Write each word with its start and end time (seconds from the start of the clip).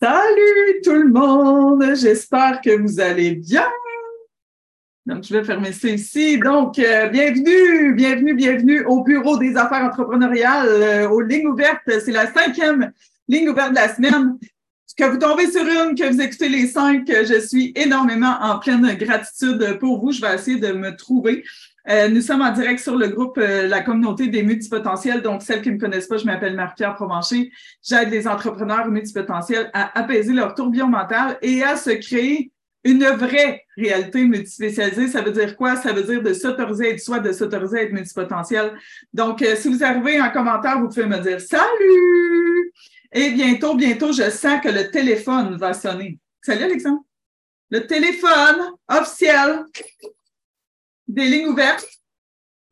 Salut 0.00 0.80
tout 0.84 0.92
le 0.92 1.08
monde, 1.08 1.96
j'espère 1.96 2.60
que 2.60 2.70
vous 2.70 3.00
allez 3.00 3.32
bien. 3.32 3.66
Donc, 5.06 5.24
je 5.24 5.34
vais 5.34 5.42
fermer 5.42 5.72
ça 5.72 5.88
ici. 5.88 6.38
Donc, 6.38 6.78
euh, 6.78 7.08
bienvenue, 7.08 7.94
bienvenue, 7.94 8.34
bienvenue 8.34 8.84
au 8.84 9.02
Bureau 9.02 9.38
des 9.38 9.56
affaires 9.56 9.82
entrepreneuriales, 9.82 10.68
euh, 10.68 11.08
aux 11.08 11.20
lignes 11.20 11.48
ouvertes. 11.48 11.82
C'est 11.86 12.12
la 12.12 12.32
cinquième 12.32 12.92
ligne 13.26 13.48
ouverte 13.48 13.70
de 13.70 13.74
la 13.74 13.92
semaine. 13.92 14.38
Que 14.96 15.04
vous 15.04 15.16
tombez 15.16 15.50
sur 15.50 15.62
une, 15.62 15.96
que 15.96 16.12
vous 16.12 16.20
écoutez 16.20 16.48
les 16.48 16.68
cinq, 16.68 17.08
je 17.08 17.40
suis 17.40 17.72
énormément 17.74 18.36
en 18.40 18.60
pleine 18.60 18.94
gratitude 18.94 19.78
pour 19.80 20.00
vous. 20.00 20.12
Je 20.12 20.20
vais 20.20 20.34
essayer 20.34 20.60
de 20.60 20.72
me 20.72 20.94
trouver. 20.94 21.44
Euh, 21.88 22.08
nous 22.08 22.20
sommes 22.20 22.42
en 22.42 22.52
direct 22.52 22.80
sur 22.80 22.96
le 22.96 23.08
groupe 23.08 23.38
euh, 23.38 23.66
La 23.66 23.80
communauté 23.80 24.26
des 24.26 24.42
multipotentiels. 24.42 25.22
Donc, 25.22 25.42
celles 25.42 25.62
qui 25.62 25.70
ne 25.70 25.76
me 25.76 25.80
connaissent 25.80 26.06
pas, 26.06 26.18
je 26.18 26.26
m'appelle 26.26 26.54
Marie-Pierre 26.54 26.94
Provencher. 26.94 27.50
J'aide 27.82 28.10
les 28.10 28.28
entrepreneurs 28.28 28.88
multipotentiels 28.88 29.70
à 29.72 29.98
apaiser 29.98 30.34
leur 30.34 30.54
tourbillon 30.54 30.88
mental 30.88 31.38
et 31.40 31.62
à 31.62 31.76
se 31.76 31.90
créer 31.90 32.52
une 32.84 33.04
vraie 33.04 33.64
réalité 33.76 34.24
multispécialisée. 34.24 35.08
Ça 35.08 35.22
veut 35.22 35.32
dire 35.32 35.56
quoi? 35.56 35.76
Ça 35.76 35.92
veut 35.92 36.02
dire 36.02 36.22
de 36.22 36.34
s'autoriser 36.34 36.88
à 36.88 36.90
être 36.90 37.00
soi, 37.00 37.20
de 37.20 37.32
s'autoriser 37.32 37.78
à 37.78 37.82
être 37.84 37.92
multipotentiel. 37.92 38.74
Donc, 39.14 39.40
euh, 39.40 39.56
si 39.56 39.68
vous 39.68 39.82
arrivez 39.82 40.20
en 40.20 40.30
commentaire, 40.30 40.78
vous 40.80 40.88
pouvez 40.88 41.06
me 41.06 41.18
dire 41.18 41.40
Salut! 41.40 42.72
Et 43.12 43.30
bientôt, 43.30 43.74
bientôt, 43.74 44.12
je 44.12 44.28
sens 44.28 44.60
que 44.62 44.68
le 44.68 44.90
téléphone 44.90 45.56
va 45.56 45.72
sonner. 45.72 46.18
Salut, 46.42 46.64
Alexandre. 46.64 47.00
Le 47.70 47.86
téléphone 47.86 48.72
officiel 48.88 49.64
des 51.08 51.26
lignes 51.26 51.48
ouvertes 51.48 51.86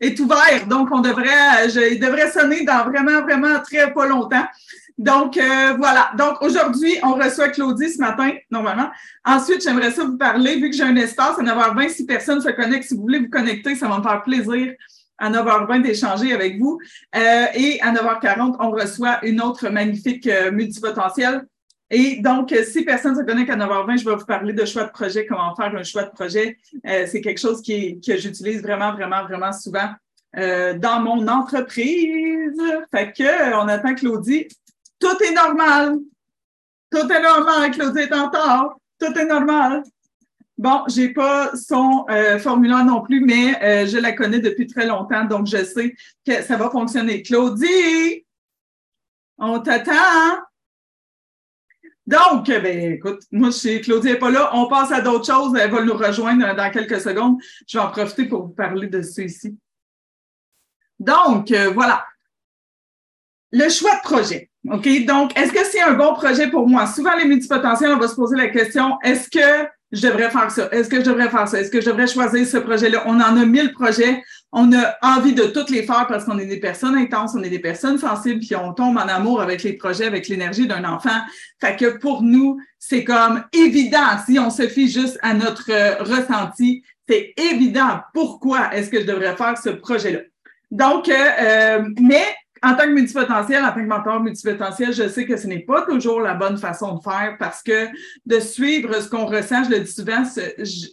est 0.00 0.18
ouvert. 0.20 0.66
Donc, 0.68 0.88
on 0.92 1.00
devrait, 1.00 1.68
je, 1.68 1.95
il 1.95 1.98
devrait 1.98 2.30
sonner 2.30 2.64
dans 2.64 2.84
vraiment, 2.84 3.22
vraiment 3.22 3.60
très 3.60 3.92
pas 3.92 4.06
longtemps. 4.06 4.46
Donc, 4.98 5.36
euh, 5.36 5.74
voilà. 5.76 6.12
Donc, 6.16 6.40
aujourd'hui, 6.42 6.98
on 7.02 7.14
reçoit 7.14 7.48
Claudie 7.48 7.90
ce 7.90 7.98
matin, 7.98 8.30
normalement. 8.51 8.90
Ensuite, 9.24 9.62
j'aimerais 9.62 9.90
ça 9.90 10.04
vous 10.04 10.16
parler, 10.16 10.57
vu 10.57 10.70
que 10.70 10.76
j'ai 10.76 10.84
un 10.84 10.96
espace, 10.96 11.38
à 11.38 11.42
9h20, 11.42 11.88
si 11.90 12.07
personne 12.07 12.40
se 12.40 12.48
connecte, 12.48 12.88
si 12.88 12.95
vous 12.95 13.02
voulez 13.02 13.20
vous 13.20 13.30
connecter, 13.30 13.74
ça 13.74 13.88
va 13.88 13.98
me 13.98 14.02
faire 14.02 14.23
plaisir 14.23 14.73
à 15.18 15.30
9h20 15.30 15.82
d'échanger 15.82 16.32
avec 16.32 16.59
vous. 16.59 16.79
Euh, 17.14 17.46
et 17.54 17.80
à 17.82 17.92
9h40, 17.92 18.57
on 18.59 18.70
reçoit 18.70 19.24
une 19.24 19.40
autre 19.40 19.68
magnifique 19.68 20.26
euh, 20.26 20.51
multipotentielle 20.51 21.46
et 21.90 22.16
donc, 22.20 22.52
euh, 22.52 22.65
si 22.65 22.82
personne 22.82 23.15
ne 23.15 23.20
se 23.20 23.24
connaît 23.24 23.46
qu'à 23.46 23.56
9h20, 23.56 23.98
je 23.98 24.04
vais 24.04 24.16
vous 24.16 24.24
parler 24.24 24.52
de 24.52 24.65
choix 24.65 24.84
de 24.84 24.90
projet, 24.90 25.24
comment 25.24 25.54
faire 25.54 25.74
un 25.74 25.84
choix 25.84 26.02
de 26.02 26.10
projet. 26.10 26.59
Euh, 26.87 27.06
c'est 27.06 27.20
quelque 27.20 27.38
chose 27.38 27.62
qui, 27.62 28.01
que 28.01 28.16
j'utilise 28.16 28.60
vraiment, 28.60 28.92
vraiment, 28.92 29.23
vraiment 29.24 29.52
souvent 29.52 29.90
euh, 30.37 30.76
dans 30.76 31.01
mon 31.01 31.26
entreprise. 31.29 32.60
Fait 32.90 33.12
que 33.12 33.54
on 33.54 33.68
attend 33.68 33.95
Claudie. 33.95 34.48
Tout 34.98 35.16
est 35.23 35.32
normal. 35.32 35.98
Tout 36.90 37.09
est 37.10 37.23
normal. 37.23 37.70
Claudie 37.70 38.01
est 38.01 38.12
en 38.12 38.30
tort. 38.30 38.80
Tout 38.98 39.16
est 39.16 39.26
normal. 39.26 39.84
Bon, 40.59 40.84
j'ai 40.88 41.10
pas 41.10 41.54
son 41.54 42.07
formulaire 42.40 42.82
non 42.82 43.02
plus, 43.02 43.20
mais 43.20 43.87
je 43.87 43.98
la 43.98 44.12
connais 44.12 44.38
depuis 44.38 44.66
très 44.66 44.87
longtemps, 44.87 45.26
donc 45.26 45.46
je 45.46 45.62
sais 45.62 45.95
que 46.26 46.42
ça 46.42 46.57
va 46.57 46.70
fonctionner. 46.70 47.20
Claudie, 47.23 48.24
on 49.37 49.60
t'attend. 49.60 49.92
Donc, 52.07 52.46
ben, 52.46 52.93
écoute, 52.93 53.23
moi, 53.32 53.51
si 53.51 53.80
Claudie 53.80 54.09
n'est 54.09 54.16
pas 54.16 54.30
là, 54.30 54.51
on 54.54 54.68
passe 54.68 54.93
à 54.93 55.01
d'autres 55.01 55.26
choses. 55.26 55.57
Elle 55.59 55.71
va 55.71 55.82
nous 55.82 55.95
rejoindre 55.95 56.54
dans 56.54 56.71
quelques 56.71 57.01
secondes. 57.01 57.38
Je 57.66 57.79
vais 57.79 57.85
en 57.85 57.90
profiter 57.90 58.26
pour 58.26 58.46
vous 58.46 58.54
parler 58.54 58.87
de 58.87 59.02
ceci. 59.02 59.57
Donc, 60.98 61.51
euh, 61.51 61.71
voilà. 61.71 62.07
Le 63.51 63.68
choix 63.68 63.96
de 63.96 64.03
projet. 64.03 64.50
OK? 64.71 65.04
Donc, 65.04 65.37
est-ce 65.37 65.53
que 65.53 65.65
c'est 65.65 65.82
un 65.82 65.94
bon 65.94 66.15
projet 66.15 66.48
pour 66.48 66.69
moi? 66.69 66.87
Souvent, 66.87 67.16
les 67.16 67.25
multipotentiels, 67.25 67.93
on 67.93 67.98
va 67.98 68.09
se 68.09 68.15
poser 68.15 68.37
la 68.37 68.48
question, 68.48 68.98
est-ce 69.03 69.28
que 69.28 69.69
je 69.97 70.06
devrais 70.06 70.30
faire 70.30 70.50
ça? 70.50 70.68
Est-ce 70.70 70.88
que 70.88 70.96
je 70.96 71.04
devrais 71.04 71.28
faire 71.28 71.48
ça? 71.48 71.60
Est-ce 71.60 71.70
que 71.70 71.80
je 71.80 71.86
devrais 71.86 72.06
choisir 72.06 72.46
ce 72.46 72.58
projet-là? 72.58 73.02
On 73.06 73.14
en 73.14 73.36
a 73.36 73.44
mille 73.44 73.72
projets. 73.72 74.22
On 74.52 74.72
a 74.72 74.96
envie 75.02 75.34
de 75.34 75.44
toutes 75.44 75.70
les 75.70 75.82
faire 75.82 76.06
parce 76.06 76.24
qu'on 76.24 76.38
est 76.38 76.46
des 76.46 76.60
personnes 76.60 76.96
intenses, 76.96 77.32
on 77.34 77.42
est 77.42 77.50
des 77.50 77.58
personnes 77.58 77.98
sensibles, 77.98 78.40
puis 78.40 78.54
on 78.56 78.72
tombe 78.72 78.96
en 78.96 79.08
amour 79.08 79.40
avec 79.42 79.62
les 79.62 79.74
projets, 79.74 80.06
avec 80.06 80.28
l'énergie 80.28 80.66
d'un 80.66 80.84
enfant. 80.84 81.18
Fait 81.60 81.76
que 81.76 81.98
pour 81.98 82.22
nous, 82.22 82.58
c'est 82.78 83.04
comme 83.04 83.44
évident. 83.52 84.18
Si 84.26 84.38
on 84.38 84.50
se 84.50 84.68
fie 84.68 84.88
juste 84.88 85.18
à 85.22 85.34
notre 85.34 85.70
euh, 85.70 85.96
ressenti, 86.02 86.82
c'est 87.08 87.34
évident. 87.36 88.00
Pourquoi 88.14 88.74
est-ce 88.74 88.90
que 88.90 89.00
je 89.00 89.06
devrais 89.06 89.36
faire 89.36 89.58
ce 89.58 89.70
projet-là? 89.70 90.20
Donc, 90.70 91.08
euh, 91.08 91.14
euh 91.40 91.88
mais 92.00 92.24
en 92.62 92.74
tant 92.74 92.84
que 92.84 92.92
multipotentiel, 92.92 93.64
en 93.64 93.68
tant 93.68 93.80
que 93.80 93.86
mentor 93.86 94.20
multipotentiel, 94.20 94.92
je 94.92 95.08
sais 95.08 95.26
que 95.26 95.36
ce 95.36 95.46
n'est 95.46 95.60
pas 95.60 95.82
toujours 95.82 96.20
la 96.20 96.34
bonne 96.34 96.58
façon 96.58 96.94
de 96.94 97.02
faire 97.02 97.36
parce 97.38 97.62
que 97.62 97.88
de 98.24 98.40
suivre 98.40 99.00
ce 99.00 99.08
qu'on 99.08 99.26
ressent, 99.26 99.64
je 99.64 99.70
le 99.70 99.80
dis 99.80 99.92
souvent, 99.92 100.24
ce, 100.24 100.40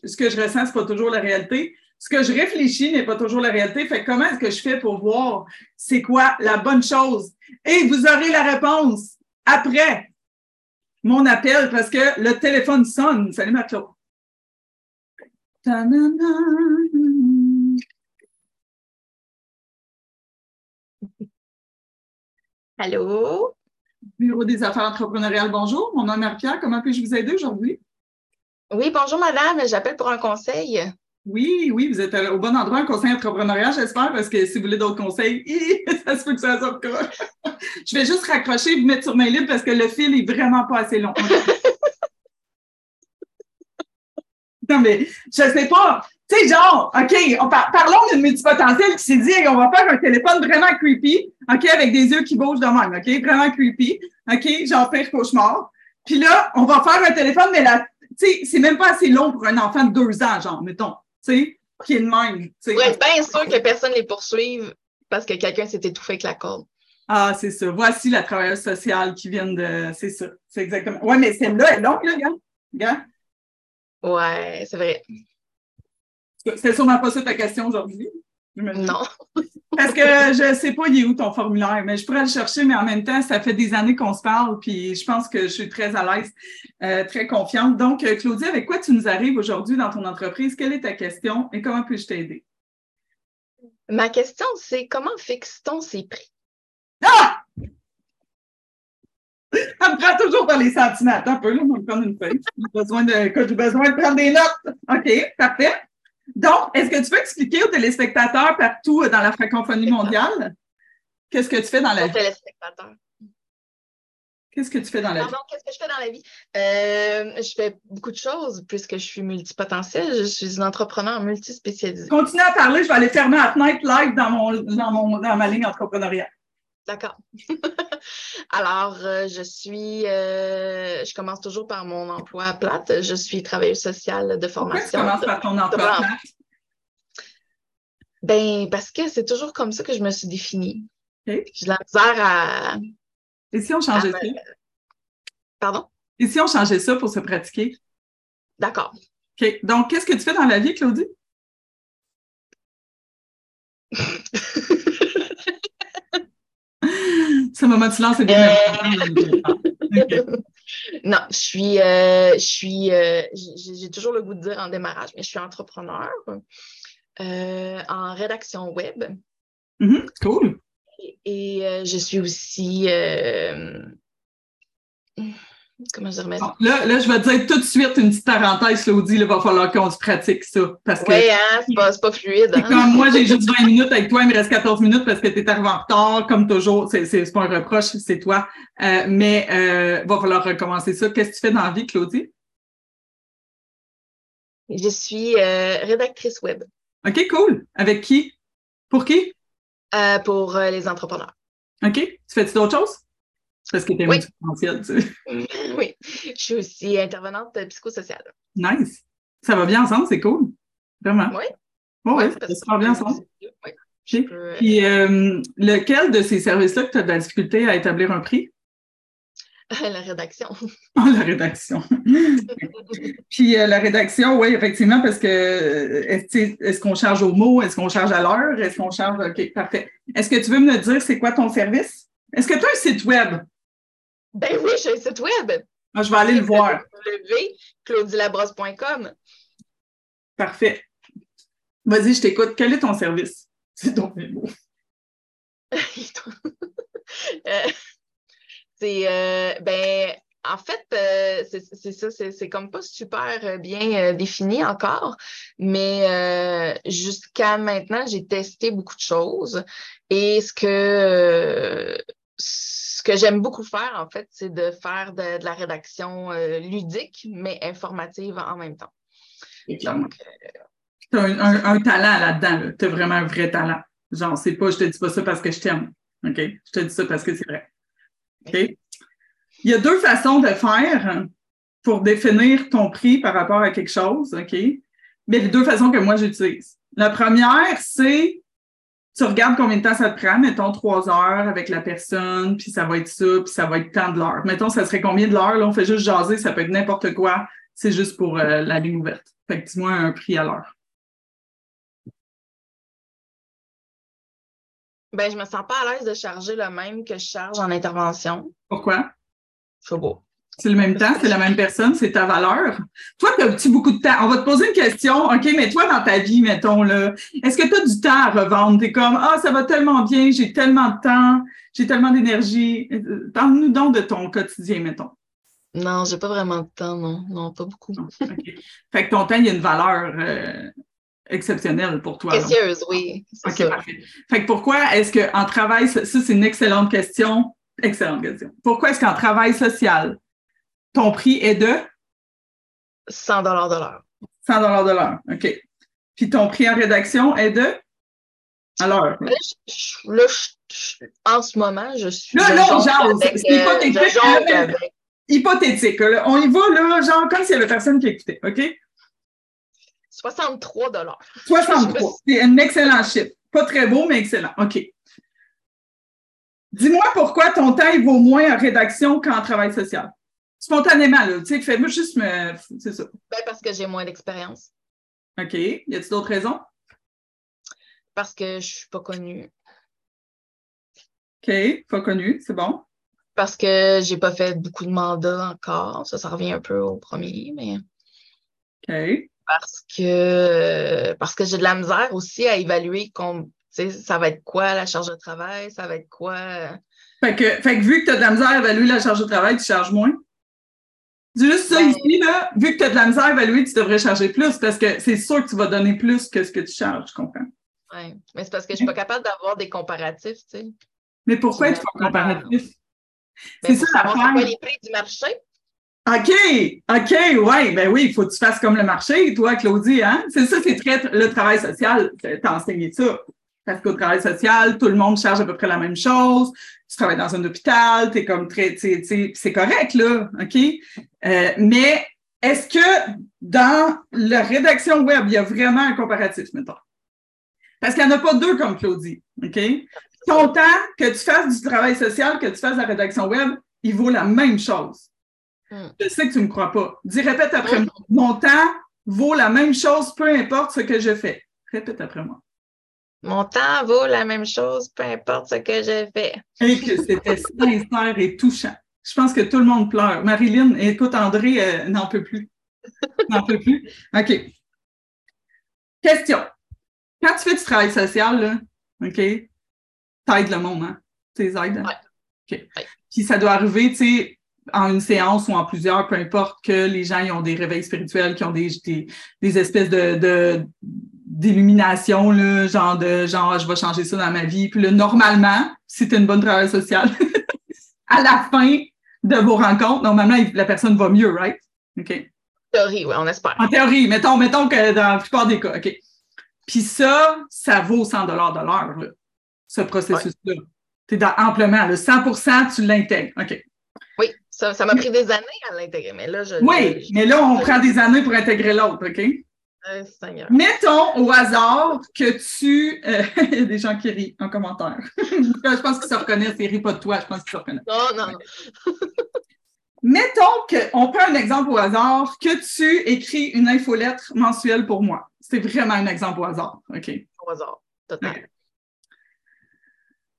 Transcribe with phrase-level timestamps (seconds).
[0.03, 1.75] ce que je ressens, c'est pas toujours la réalité.
[2.00, 3.85] Ce que je réfléchis n'est pas toujours la réalité.
[3.85, 5.46] Fait comment est-ce que je fais pour voir
[5.78, 7.31] c'est quoi la bonne chose?
[7.63, 10.12] Et vous aurez la réponse après
[11.03, 13.31] mon appel parce que le téléphone sonne.
[13.31, 13.95] Salut, Maclo.
[22.78, 23.56] Allô?
[24.18, 25.92] Bureau des affaires entrepreneuriales, bonjour.
[25.96, 26.60] Mon nom est Marie-Pierre.
[26.60, 27.80] Comment puis-je vous aider aujourd'hui?
[28.74, 29.68] Oui, bonjour madame.
[29.68, 30.80] J'appelle pour un conseil.
[31.26, 34.66] Oui, oui, vous êtes au bon endroit, un conseil entrepreneurial, j'espère, parce que si vous
[34.66, 35.46] voulez d'autres conseils,
[36.06, 36.86] ça se peut que ça sorte
[37.88, 40.30] Je vais juste raccrocher et vous mettre sur main libre parce que le fil est
[40.30, 41.14] vraiment pas assez long.
[44.69, 46.06] non, mais je sais pas.
[46.29, 49.97] Tu sais, genre, OK, on parlons d'une multipotentielle qui s'est dit, on va faire un
[49.97, 54.00] téléphone vraiment creepy, OK, avec des yeux qui bougent de même, OK, vraiment creepy,
[54.31, 55.72] OK, genre pire cauchemar.
[56.06, 57.85] Puis là, on va faire un téléphone, mais là,
[58.18, 60.94] tu sais, c'est même pas assez long pour un enfant de deux ans, genre, mettons,
[61.25, 62.50] tu sais, qui est de même.
[62.63, 64.74] Pour être bien sûr que personne ne les poursuive
[65.09, 66.66] parce que quelqu'un s'est étouffé avec la corde.
[67.07, 67.69] Ah, c'est ça.
[67.69, 69.91] Voici la travailleuse sociale qui vient de.
[69.94, 70.28] C'est ça.
[70.47, 71.03] C'est exactement.
[71.03, 72.30] Ouais, mais celle-là est longue, là,
[72.74, 73.06] gars.
[74.03, 75.02] Ouais, c'est vrai.
[76.46, 78.09] C'était sûrement pas ça ta question aujourd'hui.
[78.56, 79.03] Non.
[79.75, 82.30] Parce que je ne sais pas, il est où ton formulaire, mais je pourrais le
[82.30, 85.28] chercher, mais en même temps, ça fait des années qu'on se parle, puis je pense
[85.28, 86.31] que je suis très à l'aise,
[86.84, 87.78] euh, très confiante.
[87.78, 90.56] Donc, euh, Claudie, avec quoi tu nous arrives aujourd'hui dans ton entreprise?
[90.56, 92.46] Quelle est ta question et comment puis-je t'aider?
[93.90, 96.31] Ma question, c'est comment fixe-t-on ses prix?
[97.03, 97.43] Ah!
[99.82, 101.14] Ça me prend toujours dans les sentiments.
[101.14, 102.40] Attends un peu, là, on va prendre une feuille.
[102.58, 104.76] J'ai besoin de, j'ai besoin de prendre des notes.
[104.90, 105.74] OK, parfait.
[106.36, 110.56] Donc, est-ce que tu peux expliquer aux téléspectateurs partout dans la francophonie mondiale
[111.30, 112.14] qu'est-ce que tu fais dans la vie?
[112.14, 112.94] téléspectateurs.
[114.52, 115.32] Qu'est-ce que tu fais dans la vie?
[115.50, 116.24] Qu'est-ce que je fais dans la vie?
[116.56, 120.16] Euh, je fais beaucoup de choses puisque je suis multipotentielle.
[120.16, 122.08] Je suis une entrepreneur multispécialisée.
[122.08, 125.36] Continue à parler, je vais aller fermer la fenêtre live dans, mon, dans, mon, dans
[125.36, 126.30] ma ligne entrepreneuriale.
[126.85, 127.18] D'accord.
[128.50, 133.01] Alors, euh, je suis, euh, je commence toujours par mon emploi plate.
[133.01, 135.00] Je suis travailleuse sociale de formation.
[135.00, 136.19] Pourquoi tu commences par ton emploi plate?
[138.21, 140.85] Ben, parce que c'est toujours comme ça que je me suis définie.
[141.25, 142.77] J'ai la misère à.
[143.51, 144.19] Et si on changeait ça?
[145.59, 145.88] Pardon?
[146.19, 147.77] Et si on changeait ça pour se pratiquer?
[148.59, 148.94] D'accord.
[149.41, 149.59] OK.
[149.63, 151.07] Donc, qu'est-ce que tu fais dans la vie, Claudie?
[157.63, 158.50] Ce moment de silence est bien.
[161.06, 165.12] Non, je suis, euh, je suis, euh, j'ai toujours le goût de dire en démarrage,
[165.15, 166.10] mais je suis entrepreneur
[167.21, 169.06] euh, en rédaction web.
[169.80, 170.07] Mm-hmm.
[170.21, 170.60] cool.
[171.00, 172.89] Et, et je suis aussi
[175.94, 178.84] comment je remets Là, là, je vais te dire tout de suite une petite parenthèse,
[178.84, 180.74] Claudie, il va falloir qu'on se pratique ça.
[180.84, 182.52] Parce que oui, hein, c'est pas, pas, fluide.
[182.54, 182.62] Hein?
[182.62, 185.28] Comme moi, j'ai juste 20 minutes avec toi, il me reste 14 minutes parce que
[185.28, 186.90] tu es arrivé en retard, comme toujours.
[186.90, 188.48] C'est pas un reproche, c'est toi.
[188.81, 191.10] Euh, mais il euh, va falloir recommencer ça.
[191.10, 192.31] Qu'est-ce que tu fais dans la vie, Claudie?
[194.69, 196.64] Je suis euh, rédactrice web.
[197.06, 197.66] OK, cool.
[197.76, 198.34] Avec qui?
[198.90, 199.34] Pour qui?
[200.24, 201.36] Pour les entrepreneurs.
[201.84, 201.94] OK.
[201.94, 202.98] Tu fais-tu d'autres choses?
[203.74, 204.20] Parce que tu es oui.
[204.20, 205.00] tu sais.
[205.75, 208.24] Oui, je suis aussi intervenante psychosociale.
[208.56, 209.02] Nice.
[209.42, 210.52] Ça va bien ensemble, c'est cool.
[211.02, 211.31] Vraiment.
[211.34, 211.46] Oui.
[212.06, 213.25] Oh, oui, ça se bien ensemble.
[213.42, 213.72] Oui.
[214.60, 218.20] Puis, euh, lequel de ces services-là que tu as de la difficulté à établir un
[218.20, 218.52] prix?
[219.81, 220.50] La rédaction.
[220.52, 221.81] Oh, la rédaction.
[223.31, 227.60] Puis euh, la rédaction, oui, effectivement, parce que est-ce qu'on charge au mot?
[227.64, 228.60] Est-ce qu'on charge à l'heure?
[228.60, 229.18] Est-ce qu'on charge.
[229.26, 229.90] OK, parfait.
[230.14, 232.08] Est-ce que tu veux me dire c'est quoi ton service?
[232.34, 233.42] Est-ce que tu as un site web?
[234.33, 235.51] Ben oui, j'ai un site web.
[235.95, 236.81] Ah, je vais aller le voir.
[237.88, 239.13] www.claudilabrosse.com.
[240.35, 240.83] Parfait.
[241.85, 242.56] Vas-y, je t'écoute.
[242.56, 243.47] Quel est ton service?
[243.75, 244.50] C'est ton mot.
[247.47, 247.69] Euh,
[248.80, 255.15] c'est, euh, ben, en fait, euh, c'est ça, c'est comme pas super bien défini encore,
[255.59, 259.63] mais jusqu'à maintenant, j'ai testé beaucoup de choses.
[260.09, 261.97] Et ce que
[262.95, 267.28] ce que j'aime beaucoup faire, en fait, c'est de faire de, la rédaction euh, ludique,
[267.31, 268.94] mais informative en même temps.
[269.68, 270.13] Donc,
[271.12, 272.72] tu as un, talent là-dedans.
[272.78, 273.81] Tu as vraiment un vrai talent.
[274.12, 275.92] Genre, c'est pas, je te dis pas ça parce que je t'aime.
[276.24, 276.38] OK?
[276.38, 277.68] Je te dis ça parce que c'est vrai.
[278.45, 278.54] OK?
[279.63, 281.25] Il y a deux façons de faire
[281.81, 284.36] pour définir ton prix par rapport à quelque chose.
[284.36, 284.54] OK?
[285.28, 286.78] Mais les deux façons que moi j'utilise.
[286.95, 288.43] La première, c'est
[289.15, 292.71] tu regardes combien de temps ça te prend, mettons trois heures avec la personne, puis
[292.71, 294.42] ça va être ça, puis ça va être tant de l'heure.
[294.45, 295.56] Mettons, ça serait combien de l'heure?
[295.56, 297.48] Là, on fait juste jaser, ça peut être n'importe quoi.
[297.75, 299.27] C'est juste pour euh, la ligne ouverte.
[299.48, 300.75] Fait que dis-moi un prix à l'heure.
[305.12, 307.69] Ben, je me sens pas à l'aise de charger le même que je charge en
[307.69, 308.51] intervention.
[308.68, 309.12] Pourquoi?
[309.80, 310.24] C'est beau.
[310.60, 312.78] C'est le même temps, c'est la même personne, c'est ta valeur.
[313.18, 314.14] Toi, tu as-tu beaucoup de temps?
[314.22, 315.26] On va te poser une question.
[315.26, 317.14] OK, mais toi, dans ta vie, mettons, là,
[317.44, 318.78] est-ce que tu as du temps à revendre?
[318.78, 321.42] Tu es comme, ah, ça va tellement bien, j'ai tellement de temps,
[321.74, 322.88] j'ai tellement d'énergie.
[323.34, 325.10] Parle-nous donc de ton quotidien, mettons.
[325.74, 327.26] Non, j'ai pas vraiment de temps, non.
[327.30, 327.94] Non, pas beaucoup.
[328.92, 330.70] Fait que ton temps, il y a une valeur euh,
[331.28, 332.38] exceptionnelle pour toi.
[332.38, 333.26] Précieuse, oui.
[333.48, 334.04] OK, parfait.
[334.30, 337.56] Fait que pourquoi est-ce qu'en travail, ça, c'est une excellente question.
[337.82, 338.52] Excellente question.
[338.64, 340.20] Pourquoi est-ce qu'en travail social,
[340.94, 341.80] ton prix est de?
[343.10, 344.04] 100 de l'heure.
[344.48, 345.62] 100 de l'heure, OK.
[346.16, 347.75] Puis ton prix en rédaction est de?
[348.80, 349.06] Alors.
[349.06, 349.31] Là,
[350.06, 350.24] là
[351.25, 352.38] en ce moment, je suis.
[352.38, 354.19] Là, là, genre, c'est hypothétique.
[355.28, 356.02] hypothétique.
[356.26, 358.62] On y va, là, genre, comme s'il y avait personne qui écoutait, OK?
[360.09, 360.92] 63
[361.45, 362.16] 63.
[362.28, 363.31] C'est un excellent chiffre.
[363.52, 364.54] Pas très beau, mais excellent.
[364.57, 364.80] OK.
[366.71, 370.12] Dis-moi pourquoi ton temps il vaut moins en rédaction qu'en travail social
[370.64, 371.40] spontanément, là.
[371.40, 372.54] Tu sais, fais-moi juste me.
[372.80, 373.04] C'est ça.
[373.30, 374.72] Ben, parce que j'ai moins d'expérience.
[375.38, 375.54] OK.
[375.54, 376.60] Y a-t-il d'autres raisons?
[378.16, 379.52] Parce que je suis pas connue.
[381.42, 381.54] OK.
[381.90, 382.82] Pas connue, c'est bon.
[383.36, 386.08] Parce que j'ai pas fait beaucoup de mandats encore.
[386.08, 387.78] Ça, ça revient un peu au premier, mais.
[388.88, 389.30] OK.
[389.46, 393.12] Parce que parce que j'ai de la misère aussi à évaluer
[393.70, 396.38] ça va être quoi la charge de travail, ça va être quoi.
[397.22, 399.20] Fait que, fait que vu que tu as de la misère à évaluer la charge
[399.20, 400.14] de travail, tu charges moins?
[401.35, 403.97] Juste ça ici, là, vu que tu as de la misère à évaluer, tu devrais
[403.97, 406.71] charger plus parce que c'est sûr que tu vas donner plus que ce que tu
[406.71, 407.45] charges, je comprends.
[407.94, 410.66] Oui, mais c'est parce que je ne suis pas capable d'avoir des comparatifs, tu sais.
[411.25, 412.69] Mais pourquoi être comparatif?
[413.63, 415.28] C'est ça la quoi les prix du marché?
[416.06, 416.31] OK,
[416.90, 417.11] OK,
[417.47, 420.25] ouais, ben oui, il faut que tu fasses comme le marché, toi, Claudie, hein?
[420.30, 423.19] C'est ça, c'est très le travail social, t'as enseigné ça.
[423.66, 426.52] Parce qu'au travail social, tout le monde charge à peu près la même chose.
[426.94, 430.56] Tu travailles dans un hôpital, tu es comme très, c'est correct, là, OK?
[431.26, 432.06] Euh, mais
[432.40, 436.76] est-ce que dans la rédaction web, il y a vraiment un comparatif, mettons?
[437.81, 439.59] Parce qu'il n'y en a pas deux comme Claudie, OK?
[440.28, 440.62] Ton temps,
[441.00, 444.23] que tu fasses du travail social, que tu fasses la rédaction web, il vaut la
[444.23, 445.09] même chose.
[445.71, 445.88] Hmm.
[446.00, 447.00] Je sais que tu ne me crois pas.
[447.04, 447.94] Dis, répète après moi.
[448.07, 448.71] Mon temps
[449.07, 451.44] vaut la même chose, peu importe ce que je fais.
[451.71, 452.40] Répète après moi.
[453.23, 456.35] Mon temps vaut la même chose, peu importe ce que je fais.
[456.59, 458.75] Et que c'était sincère et touchant.
[459.01, 460.23] Je pense que tout le monde pleure.
[460.23, 462.49] Marilyn, écoute, André euh, n'en peut plus.
[463.30, 463.89] n'en peut plus.
[464.13, 464.33] OK.
[466.01, 466.39] Question.
[467.21, 468.59] Quand tu fais du travail social, là,
[469.01, 470.99] OK, t'aides le monde, hein?
[471.35, 471.77] Tu les aides?
[471.77, 472.51] Ouais.
[472.51, 472.68] OK.
[472.77, 472.87] Ouais.
[473.09, 474.39] Puis ça doit arriver, tu sais,
[474.73, 477.83] en une séance ou en plusieurs, peu importe, que les gens ils ont des réveils
[477.83, 479.07] spirituels, qui ont des, des,
[479.42, 480.65] des espèces de, de
[481.25, 484.69] d'illumination, là, genre de genre je vais changer ça dans ma vie.
[484.69, 487.09] Puis là, normalement, si tu une bonne travail sociale,
[488.07, 488.77] à la fin
[489.23, 491.57] de vos rencontres, normalement, la personne va mieux, right?
[491.99, 492.30] OK.
[492.71, 493.56] Théorie, oui, on espère.
[493.59, 495.95] En théorie, mettons, mettons que dans la plupart des cas, OK.
[496.65, 499.07] Puis ça, ça vaut 100 de l'heure, là,
[499.68, 500.53] ce processus-là.
[501.07, 502.23] Tu es amplement, le 100
[502.73, 503.33] tu l'intègres.
[503.39, 503.61] OK.
[504.18, 506.56] Oui, ça, ça m'a pris des années à l'intégrer, mais là, je.
[506.61, 509.21] Oui, je- mais là, on prend des années pour intégrer l'autre, OK?
[509.90, 510.49] Euh, Seigneur.
[510.52, 513.02] Mettons au hasard que tu.
[513.06, 514.97] euh, Il y a des gens qui rient en commentaire.
[515.17, 516.56] je pense qu'ils se reconnaissent.
[516.60, 517.84] Ils rient pas de toi, je pense qu'ils se reconnaissent.
[517.88, 518.38] Non, non.
[520.04, 525.30] Mettons qu'on prend un exemple au hasard, que tu écris une infolettre mensuelle pour moi.
[525.39, 527.10] C'est vraiment un exemple au hasard, OK?
[527.45, 527.82] Au hasard.
[528.08, 528.49] Total.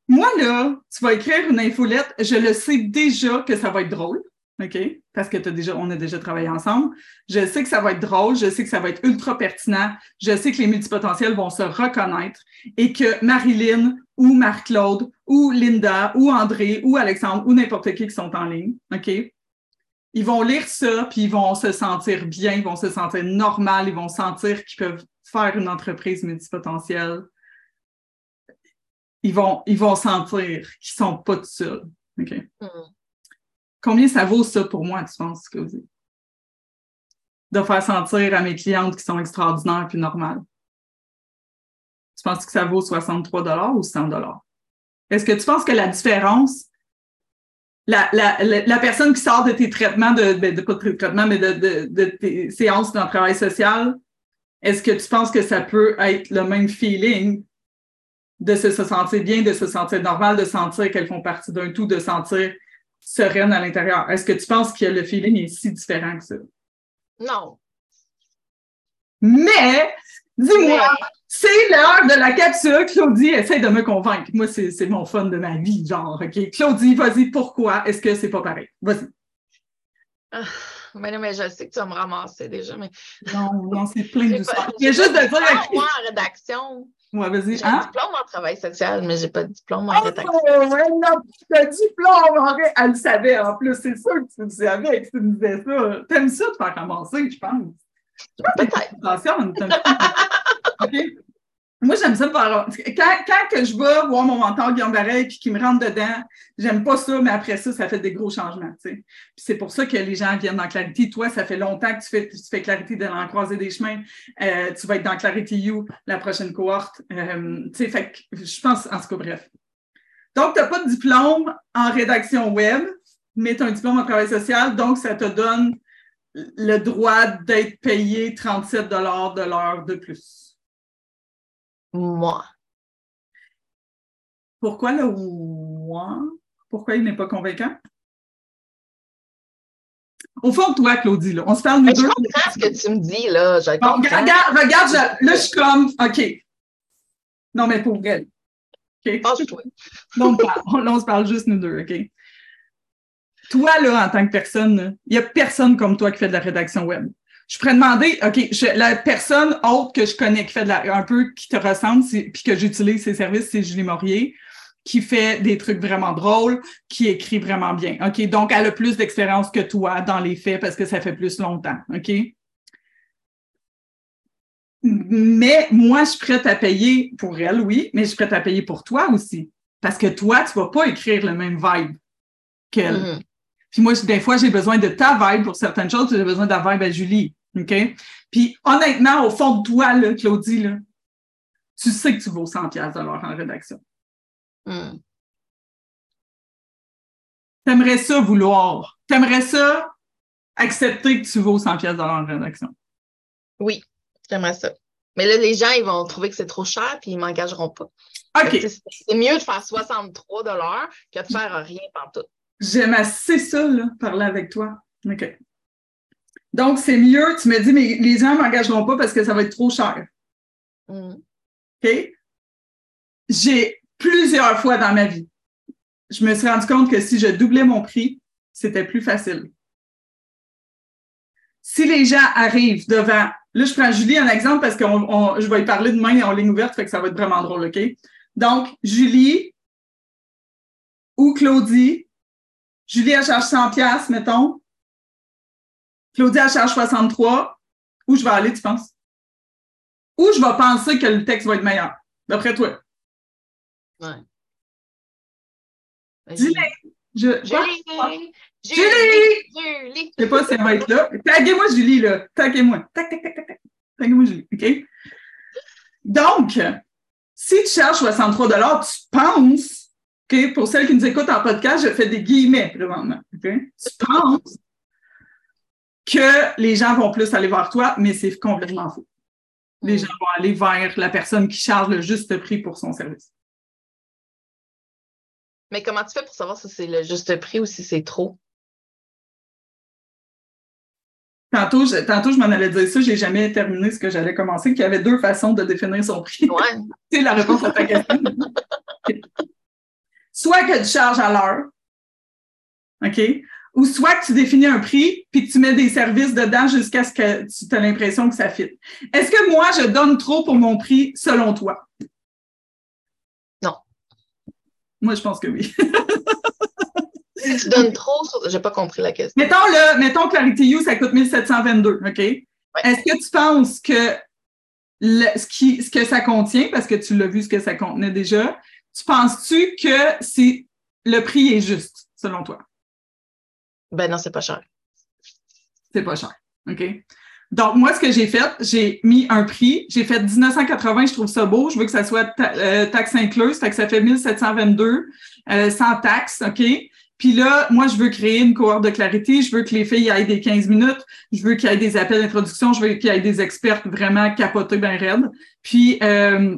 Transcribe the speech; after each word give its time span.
Moi, 0.06 0.28
là, 0.38 0.76
tu 0.94 1.02
vas 1.02 1.14
écrire 1.14 1.48
une 1.48 1.58
infolettre, 1.58 2.12
je 2.18 2.36
le 2.36 2.52
sais 2.52 2.76
déjà 2.76 3.38
que 3.38 3.56
ça 3.56 3.70
va 3.70 3.80
être 3.80 3.88
drôle, 3.88 4.22
OK? 4.62 4.78
Parce 5.12 5.28
que 5.28 5.36
t'as 5.36 5.50
déjà, 5.50 5.76
on 5.76 5.90
a 5.90 5.96
déjà 5.96 6.18
travaillé 6.18 6.48
ensemble. 6.48 6.94
Je 7.28 7.44
sais 7.46 7.62
que 7.62 7.68
ça 7.68 7.80
va 7.80 7.92
être 7.92 8.00
drôle, 8.00 8.36
je 8.36 8.48
sais 8.50 8.62
que 8.62 8.70
ça 8.70 8.80
va 8.80 8.90
être 8.90 9.04
ultra 9.04 9.36
pertinent, 9.36 9.92
je 10.22 10.36
sais 10.36 10.52
que 10.52 10.58
les 10.58 10.66
multipotentiels 10.66 11.34
vont 11.34 11.50
se 11.50 11.62
reconnaître 11.62 12.40
et 12.76 12.92
que 12.92 13.24
Marilyn 13.24 13.96
ou 14.16 14.32
Marc-Claude 14.34 15.10
ou 15.26 15.50
Linda 15.50 16.12
ou 16.14 16.30
André 16.30 16.80
ou 16.84 16.96
Alexandre 16.96 17.44
ou 17.46 17.52
n'importe 17.52 17.94
qui 17.94 18.06
qui 18.06 18.14
sont 18.14 18.34
en 18.34 18.44
ligne, 18.44 18.74
OK? 18.92 19.10
Ils 20.16 20.24
vont 20.24 20.42
lire 20.42 20.68
ça, 20.68 21.08
puis 21.10 21.22
ils 21.22 21.30
vont 21.30 21.56
se 21.56 21.72
sentir 21.72 22.26
bien, 22.26 22.52
ils 22.52 22.62
vont 22.62 22.76
se 22.76 22.88
sentir 22.88 23.24
normal, 23.24 23.88
ils 23.88 23.94
vont 23.94 24.08
sentir 24.08 24.64
qu'ils 24.64 24.86
peuvent 24.86 25.04
faire 25.24 25.56
une 25.56 25.68
entreprise 25.68 26.22
multipotentielle 26.22 27.24
ils 29.24 29.34
vont, 29.34 29.62
ils 29.66 29.78
vont 29.78 29.96
sentir 29.96 30.70
qu'ils 30.78 30.94
sont 30.94 31.16
pas 31.16 31.38
tout 31.38 31.44
seuls. 31.44 31.84
OK? 32.20 32.34
Hmm. 32.60 32.68
Combien 33.84 34.08
ça 34.08 34.24
vaut 34.24 34.42
ça 34.42 34.64
pour 34.64 34.82
moi, 34.82 35.04
tu 35.04 35.14
penses? 35.18 35.44
De 37.52 37.62
faire 37.62 37.82
sentir 37.82 38.34
à 38.34 38.40
mes 38.40 38.54
clientes 38.54 38.96
qui 38.96 39.04
sont 39.04 39.18
extraordinaires 39.18 39.86
puis 39.90 39.98
normales? 39.98 40.40
Tu 42.16 42.22
penses 42.22 42.46
que 42.46 42.52
ça 42.52 42.64
vaut 42.64 42.80
63 42.80 43.72
ou 43.72 43.82
100 43.82 44.08
Est-ce 45.10 45.26
que 45.26 45.32
tu 45.32 45.44
penses 45.44 45.64
que 45.64 45.72
la 45.72 45.88
différence, 45.88 46.64
la, 47.86 48.08
la, 48.14 48.42
la, 48.42 48.78
personne 48.78 49.12
qui 49.12 49.20
sort 49.20 49.44
de 49.44 49.52
tes 49.52 49.68
traitements, 49.68 50.14
de, 50.14 50.32
de 50.32 50.60
pas 50.62 50.74
de 50.76 50.92
traitements, 50.92 51.26
mais 51.26 51.36
de, 51.36 51.86
de, 51.86 52.04
tes 52.06 52.50
séances 52.50 52.90
dans 52.90 53.04
le 53.04 53.10
travail 53.10 53.34
social, 53.34 53.98
est-ce 54.62 54.82
que 54.82 54.92
tu 54.92 55.06
penses 55.06 55.30
que 55.30 55.42
ça 55.42 55.60
peut 55.60 55.94
être 55.98 56.30
le 56.30 56.44
même 56.44 56.70
feeling 56.70 57.44
de 58.40 58.54
se 58.54 58.70
sentir 58.70 59.22
bien, 59.22 59.42
de 59.42 59.52
se 59.52 59.66
sentir 59.66 60.00
normal, 60.02 60.38
de 60.38 60.46
sentir 60.46 60.90
qu'elles 60.90 61.06
font 61.06 61.20
partie 61.20 61.52
d'un 61.52 61.70
tout, 61.70 61.84
de 61.84 61.98
sentir 61.98 62.54
sereine 63.04 63.52
à 63.52 63.60
l'intérieur. 63.60 64.10
Est-ce 64.10 64.24
que 64.24 64.32
tu 64.32 64.46
penses 64.46 64.72
que 64.72 64.86
le 64.86 65.04
feeling 65.04 65.36
est 65.38 65.48
si 65.48 65.72
différent 65.72 66.18
que 66.18 66.24
ça? 66.24 66.34
Non. 67.20 67.58
Mais, 69.20 69.94
dis-moi, 70.36 70.80
Mais- 71.00 71.06
c'est 71.28 71.68
l'heure 71.70 72.04
de 72.04 72.18
la 72.18 72.32
capsule. 72.32 72.86
Claudie, 72.86 73.28
essaie 73.28 73.60
de 73.60 73.68
me 73.68 73.82
convaincre. 73.82 74.30
Moi, 74.34 74.48
c'est 74.48 74.70
c'est 74.70 74.86
mon 74.86 75.04
fun 75.04 75.26
de 75.26 75.36
ma 75.38 75.56
vie, 75.58 75.86
genre, 75.86 76.20
OK? 76.22 76.50
Claudie, 76.50 76.94
vas-y, 76.94 77.30
pourquoi 77.30 77.86
est-ce 77.86 78.00
que 78.00 78.14
c'est 78.14 78.30
pas 78.30 78.42
pareil? 78.42 78.68
Vas-y. 78.82 79.06
Ah, 80.32 80.42
mais 80.94 81.12
non, 81.12 81.20
mais 81.20 81.32
je 81.32 81.48
sais 81.48 81.68
que 81.68 81.72
tu 81.72 81.78
vas 81.78 81.86
me 81.86 81.92
ramasser 81.94 82.48
déjà, 82.48 82.76
mais. 82.76 82.90
Non, 83.32 83.52
non, 83.70 83.86
c'est 83.86 84.04
plein 84.04 84.28
de 84.30 84.44
pas- 84.44 84.54
ça. 84.54 84.68
Il 84.78 84.84
y 84.86 84.88
a 84.88 84.92
juste 84.92 85.12
de 85.12 85.28
dire 85.28 85.80
en 85.80 86.06
rédaction. 86.06 86.88
Ouais, 87.14 87.30
vas-y. 87.30 87.56
J'ai 87.58 87.64
un 87.64 87.74
Hein? 87.74 87.80
diplôme 87.84 88.10
en 88.20 88.26
travail 88.26 88.56
social, 88.56 89.02
mais 89.06 89.16
j'ai 89.16 89.28
pas 89.28 89.44
de 89.44 89.52
diplôme 89.52 89.88
en 89.88 89.92
Oh, 90.00 90.04
rédaction. 90.04 90.32
elle 90.46 90.62
a 90.62 91.62
le 91.62 91.70
diplôme, 91.70 92.38
en 92.38 92.52
vrai. 92.54 92.72
Elle 92.76 92.88
le 92.90 92.94
savait 92.96 93.38
en 93.38 93.56
plus. 93.56 93.74
C'est 93.76 93.96
sûr 93.96 94.14
que 94.14 94.34
tu 94.34 94.42
le 94.42 94.50
savais 94.50 95.02
que 95.02 95.10
tu 95.10 95.20
me 95.20 95.32
disais 95.34 95.62
ça. 95.64 96.00
T'aimes 96.08 96.28
ça 96.28 96.44
de 96.50 96.56
faire 96.56 96.74
ramasser, 96.74 97.30
je 97.30 97.38
pense. 97.38 97.72
Peut-être. 98.56 98.78
Attention, 99.02 99.54
ça. 99.56 99.66
OK? 100.84 100.94
Moi, 101.84 101.96
j'aime 101.96 102.14
ça. 102.14 102.28
Quand, 102.28 103.48
que 103.50 103.64
je 103.64 103.76
vais 103.76 104.06
voir 104.08 104.24
mon 104.24 104.38
mentor 104.38 104.72
Guillaume 104.72 104.92
Barret 104.92 105.24
puis 105.24 105.38
qu'il 105.38 105.52
me 105.52 105.60
rentre 105.60 105.84
dedans, 105.84 106.22
j'aime 106.56 106.82
pas 106.82 106.96
ça, 106.96 107.20
mais 107.20 107.30
après 107.30 107.58
ça, 107.58 107.72
ça 107.72 107.88
fait 107.88 107.98
des 107.98 108.12
gros 108.12 108.30
changements. 108.30 108.74
c'est 109.36 109.54
pour 109.56 109.70
ça 109.70 109.84
que 109.84 109.96
les 109.96 110.14
gens 110.14 110.36
viennent 110.38 110.56
dans 110.56 110.66
Clarity. 110.66 111.10
Toi, 111.10 111.28
ça 111.28 111.44
fait 111.44 111.58
longtemps 111.58 111.94
que 111.94 112.02
tu 112.02 112.08
fais, 112.08 112.28
tu 112.28 112.62
Clarity 112.62 112.96
dans 112.96 113.14
la 113.14 113.26
croisée 113.26 113.56
des 113.56 113.70
chemins. 113.70 114.00
Euh, 114.40 114.72
tu 114.72 114.86
vas 114.86 114.96
être 114.96 115.02
dans 115.02 115.16
Clarity 115.16 115.58
You, 115.58 115.86
la 116.06 116.18
prochaine 116.18 116.52
cohorte. 116.52 117.02
Euh, 117.12 117.68
je 117.78 118.60
pense, 118.60 118.86
en 118.86 119.00
tout 119.00 119.08
cas, 119.08 119.16
bref. 119.16 119.50
Donc, 120.34 120.54
tu 120.54 120.60
n'as 120.60 120.66
pas 120.66 120.82
de 120.82 120.88
diplôme 120.88 121.54
en 121.74 121.92
rédaction 121.92 122.52
web, 122.52 122.84
mais 123.36 123.56
tu 123.56 123.62
as 123.62 123.66
un 123.66 123.72
diplôme 123.72 123.98
en 123.98 124.04
travail 124.04 124.28
social, 124.28 124.74
donc 124.74 124.98
ça 124.98 125.14
te 125.14 125.24
donne 125.24 125.74
le 126.34 126.78
droit 126.78 127.26
d'être 127.26 127.78
payé 127.80 128.34
37 128.34 128.88
de 128.88 128.96
l'heure 128.96 129.84
de 129.84 129.94
plus. 129.94 130.43
Moi. 131.94 132.44
Pourquoi 134.60 134.92
le 134.92 135.10
moi? 135.10 136.18
Pourquoi 136.68 136.96
il 136.96 137.04
n'est 137.04 137.16
pas 137.16 137.28
convaincant? 137.28 137.76
Au 140.42 140.52
fond 140.52 140.70
de 140.72 140.74
toi, 140.74 140.96
Claudie, 140.96 141.32
là, 141.32 141.44
on 141.46 141.54
se 141.54 141.62
parle 141.62 141.80
nous 141.80 141.86
Mais 141.86 141.94
je 141.94 142.02
deux. 142.02 142.08
comprends 142.08 142.50
ce 142.50 142.58
que 142.58 142.68
tu 142.82 142.90
me 142.90 142.98
dis, 143.00 143.28
là. 143.30 143.60
Je 143.60 143.70
Bon, 143.78 143.92
comprends. 143.94 144.20
regarde, 144.20 144.58
regarde, 144.58 144.88
je- 144.88 145.24
là, 145.26 145.34
je 145.34 145.40
suis 145.40 145.50
comme, 145.52 145.86
OK. 146.00 146.44
Non, 147.54 147.66
mais 147.68 147.82
pour 147.82 148.00
vrai. 148.00 148.26
OK? 149.06 149.20
Là, 150.16 150.26
on, 150.26 150.36
on- 150.88 151.00
se 151.00 151.04
parle 151.04 151.26
juste 151.26 151.46
nous 151.46 151.58
deux, 151.58 151.80
OK? 151.82 152.10
Toi, 153.50 153.78
là, 153.80 154.06
en 154.06 154.10
tant 154.10 154.26
que 154.26 154.32
personne, 154.32 154.96
il 155.06 155.12
n'y 155.12 155.22
a 155.22 155.28
personne 155.28 155.76
comme 155.76 155.96
toi 155.96 156.10
qui 156.10 156.18
fait 156.18 156.28
de 156.28 156.32
la 156.32 156.40
rédaction 156.40 156.84
web. 156.84 157.12
Je 157.48 157.58
pourrais 157.58 157.74
demander, 157.74 158.18
OK, 158.22 158.48
la 158.74 158.96
personne 158.96 159.58
autre 159.62 159.92
que 159.92 160.06
je 160.06 160.16
connais 160.16 160.46
qui 160.46 160.52
fait 160.52 160.64
de 160.64 160.68
la, 160.68 160.96
un 160.96 161.02
peu, 161.02 161.32
qui 161.34 161.48
te 161.48 161.56
ressemble, 161.56 162.04
puis 162.06 162.42
que 162.42 162.56
j'utilise 162.56 163.04
ses 163.04 163.14
services, 163.14 163.50
c'est 163.50 163.62
Julie 163.62 163.82
Maurier, 163.82 164.34
qui 164.84 165.00
fait 165.00 165.40
des 165.40 165.58
trucs 165.58 165.80
vraiment 165.80 166.12
drôles, 166.12 166.62
qui 166.88 167.08
écrit 167.08 167.38
vraiment 167.38 167.74
bien. 167.74 167.96
OK? 168.06 168.20
Donc, 168.28 168.52
elle 168.52 168.66
a 168.66 168.72
plus 168.72 168.96
d'expérience 168.96 169.50
que 169.50 169.60
toi 169.60 170.00
dans 170.00 170.20
les 170.20 170.36
faits 170.36 170.60
parce 170.60 170.76
que 170.76 170.84
ça 170.84 171.00
fait 171.00 171.14
plus 171.14 171.38
longtemps. 171.38 171.78
OK? 171.92 172.10
Mais 174.82 175.66
moi, 175.70 176.04
je 176.04 176.10
suis 176.10 176.18
prête 176.18 176.46
à 176.46 176.54
payer 176.54 177.14
pour 177.16 177.38
elle, 177.38 177.60
oui, 177.62 177.90
mais 177.94 178.02
je 178.02 178.08
suis 178.08 178.16
prête 178.16 178.34
à 178.34 178.40
payer 178.40 178.60
pour 178.60 178.84
toi 178.84 179.08
aussi. 179.10 179.50
Parce 179.80 179.96
que 179.96 180.06
toi, 180.06 180.44
tu 180.44 180.58
vas 180.58 180.68
pas 180.68 180.86
écrire 180.86 181.24
le 181.24 181.32
même 181.32 181.56
vibe 181.56 181.96
qu'elle. 182.70 183.00
Mhm. 183.00 183.20
Puis 183.74 183.82
moi, 183.82 183.92
des 183.92 184.20
fois, 184.20 184.36
j'ai 184.36 184.50
besoin 184.50 184.78
de 184.78 184.86
ta 184.86 185.18
vibe 185.18 185.42
pour 185.42 185.56
certaines 185.56 185.90
choses, 185.90 186.08
j'ai 186.08 186.22
besoin 186.22 186.46
de 186.46 186.50
la 186.50 186.60
vibe 186.60 186.80
à 186.80 186.90
Julie. 186.92 187.34
OK? 187.58 187.74
Puis 188.30 188.56
honnêtement, 188.62 189.26
au 189.26 189.30
fond 189.30 189.58
de 189.58 189.68
toi, 189.68 189.94
là, 189.94 190.14
Claudie, 190.14 190.62
là, 190.62 190.76
tu 191.76 191.90
sais 191.90 192.16
que 192.16 192.22
tu 192.22 192.30
vaux 192.30 192.46
100 192.46 192.68
piastres 192.68 193.00
de 193.00 193.04
l'heure 193.04 193.24
en 193.24 193.34
rédaction. 193.34 193.80
Mhm. 194.66 195.00
T'aimerais 197.64 197.98
ça 197.98 198.20
vouloir. 198.20 198.96
T'aimerais 199.08 199.40
ça 199.40 199.92
accepter 200.54 201.20
que 201.20 201.26
tu 201.26 201.40
vaux 201.40 201.58
100 201.58 201.76
piastres 201.78 202.00
de 202.00 202.06
l'heure 202.06 202.22
en 202.22 202.26
rédaction. 202.26 202.68
Oui, 203.58 203.82
j'aimerais 204.30 204.54
ça. 204.54 204.72
Mais 205.16 205.26
là, 205.26 205.36
les 205.36 205.54
gens, 205.54 205.72
ils 205.76 205.84
vont 205.84 206.04
trouver 206.04 206.30
que 206.30 206.36
c'est 206.36 206.46
trop 206.46 206.64
cher 206.64 207.00
puis 207.02 207.10
ils 207.10 207.18
m'engageront 207.18 207.70
pas. 207.70 207.86
OK. 208.40 208.66
C'est 209.08 209.16
mieux 209.16 209.34
de 209.34 209.42
faire 209.42 209.64
63 209.64 210.44
que 211.10 211.20
de 211.20 211.26
faire 211.26 211.64
rien 211.66 211.80
pantoute. 211.92 212.28
J'aime 212.60 212.94
assez 212.94 213.38
ça, 213.38 213.66
là, 213.66 213.90
parler 213.98 214.24
avec 214.24 214.50
toi. 214.50 214.78
OK. 215.06 215.38
Donc, 216.52 216.78
c'est 216.78 216.96
mieux, 216.96 217.36
tu 217.40 217.48
me 217.48 217.58
dis, 217.60 217.72
mais 217.72 217.96
les 217.96 218.18
gens 218.18 218.34
ne 218.34 218.40
m'engageront 218.40 218.86
pas 218.86 218.96
parce 218.96 219.12
que 219.12 219.24
ça 219.24 219.34
va 219.34 219.42
être 219.42 219.50
trop 219.50 219.70
cher. 219.70 220.06
Mm. 220.88 221.14
OK? 221.82 222.10
J'ai 223.28 223.80
plusieurs 223.98 224.60
fois 224.60 224.78
dans 224.78 224.94
ma 224.94 225.06
vie, 225.06 225.28
je 226.10 226.24
me 226.24 226.34
suis 226.34 226.48
rendu 226.48 226.66
compte 226.66 226.90
que 226.90 227.00
si 227.00 227.18
je 227.18 227.28
doublais 227.28 227.64
mon 227.64 227.82
prix, 227.82 228.20
c'était 228.52 228.84
plus 228.84 229.00
facile. 229.00 229.50
Si 231.60 231.86
les 231.86 232.04
gens 232.04 232.24
arrivent 232.34 232.86
devant, 232.86 233.30
là, 233.54 233.64
je 233.64 233.72
prends 233.72 233.90
Julie 233.90 234.20
en 234.20 234.28
exemple 234.28 234.60
parce 234.60 234.76
que 234.76 234.84
je 234.84 235.48
vais 235.48 235.62
y 235.62 235.64
parler 235.64 235.92
demain 235.92 236.22
en 236.22 236.32
ligne 236.32 236.50
ouverte, 236.50 236.74
fait 236.74 236.84
que 236.84 236.90
ça 236.90 237.00
va 237.00 237.08
être 237.08 237.16
vraiment 237.16 237.42
drôle, 237.42 237.66
OK? 237.66 237.78
Donc, 238.36 238.68
Julie 238.82 239.54
ou 241.16 241.32
Claudie, 241.34 242.03
Julie, 242.86 243.12
elle 243.12 243.24
charge 243.24 243.44
100 243.44 243.70
pièces 243.70 244.08
mettons. 244.08 244.60
Claudie, 246.14 246.38
elle 246.38 246.50
charge 246.50 246.72
63. 246.72 247.60
Où 248.06 248.16
je 248.16 248.24
vais 248.24 248.30
aller, 248.30 248.52
tu 248.52 248.60
penses? 248.60 248.90
Où 250.18 250.30
je 250.32 250.40
vais 250.40 250.56
penser 250.56 250.98
que 250.98 251.06
le 251.06 251.24
texte 251.24 251.46
va 251.46 251.56
être 251.56 251.62
meilleur, 251.62 251.94
d'après 252.28 252.54
toi? 252.54 252.80
Ouais. 254.00 254.16
Julie! 256.30 256.54
Je... 257.14 257.44
Julie! 257.44 257.84
Julie! 257.84 258.32
Julie! 258.64 260.12
Je 260.16 260.24
sais 260.24 260.28
pas 260.28 260.44
si 260.44 260.54
elle 260.54 260.62
va 260.62 260.74
être 260.74 260.88
là. 260.88 261.10
Taguez-moi 261.24 261.68
Julie, 261.68 262.00
là. 262.00 262.26
Taguez-moi. 262.34 262.88
Tac, 262.92 263.10
tac, 263.10 263.22
tac, 263.22 263.34
tac, 263.34 263.46
tac. 263.46 263.60
Taguez-moi 263.98 264.24
Julie. 264.24 264.48
OK? 264.52 264.84
Donc, 266.04 266.60
si 267.34 267.62
tu 267.62 267.68
cherches 267.68 267.98
63 267.98 268.48
tu 268.84 268.98
penses, 269.10 269.83
Pour 270.54 270.68
celles 270.68 270.86
qui 270.86 270.94
nous 270.94 271.04
écoutent 271.04 271.28
en 271.28 271.42
podcast, 271.42 271.86
je 271.86 271.92
fais 271.92 272.08
des 272.08 272.22
guillemets 272.22 272.70
présentement. 272.74 273.20
OK? 273.34 273.42
Tu 273.42 274.06
penses 274.06 274.58
que 276.06 276.60
les 276.60 276.76
gens 276.76 276.94
vont 276.96 277.10
plus 277.12 277.32
aller 277.34 277.48
vers 277.48 277.68
toi, 277.68 277.94
mais 277.98 278.12
c'est 278.12 278.38
complètement 278.38 278.90
faux. 278.90 279.06
Les 279.82 279.98
gens 279.98 280.12
vont 280.20 280.26
aller 280.36 280.54
vers 280.54 280.98
la 280.98 281.10
personne 281.10 281.46
qui 281.48 281.58
charge 281.58 281.88
le 281.88 282.00
juste 282.00 282.36
prix 282.38 282.58
pour 282.58 282.78
son 282.78 282.92
service. 282.92 283.32
Mais 285.70 285.82
comment 285.82 286.04
tu 286.04 286.12
fais 286.18 286.24
pour 286.24 286.34
savoir 286.34 286.56
si 286.56 286.68
c'est 286.68 286.86
le 286.86 287.02
juste 287.02 287.38
prix 287.40 287.60
ou 287.60 287.66
si 287.66 287.82
c'est 287.84 288.02
trop? 288.02 288.38
Tantôt, 291.50 291.86
je, 291.86 292.04
tantôt, 292.04 292.32
je 292.32 292.38
m'en 292.38 292.46
allais 292.46 292.68
dire 292.68 292.88
ça, 292.88 293.00
j'ai 293.00 293.16
jamais 293.16 293.52
terminé 293.52 293.90
ce 293.90 293.98
que 293.98 294.10
j'allais 294.10 294.34
commencer, 294.34 294.70
qu'il 294.74 294.80
y 294.80 294.84
avait 294.84 295.02
deux 295.02 295.18
façons 295.18 295.52
de 295.52 295.62
définir 295.62 296.02
son 296.02 296.22
prix. 296.22 296.48
Ouais. 296.48 296.78
c'est 297.12 297.20
la 297.20 297.34
réponse 297.34 297.62
à 297.62 297.70
ta 297.70 297.84
question. 297.84 298.22
Soit 300.36 300.64
que 300.64 300.78
tu 300.78 300.88
charges 300.88 301.20
à 301.20 301.32
l'heure, 301.32 301.66
OK? 303.06 303.20
Ou 303.74 303.84
soit 303.86 304.16
que 304.16 304.26
tu 304.26 304.34
définis 304.34 304.66
un 304.66 304.80
prix, 304.80 305.26
puis 305.30 305.46
que 305.46 305.52
tu 305.52 305.60
mets 305.60 305.74
des 305.74 305.88
services 305.88 306.34
dedans 306.34 306.66
jusqu'à 306.66 307.04
ce 307.04 307.12
que 307.12 307.44
tu 307.44 307.74
aies 307.74 307.80
l'impression 307.80 308.28
que 308.28 308.34
ça 308.34 308.48
fit. 308.48 308.78
Est-ce 309.12 309.30
que 309.30 309.50
moi, 309.50 309.70
je 309.78 309.86
donne 309.86 310.18
trop 310.18 310.44
pour 310.44 310.56
mon 310.56 310.76
prix 310.76 311.12
selon 311.14 311.54
toi? 311.54 311.86
Non. 313.62 313.76
Moi, 315.00 315.14
je 315.14 315.22
pense 315.22 315.38
que 315.38 315.46
oui. 315.46 315.72
si 317.36 317.56
tu 317.56 317.68
donnes 317.68 317.92
trop, 317.92 318.26
j'ai 318.48 318.60
pas 318.60 318.72
compris 318.72 319.02
la 319.02 319.12
question. 319.12 319.40
Mettons, 319.40 319.66
le, 319.68 320.00
mettons 320.00 320.28
Clarity 320.28 320.66
You, 320.66 320.82
ça 320.82 320.96
coûte 320.96 321.12
1722, 321.12 322.00
OK? 322.04 322.18
Est-ce 322.18 323.02
que 323.04 323.22
tu 323.22 323.30
penses 323.30 323.78
que 323.78 324.16
ce, 325.00 325.46
qui, 325.46 325.80
ce 325.82 325.90
que 325.90 326.04
ça 326.04 326.20
contient, 326.20 326.68
parce 326.72 326.88
que 326.88 326.96
tu 326.96 327.16
l'as 327.16 327.28
vu 327.28 327.42
ce 327.42 327.48
que 327.48 327.60
ça 327.60 327.74
contenait 327.74 328.10
déjà, 328.10 328.58
tu 328.94 329.04
penses-tu 329.04 329.76
que 329.82 330.14
c'est 330.20 330.66
le 331.04 331.20
prix 331.20 331.54
est 331.54 331.60
juste, 331.60 332.08
selon 332.16 332.42
toi? 332.42 332.58
Ben 333.92 334.10
non, 334.10 334.18
c'est 334.18 334.30
pas 334.30 334.40
cher. 334.40 334.62
C'est 335.92 336.02
pas 336.02 336.16
cher. 336.16 336.32
OK? 336.68 336.82
Donc, 337.50 337.76
moi, 337.76 337.94
ce 337.94 338.00
que 338.00 338.10
j'ai 338.10 338.26
fait, 338.26 338.50
j'ai 338.60 339.00
mis 339.04 339.26
un 339.28 339.44
prix. 339.44 339.86
J'ai 339.88 340.04
fait 340.04 340.20
1980, 340.20 341.06
je 341.06 341.12
trouve 341.12 341.26
ça 341.26 341.46
beau. 341.46 341.70
Je 341.70 341.78
veux 341.78 341.84
que 341.84 341.90
ça 341.90 342.02
soit 342.02 342.34
euh, 342.40 342.86
taxe 342.86 343.14
incluse, 343.14 343.58
fait 343.58 343.70
que 343.70 343.76
ça 343.76 343.88
fait 343.88 344.00
1722 344.00 345.06
euh, 345.50 345.70
sans 345.70 346.00
taxe, 346.00 346.42
OK? 346.44 346.62
Puis 347.16 347.32
là, 347.32 347.68
moi, 347.70 347.86
je 347.86 347.94
veux 347.94 348.08
créer 348.08 348.40
une 348.40 348.54
cohorte 348.54 348.82
de 348.82 348.90
clarité. 348.90 349.40
Je 349.40 349.54
veux 349.54 349.62
que 349.62 349.72
les 349.72 349.84
filles 349.84 350.10
aillent 350.10 350.26
des 350.26 350.40
15 350.40 350.66
minutes. 350.68 351.06
Je 351.32 351.42
veux 351.44 351.54
qu'il 351.54 351.70
y 351.70 351.72
ait 351.72 351.76
des 351.76 351.96
appels 351.96 352.20
d'introduction. 352.20 352.72
Je 352.72 352.80
veux 352.80 352.94
qu'il 352.94 353.06
y 353.06 353.16
ait 353.16 353.20
des 353.20 353.40
expertes 353.40 353.86
vraiment 353.86 354.34
capotés 354.34 354.78
bien 354.78 354.96
raides. 354.96 355.30
Puis, 355.62 355.98
euh, 356.02 356.56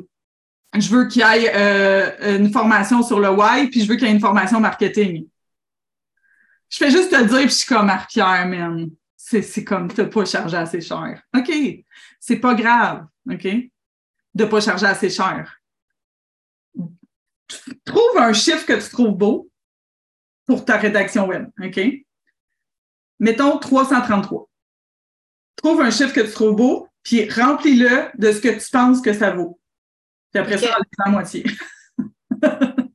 je 0.74 0.90
veux 0.90 1.06
qu'il 1.06 1.22
y 1.22 1.24
ait 1.24 1.52
euh, 1.54 2.38
une 2.38 2.52
formation 2.52 3.02
sur 3.02 3.20
le 3.20 3.30
why, 3.30 3.68
puis 3.68 3.82
je 3.82 3.88
veux 3.88 3.96
qu'il 3.96 4.06
y 4.06 4.10
ait 4.10 4.14
une 4.14 4.20
formation 4.20 4.60
marketing. 4.60 5.26
Je 6.68 6.76
fais 6.78 6.90
juste 6.90 7.10
te 7.10 7.22
dire, 7.22 7.38
puis 7.38 7.48
je 7.48 7.54
suis 7.54 7.68
comme 7.68 7.86
Marc-Pierre, 7.86 8.46
man. 8.46 8.90
C'est 9.16 9.64
comme, 9.64 9.88
t'as 9.88 10.04
pas 10.04 10.24
chargé 10.24 10.56
assez 10.56 10.80
cher. 10.80 11.20
OK. 11.36 11.50
C'est 12.20 12.36
pas 12.36 12.54
grave, 12.54 13.06
OK? 13.28 13.46
De 14.34 14.44
pas 14.44 14.60
charger 14.60 14.86
assez 14.86 15.10
cher. 15.10 15.60
Trouve 17.84 18.18
un 18.18 18.32
chiffre 18.32 18.66
que 18.66 18.74
tu 18.74 18.88
trouves 18.90 19.16
beau, 19.16 19.50
pour 20.46 20.64
ta 20.64 20.76
rédaction 20.76 21.26
web. 21.26 21.48
OK? 21.62 21.80
Mettons 23.18 23.58
333. 23.58 24.48
Trouve 25.56 25.80
un 25.80 25.90
chiffre 25.90 26.12
que 26.12 26.20
tu 26.20 26.32
trouves 26.32 26.54
beau, 26.54 26.88
puis 27.02 27.28
remplis-le 27.28 28.10
de 28.16 28.32
ce 28.32 28.40
que 28.40 28.48
tu 28.48 28.70
penses 28.70 29.00
que 29.00 29.12
ça 29.12 29.32
vaut. 29.32 29.58
Puis 30.32 30.42
après 30.42 30.58
ça, 30.58 30.66
enlève 30.66 30.84
la 31.04 31.10
moitié. 31.10 31.44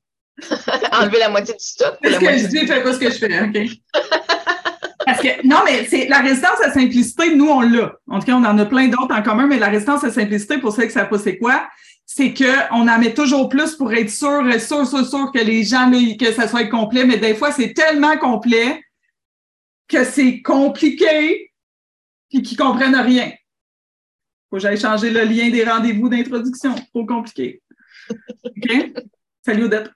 Enlever 0.92 1.20
la 1.20 1.30
moitié 1.30 1.54
du 1.54 1.64
stock. 1.64 1.98
C'est 2.04 2.14
ce 2.14 2.20
que 2.20 2.38
je 2.38 2.48
dis, 2.48 2.68
fais 2.68 2.84
pas 2.84 2.94
ce 2.94 3.00
que 3.00 3.10
je 3.10 3.18
fais, 3.18 3.42
OK? 3.42 3.58
Parce 5.06 5.20
que, 5.20 5.48
non, 5.48 5.58
mais 5.66 5.86
c'est 5.86 6.08
la 6.08 6.20
résistance 6.20 6.62
à 6.64 6.72
simplicité, 6.72 7.36
nous, 7.36 7.50
on 7.50 7.62
l'a. 7.62 7.94
En 8.08 8.20
tout 8.20 8.26
cas, 8.26 8.36
on 8.36 8.46
en 8.46 8.58
a 8.58 8.66
plein 8.66 8.88
d'autres 8.88 9.14
en 9.14 9.24
commun, 9.24 9.48
mais 9.48 9.58
la 9.58 9.68
résistance 9.68 10.04
à 10.04 10.12
simplicité, 10.12 10.58
pour 10.60 10.74
ceux 10.74 10.84
qui 10.84 10.90
ne 10.90 10.94
savent 10.94 11.10
pas 11.10 11.18
c'est 11.18 11.38
quoi, 11.38 11.68
c'est 12.06 12.34
qu'on 12.34 12.88
en 12.88 13.00
met 13.00 13.14
toujours 13.14 13.50
plus 13.50 13.76
pour 13.76 13.92
être 13.94 14.10
sûr, 14.10 14.44
sûr, 14.60 14.86
sûr, 14.86 15.06
sûr 15.06 15.32
que 15.34 15.40
les 15.40 15.64
gens, 15.64 15.92
que 16.20 16.32
ça 16.32 16.48
soit 16.48 16.66
complet, 16.66 17.06
mais 17.06 17.18
des 17.18 17.36
fois, 17.36 17.52
c'est 17.52 17.74
tellement 17.74 18.18
complet 18.18 18.84
que 19.88 20.04
c'est 20.04 20.42
compliqué 20.42 21.52
puis 22.30 22.42
qu'ils 22.42 22.58
comprennent 22.58 22.96
rien. 22.96 23.32
Faut 24.52 24.58
que 24.58 24.62
j'aille 24.62 24.80
changer 24.80 25.10
le 25.10 25.24
lien 25.24 25.50
des 25.50 25.64
rendez-vous 25.64 26.10
d'introduction. 26.10 26.76
Trop 26.94 27.06
compliqué. 27.06 27.64
OK? 28.46 28.92
Salut 29.44 29.64
Odette. 29.64 29.90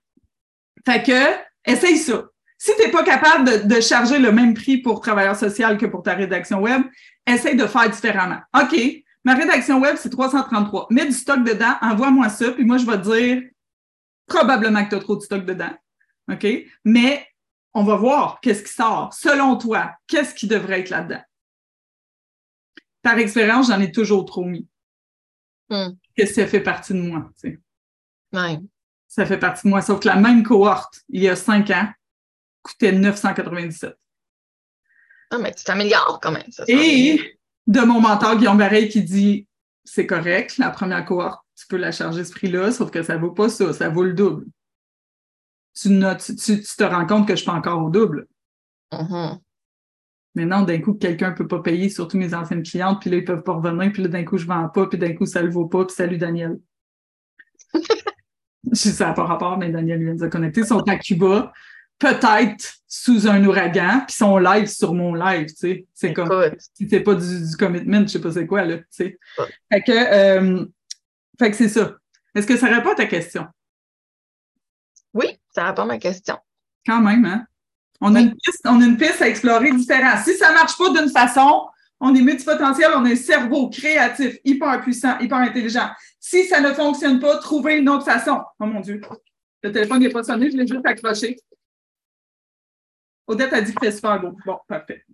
Fait 0.85 1.03
que, 1.03 1.69
essaye 1.69 1.97
ça. 1.97 2.25
Si 2.57 2.71
tu 2.75 2.81
n'es 2.83 2.91
pas 2.91 3.03
capable 3.03 3.67
de, 3.67 3.81
charger 3.81 4.17
le 4.17 4.31
même 4.31 4.53
prix 4.53 4.77
pour 4.77 5.01
travailleur 5.01 5.35
social 5.35 5.77
que 5.77 5.85
pour 5.85 6.03
ta 6.03 6.15
rédaction 6.15 6.61
web, 6.61 6.83
essaye 7.27 7.57
de 7.57 7.67
faire 7.67 7.89
différemment. 7.89 8.39
OK, 8.57 9.03
Ma 9.25 9.33
rédaction 9.33 9.81
web, 9.81 9.95
c'est 9.99 10.11
333. 10.11 10.87
Mets 10.91 11.07
du 11.07 11.11
stock 11.11 11.43
dedans, 11.43 11.73
envoie-moi 11.81 12.29
ça, 12.29 12.51
puis 12.51 12.63
moi, 12.63 12.77
je 12.77 12.85
vais 12.85 12.97
te 12.97 13.17
dire 13.17 13.41
probablement 14.27 14.85
que 14.85 14.89
tu 14.89 14.95
as 14.95 14.99
trop 14.99 15.15
de 15.15 15.21
stock 15.21 15.43
dedans. 15.43 15.71
OK? 16.31 16.45
Mais 16.85 17.27
on 17.73 17.83
va 17.83 17.95
voir 17.95 18.39
qu'est-ce 18.39 18.61
qui 18.61 18.71
sort. 18.71 19.11
Selon 19.13 19.57
toi, 19.57 19.91
qu'est-ce 20.07 20.35
qui 20.35 20.47
devrait 20.47 20.81
être 20.81 20.91
là-dedans? 20.91 21.21
Par 23.05 23.19
expérience, 23.19 23.67
j'en 23.67 23.79
ai 23.79 23.91
toujours 23.91 24.25
trop 24.25 24.43
mis. 24.43 24.67
Hmm. 25.69 25.89
Que 26.17 26.25
ça 26.25 26.47
fait 26.47 26.59
partie 26.59 26.93
de 26.93 27.01
moi. 27.01 27.29
Tu 27.39 27.51
sais. 28.33 28.59
Ça 29.07 29.27
fait 29.27 29.37
partie 29.37 29.67
de 29.67 29.69
moi. 29.69 29.83
Sauf 29.83 29.99
que 29.99 30.07
la 30.07 30.15
même 30.15 30.41
cohorte, 30.41 31.01
il 31.09 31.21
y 31.21 31.29
a 31.29 31.35
cinq 31.35 31.69
ans, 31.69 31.87
coûtait 32.63 32.93
997. 32.93 33.95
Ah, 35.29 35.37
mais 35.37 35.53
tu 35.53 35.63
t'améliores 35.63 36.19
quand 36.19 36.31
même. 36.31 36.51
Ça, 36.51 36.63
Et 36.67 37.37
de 37.67 37.81
mon 37.81 38.01
mentor 38.01 38.37
Guillaume 38.37 38.57
Barret 38.57 38.87
qui 38.87 39.03
dit 39.03 39.47
c'est 39.83 40.07
correct, 40.07 40.57
la 40.57 40.71
première 40.71 41.05
cohorte, 41.05 41.45
tu 41.55 41.67
peux 41.67 41.77
la 41.77 41.91
charger 41.91 42.25
ce 42.25 42.31
prix-là, 42.31 42.71
sauf 42.71 42.89
que 42.89 43.03
ça 43.03 43.17
ne 43.17 43.19
vaut 43.19 43.33
pas 43.33 43.49
ça, 43.49 43.71
ça 43.71 43.87
vaut 43.87 44.03
le 44.03 44.13
double. 44.13 44.47
Tu, 45.79 45.89
notes, 45.89 46.31
tu, 46.43 46.63
te 46.63 46.83
rends 46.83 47.05
compte 47.05 47.27
que 47.27 47.35
je 47.35 47.41
ne 47.41 47.43
suis 47.43 47.45
pas 47.45 47.53
encore 47.53 47.83
au 47.83 47.91
double. 47.91 48.27
Mm-hmm. 48.91 49.39
Non, 50.35 50.63
d'un 50.63 50.79
coup, 50.79 50.93
quelqu'un 50.93 51.31
ne 51.31 51.35
peut 51.35 51.47
pas 51.47 51.61
payer, 51.61 51.89
surtout 51.89 52.17
mes 52.17 52.33
anciennes 52.33 52.63
clientes, 52.63 52.99
puis 52.99 53.09
là, 53.09 53.17
ils 53.17 53.21
ne 53.21 53.25
peuvent 53.25 53.43
pas 53.43 53.53
revenir, 53.53 53.91
puis 53.91 54.03
là, 54.03 54.09
d'un 54.09 54.23
coup, 54.23 54.37
je 54.37 54.43
ne 54.43 54.49
vends 54.49 54.67
pas, 54.67 54.87
puis 54.87 54.97
d'un 54.97 55.13
coup, 55.13 55.25
ça 55.25 55.41
ne 55.41 55.47
le 55.47 55.53
vaut 55.53 55.67
pas, 55.67 55.85
puis 55.85 55.95
salut 55.95 56.17
Daniel. 56.17 56.59
je 57.73 57.79
sais, 58.73 58.89
ça 58.91 59.07
n'a 59.07 59.13
pas 59.13 59.25
rapport, 59.25 59.57
mais 59.57 59.69
Daniel 59.69 60.03
vient 60.03 60.15
de 60.15 60.19
se 60.19 60.25
connecter. 60.25 60.61
Ils 60.61 60.67
sont 60.67 60.83
à 60.89 60.97
Cuba 60.97 61.53
peut-être 61.97 62.75
sous 62.87 63.27
un 63.27 63.43
ouragan, 63.45 64.01
puis 64.05 64.15
son 64.15 64.37
live 64.37 64.67
sur 64.67 64.93
mon 64.93 65.13
live, 65.13 65.47
tu 65.47 65.55
sais. 65.55 65.85
C'est 65.93 66.13
comme, 66.13 66.29
si 66.73 66.89
c'est 66.89 66.99
pas 66.99 67.15
du, 67.15 67.57
commitment, 67.57 68.01
je 68.01 68.07
sais 68.07 68.21
pas 68.21 68.31
c'est 68.31 68.47
quoi, 68.47 68.65
là, 68.65 68.77
tu 68.77 68.85
sais. 68.89 69.19
Fait 69.71 69.81
que, 69.81 69.91
euh, 69.91 70.65
fait 71.39 71.51
que 71.51 71.57
c'est 71.57 71.69
ça. 71.69 71.95
Est-ce 72.33 72.47
que 72.47 72.57
ça 72.57 72.67
répond 72.67 72.91
à 72.91 72.95
ta 72.95 73.05
question? 73.05 73.45
Oui, 75.13 75.39
ça 75.49 75.67
répond 75.67 75.83
à 75.83 75.85
ma 75.85 75.97
question. 75.97 76.37
Quand 76.85 77.01
même, 77.01 77.25
hein? 77.25 77.45
On, 78.01 78.13
a 78.15 78.19
une 78.19 78.35
piste, 78.35 78.61
on 78.65 78.81
a 78.81 78.85
une 78.85 78.97
piste 78.97 79.21
à 79.21 79.27
explorer 79.27 79.71
différente. 79.71 80.19
Si 80.23 80.35
ça 80.35 80.51
marche 80.51 80.77
pas 80.77 80.89
d'une 80.89 81.09
façon, 81.09 81.67
on 81.99 82.13
est 82.13 82.21
multipotentiel, 82.21 82.91
on 82.95 83.05
a 83.05 83.09
un 83.09 83.15
cerveau 83.15 83.69
créatif, 83.69 84.37
hyper 84.43 84.81
puissant, 84.81 85.17
hyper 85.19 85.37
intelligent. 85.37 85.89
Si 86.19 86.45
ça 86.45 86.59
ne 86.59 86.73
fonctionne 86.73 87.19
pas, 87.19 87.37
trouvez 87.37 87.77
une 87.77 87.89
autre 87.89 88.05
façon. 88.05 88.41
Oh 88.59 88.65
mon 88.65 88.81
Dieu. 88.81 89.01
Le 89.63 89.71
téléphone 89.71 89.99
n'est 89.99 90.09
pas 90.09 90.23
sonné, 90.23 90.51
je 90.51 90.57
l'ai 90.57 90.67
juste 90.67 90.85
accroché. 90.85 91.37
Odette 93.27 93.53
a 93.53 93.61
dit 93.61 93.73
que 93.73 93.89
super 93.89 94.19
beau. 94.19 94.37
Bon, 94.45 94.59
parfait. 94.67 95.05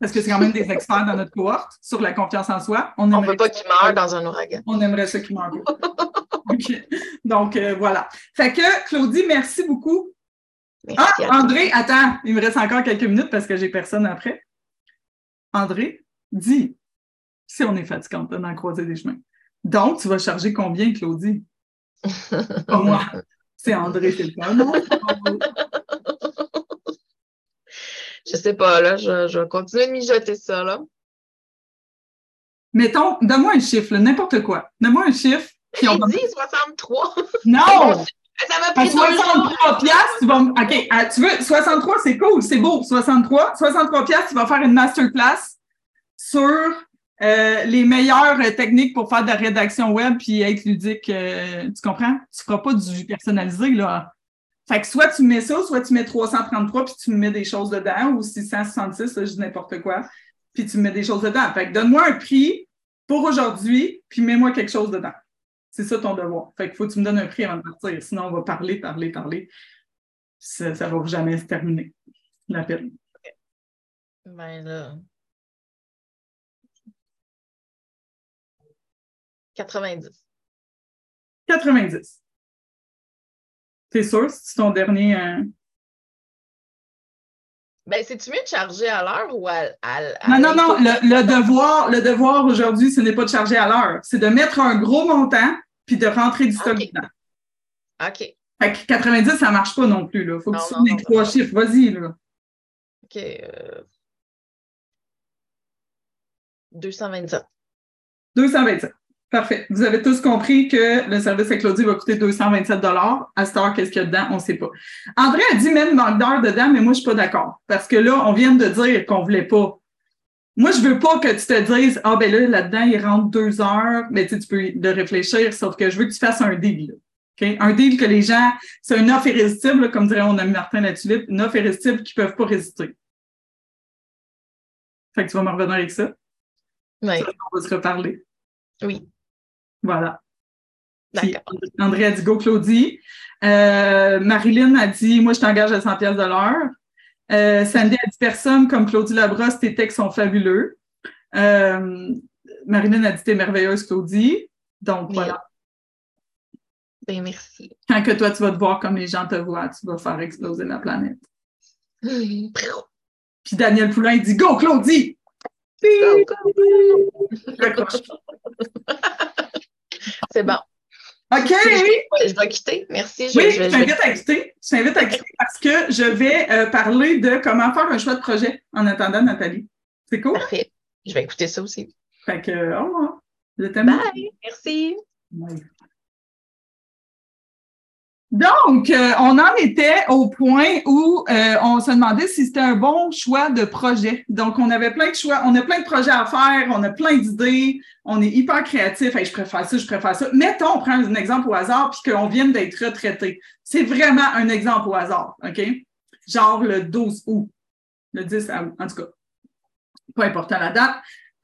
Parce 0.00 0.12
que 0.12 0.20
c'est 0.20 0.30
quand 0.30 0.38
même 0.38 0.52
des 0.52 0.70
experts 0.70 1.06
dans 1.06 1.16
notre 1.16 1.30
cohorte 1.30 1.72
sur 1.80 2.00
la 2.00 2.12
confiance 2.12 2.50
en 2.50 2.60
soi. 2.60 2.92
On 2.98 3.06
ne 3.06 3.26
veut 3.26 3.36
pas 3.36 3.48
qu'ils 3.48 3.66
meurent 3.66 3.94
dans 3.94 4.14
un 4.14 4.26
ouragan. 4.26 4.60
On 4.66 4.80
aimerait 4.80 5.06
ça 5.06 5.20
qu'ils 5.20 5.34
meurent. 5.34 5.50
Donc, 7.24 7.56
euh, 7.56 7.74
voilà. 7.74 8.08
Fait 8.34 8.52
que, 8.52 8.86
Claudie, 8.86 9.24
merci 9.26 9.66
beaucoup. 9.66 10.13
Ah, 10.96 11.12
André, 11.30 11.70
attends, 11.72 12.18
il 12.24 12.34
me 12.34 12.40
reste 12.40 12.56
encore 12.56 12.82
quelques 12.82 13.04
minutes 13.04 13.30
parce 13.30 13.46
que 13.46 13.56
j'ai 13.56 13.68
personne 13.68 14.06
après. 14.06 14.42
André, 15.52 16.04
dis 16.32 16.76
si 17.46 17.62
on 17.62 17.76
est 17.76 17.84
fatigante 17.84 18.32
dans 18.32 18.54
croiser 18.54 18.84
des 18.84 18.96
chemins. 18.96 19.18
Donc, 19.62 20.00
tu 20.00 20.08
vas 20.08 20.18
charger 20.18 20.52
combien, 20.52 20.92
Claudie? 20.92 21.44
Pas 22.66 22.82
moi. 22.82 23.00
C'est 23.56 23.74
André, 23.74 24.12
c'est 24.12 24.24
le 24.24 24.32
cas, 24.32 24.52
non? 24.52 24.72
je 28.26 28.36
sais 28.36 28.54
pas, 28.54 28.80
là, 28.80 28.96
je, 28.96 29.38
vais 29.38 29.48
continuer 29.48 29.86
de 29.86 29.92
mijoter 29.92 30.34
ça, 30.34 30.64
là. 30.64 30.80
Mettons, 32.72 33.18
donne-moi 33.22 33.52
un 33.54 33.60
chiffre, 33.60 33.96
n'importe 33.96 34.42
quoi. 34.42 34.68
Donne-moi 34.80 35.04
un 35.06 35.12
chiffre. 35.12 35.48
J'ai 35.80 35.86
dit 35.86 36.18
63. 36.32 37.14
Non! 37.46 38.04
Ça 38.48 38.60
m'a 38.60 38.72
pris 38.72 38.90
63 38.90 39.78
piastres, 39.78 40.18
tu 40.20 40.26
vas... 40.26 40.40
OK, 40.40 40.86
ah, 40.90 41.06
tu 41.06 41.20
veux, 41.20 41.42
63, 41.42 41.96
c'est 42.02 42.18
cool, 42.18 42.42
c'est 42.42 42.58
beau, 42.58 42.82
63. 42.82 43.54
63 43.56 44.04
piastres, 44.04 44.28
tu 44.28 44.34
vas 44.34 44.46
faire 44.46 44.62
une 44.62 44.72
masterclass 44.72 45.58
sur 46.16 46.50
euh, 47.22 47.64
les 47.64 47.84
meilleures 47.84 48.38
techniques 48.56 48.94
pour 48.94 49.08
faire 49.08 49.22
de 49.22 49.28
la 49.28 49.36
rédaction 49.36 49.92
web 49.92 50.18
puis 50.18 50.42
être 50.42 50.64
ludique. 50.64 51.08
Euh, 51.08 51.64
tu 51.64 51.80
comprends? 51.82 52.18
Tu 52.36 52.44
feras 52.44 52.58
pas 52.58 52.74
du 52.74 53.04
personnalisé, 53.04 53.70
là. 53.70 54.12
Fait 54.66 54.80
que 54.80 54.86
soit 54.86 55.08
tu 55.08 55.22
mets 55.22 55.42
ça, 55.42 55.62
soit 55.62 55.82
tu 55.82 55.92
mets 55.92 56.04
333 56.04 56.84
puis 56.86 56.94
tu 56.98 57.10
me 57.10 57.16
mets 57.16 57.30
des 57.30 57.44
choses 57.44 57.70
dedans, 57.70 58.12
ou 58.16 58.22
666, 58.22 59.16
là, 59.16 59.24
je 59.24 59.32
dis 59.32 59.40
n'importe 59.40 59.80
quoi, 59.82 60.08
puis 60.54 60.64
tu 60.64 60.78
me 60.78 60.84
mets 60.84 60.90
des 60.90 61.04
choses 61.04 61.22
dedans. 61.22 61.52
Fait 61.52 61.68
que 61.68 61.72
donne-moi 61.72 62.08
un 62.08 62.12
prix 62.12 62.66
pour 63.06 63.24
aujourd'hui, 63.24 64.02
puis 64.08 64.22
mets-moi 64.22 64.52
quelque 64.52 64.70
chose 64.70 64.90
dedans. 64.90 65.12
C'est 65.74 65.82
ça 65.82 65.98
ton 65.98 66.14
devoir. 66.14 66.52
Fait 66.56 66.68
qu'il 66.68 66.76
faut 66.76 66.86
que 66.86 66.92
tu 66.92 67.00
me 67.00 67.04
donnes 67.04 67.18
un 67.18 67.26
prix 67.26 67.42
avant 67.42 67.56
de 67.56 67.62
partir. 67.62 68.00
Sinon, 68.00 68.26
on 68.26 68.30
va 68.30 68.42
parler, 68.42 68.78
parler, 68.78 69.10
parler. 69.10 69.50
Ça 70.38 70.70
ne 70.70 70.72
va 70.72 71.04
jamais 71.04 71.36
se 71.36 71.46
terminer, 71.46 71.92
l'appel. 72.46 72.92
Ben 74.24 74.62
là. 74.62 74.96
90. 79.56 80.24
90. 81.48 82.22
T'es 83.90 84.04
sûr? 84.04 84.30
C'est 84.30 84.54
ton 84.54 84.70
dernier. 84.70 85.16
Euh... 85.16 85.42
Ben, 87.86 88.02
c'est-tu 88.02 88.30
mieux 88.30 88.40
de 88.42 88.48
charger 88.48 88.88
à 88.88 89.02
l'heure 89.02 89.36
ou 89.36 89.46
à, 89.46 89.64
Non, 90.28 90.38
non, 90.38 90.54
non. 90.54 90.76
Le, 90.78 91.22
devoir, 91.22 91.90
le 91.90 92.00
devoir 92.00 92.46
aujourd'hui, 92.46 92.90
ce 92.90 93.02
n'est 93.02 93.12
pas 93.12 93.24
de 93.24 93.28
charger 93.28 93.56
à 93.56 93.68
l'heure. 93.68 94.00
C'est 94.02 94.18
de 94.18 94.28
mettre 94.28 94.58
un 94.58 94.76
gros 94.76 95.06
montant 95.06 95.54
puis 95.84 95.98
de 95.98 96.06
rentrer 96.06 96.46
du 96.46 96.52
stock 96.52 96.78
dedans. 96.78 97.08
OK. 98.06 98.34
Fait 98.62 98.72
que 98.72 98.86
90, 98.86 99.30
ça 99.36 99.48
ne 99.48 99.52
marche 99.52 99.76
pas 99.76 99.86
non 99.86 100.06
plus. 100.06 100.22
Il 100.22 100.40
faut 100.40 100.52
que 100.52 100.58
tu 100.58 100.74
soulignes 100.74 100.96
les 100.96 101.04
trois 101.04 101.24
chiffres. 101.24 101.54
Vas-y. 101.54 101.90
Là. 101.90 102.14
OK. 103.04 103.18
227. 106.72 107.44
227. 108.34 108.92
Parfait. 109.34 109.66
Vous 109.68 109.82
avez 109.82 110.00
tous 110.00 110.20
compris 110.20 110.68
que 110.68 111.10
le 111.10 111.18
service 111.18 111.50
à 111.50 111.56
Claudie 111.56 111.82
va 111.82 111.96
coûter 111.96 112.14
227 112.14 112.84
À 113.34 113.44
cette 113.44 113.56
heure, 113.56 113.74
qu'est-ce 113.74 113.90
qu'il 113.90 114.00
y 114.00 114.04
a 114.04 114.06
dedans? 114.06 114.28
On 114.30 114.34
ne 114.34 114.38
sait 114.38 114.54
pas. 114.54 114.70
André 115.16 115.42
a 115.50 115.56
dit 115.56 115.70
même 115.70 115.96
manque 115.96 116.20
d'heures 116.20 116.40
dedans, 116.40 116.70
mais 116.70 116.80
moi, 116.80 116.92
je 116.92 117.00
ne 117.00 117.02
suis 117.02 117.04
pas 117.04 117.14
d'accord. 117.14 117.60
Parce 117.66 117.88
que 117.88 117.96
là, 117.96 118.28
on 118.28 118.32
vient 118.32 118.54
de 118.54 118.68
dire 118.68 119.04
qu'on 119.06 119.18
ne 119.18 119.24
voulait 119.24 119.48
pas. 119.48 119.76
Moi, 120.56 120.70
je 120.70 120.78
ne 120.82 120.90
veux 120.90 121.00
pas 121.00 121.18
que 121.18 121.30
tu 121.30 121.46
te 121.46 121.74
dises, 121.74 122.00
ah, 122.04 122.14
ben 122.14 122.30
là, 122.30 122.46
là-dedans, 122.46 122.82
il 122.82 123.04
rentre 123.04 123.28
deux 123.30 123.60
heures. 123.60 124.04
Mais 124.12 124.24
tu, 124.28 124.38
peux 124.38 124.70
le 124.72 124.90
réfléchir, 124.92 125.52
sauf 125.52 125.74
que 125.74 125.90
je 125.90 125.98
veux 125.98 126.04
que 126.04 126.12
tu 126.12 126.20
fasses 126.20 126.40
un 126.40 126.54
deal. 126.54 126.94
Un 127.40 127.72
deal 127.72 127.98
que 127.98 128.04
les 128.04 128.22
gens, 128.22 128.52
c'est 128.82 129.00
une 129.00 129.10
offre 129.10 129.26
irrésistible, 129.26 129.90
comme 129.90 130.06
dirait 130.06 130.22
on 130.22 130.38
a 130.38 130.44
Martin 130.44 130.82
Latulippe, 130.82 131.24
une 131.26 131.40
offre 131.40 131.56
irrésistible 131.56 132.04
qui 132.04 132.14
ne 132.16 132.24
peuvent 132.24 132.36
pas 132.36 132.46
résister. 132.46 132.96
Fait 135.12 135.26
que 135.26 135.30
tu 135.32 135.36
vas 135.36 135.42
me 135.42 135.50
revenir 135.50 135.74
avec 135.74 135.90
ça? 135.90 136.12
Oui. 137.02 137.16
on 137.52 137.58
va 137.58 137.68
se 137.68 137.74
reparler. 137.74 138.24
Oui. 138.82 139.04
Voilà. 139.84 140.20
André 141.78 142.06
a 142.06 142.10
dit 142.10 142.22
Go 142.22 142.38
Claudie. 142.38 142.98
Euh, 143.44 144.18
Marilyn 144.18 144.74
a 144.76 144.88
dit 144.88 145.20
Moi, 145.20 145.34
je 145.34 145.40
t'engage 145.40 145.70
à 145.70 145.80
100 145.80 145.96
pièces 145.98 146.16
de 146.16 146.22
l'heure. 146.22 146.70
Euh, 147.30 147.64
Sandy 147.64 147.94
a 147.94 148.10
dit 148.10 148.18
Personne 148.18 148.66
comme 148.66 148.86
Claudie 148.86 149.14
Labrosse, 149.14 149.60
tes 149.60 149.74
textes 149.74 149.98
sont 149.98 150.10
fabuleux. 150.10 150.78
Euh, 151.36 152.12
Marilyn 152.66 153.04
a 153.04 153.12
dit 153.12 153.22
T'es 153.22 153.34
merveilleuse, 153.34 153.86
Claudie. 153.86 154.50
Donc, 154.80 155.12
voilà. 155.12 155.44
Ben, 157.06 157.22
merci. 157.22 157.70
Quand 157.86 158.02
que 158.02 158.12
toi, 158.12 158.30
tu 158.30 158.42
vas 158.42 158.50
te 158.50 158.58
voir 158.58 158.80
comme 158.80 158.96
les 158.96 159.06
gens 159.06 159.26
te 159.26 159.34
voient, 159.34 159.68
tu 159.68 159.86
vas 159.86 159.98
faire 159.98 160.18
exploser 160.20 160.64
la 160.64 160.78
planète. 160.78 161.18
Puis 162.02 163.56
Daniel 163.56 163.90
Poulain, 163.90 164.14
il 164.14 164.22
dit 164.22 164.36
Go, 164.36 164.56
Claudie! 164.56 165.18
Go, 165.82 166.24
Claudie! 166.24 167.10
C'est 170.34 170.42
bon. 170.42 170.58
OK. 171.32 171.48
Je 171.48 172.34
vais 172.34 172.48
quitter. 172.48 172.86
Merci. 172.90 173.28
Je, 173.28 173.38
oui, 173.38 173.52
je, 173.52 173.70
t'invite 173.70 174.00
à 174.02 174.12
quitter. 174.12 174.54
Je 174.60 174.68
t'invite 174.68 174.96
à 174.96 175.04
quitter 175.04 175.32
parce 175.38 175.58
que 175.58 175.92
je 175.92 176.02
vais 176.02 176.50
euh, 176.50 176.66
parler 176.66 177.18
de 177.18 177.36
comment 177.36 177.72
faire 177.72 177.86
un 177.86 177.98
choix 177.98 178.16
de 178.16 178.20
projet 178.20 178.64
en 178.72 178.84
attendant 178.88 179.22
Nathalie. 179.22 179.68
C'est 180.10 180.20
cool? 180.20 180.32
Parfait. 180.32 180.72
Je 181.06 181.14
vais 181.14 181.22
écouter 181.22 181.46
ça 181.46 181.62
aussi. 181.62 181.94
Fait 182.26 182.40
que, 182.40 182.50
au 182.50 182.84
revoir. 182.84 183.20
Bye. 183.58 184.30
Merci. 184.42 184.96
Donc, 188.34 188.90
euh, 188.90 189.12
on 189.20 189.38
en 189.38 189.54
était 189.58 190.04
au 190.08 190.28
point 190.28 190.80
où 190.86 191.24
euh, 191.30 191.54
on 191.62 191.78
se 191.78 191.92
demandait 191.92 192.26
si 192.26 192.46
c'était 192.46 192.58
un 192.58 192.74
bon 192.74 193.12
choix 193.12 193.48
de 193.48 193.64
projet. 193.64 194.24
Donc, 194.28 194.58
on 194.58 194.70
avait 194.70 194.92
plein 194.92 195.10
de 195.10 195.14
choix, 195.14 195.42
on 195.44 195.54
a 195.54 195.62
plein 195.62 195.78
de 195.78 195.84
projets 195.84 196.10
à 196.10 196.26
faire, 196.26 196.66
on 196.70 196.82
a 196.82 196.90
plein 196.90 197.16
d'idées, 197.16 197.80
on 198.04 198.20
est 198.20 198.28
hyper 198.28 198.64
créatif. 198.64 199.16
je 199.16 199.30
préfère 199.30 199.64
ça, 199.64 199.78
je 199.78 199.86
préfère 199.86 200.16
ça. 200.16 200.30
Mettons, 200.32 200.66
on 200.74 200.78
prend 200.80 200.94
un 200.94 201.14
exemple 201.14 201.48
au 201.48 201.54
hasard 201.54 201.90
puis 201.90 202.10
qu'on 202.10 202.26
vienne 202.26 202.50
d'être 202.50 202.74
retraité. 202.84 203.40
C'est 203.62 203.84
vraiment 203.84 204.26
un 204.34 204.48
exemple 204.48 204.88
au 204.88 204.94
hasard, 204.94 205.36
OK? 205.40 205.62
Genre 206.26 206.64
le 206.64 206.82
12 206.82 207.22
août, 207.28 207.48
le 208.14 208.24
10 208.24 208.50
août, 208.50 208.74
en 208.80 208.86
tout 208.88 208.96
cas. 208.96 209.08
Pas 210.16 210.24
important 210.24 210.58
la 210.58 210.72
date. 210.72 210.96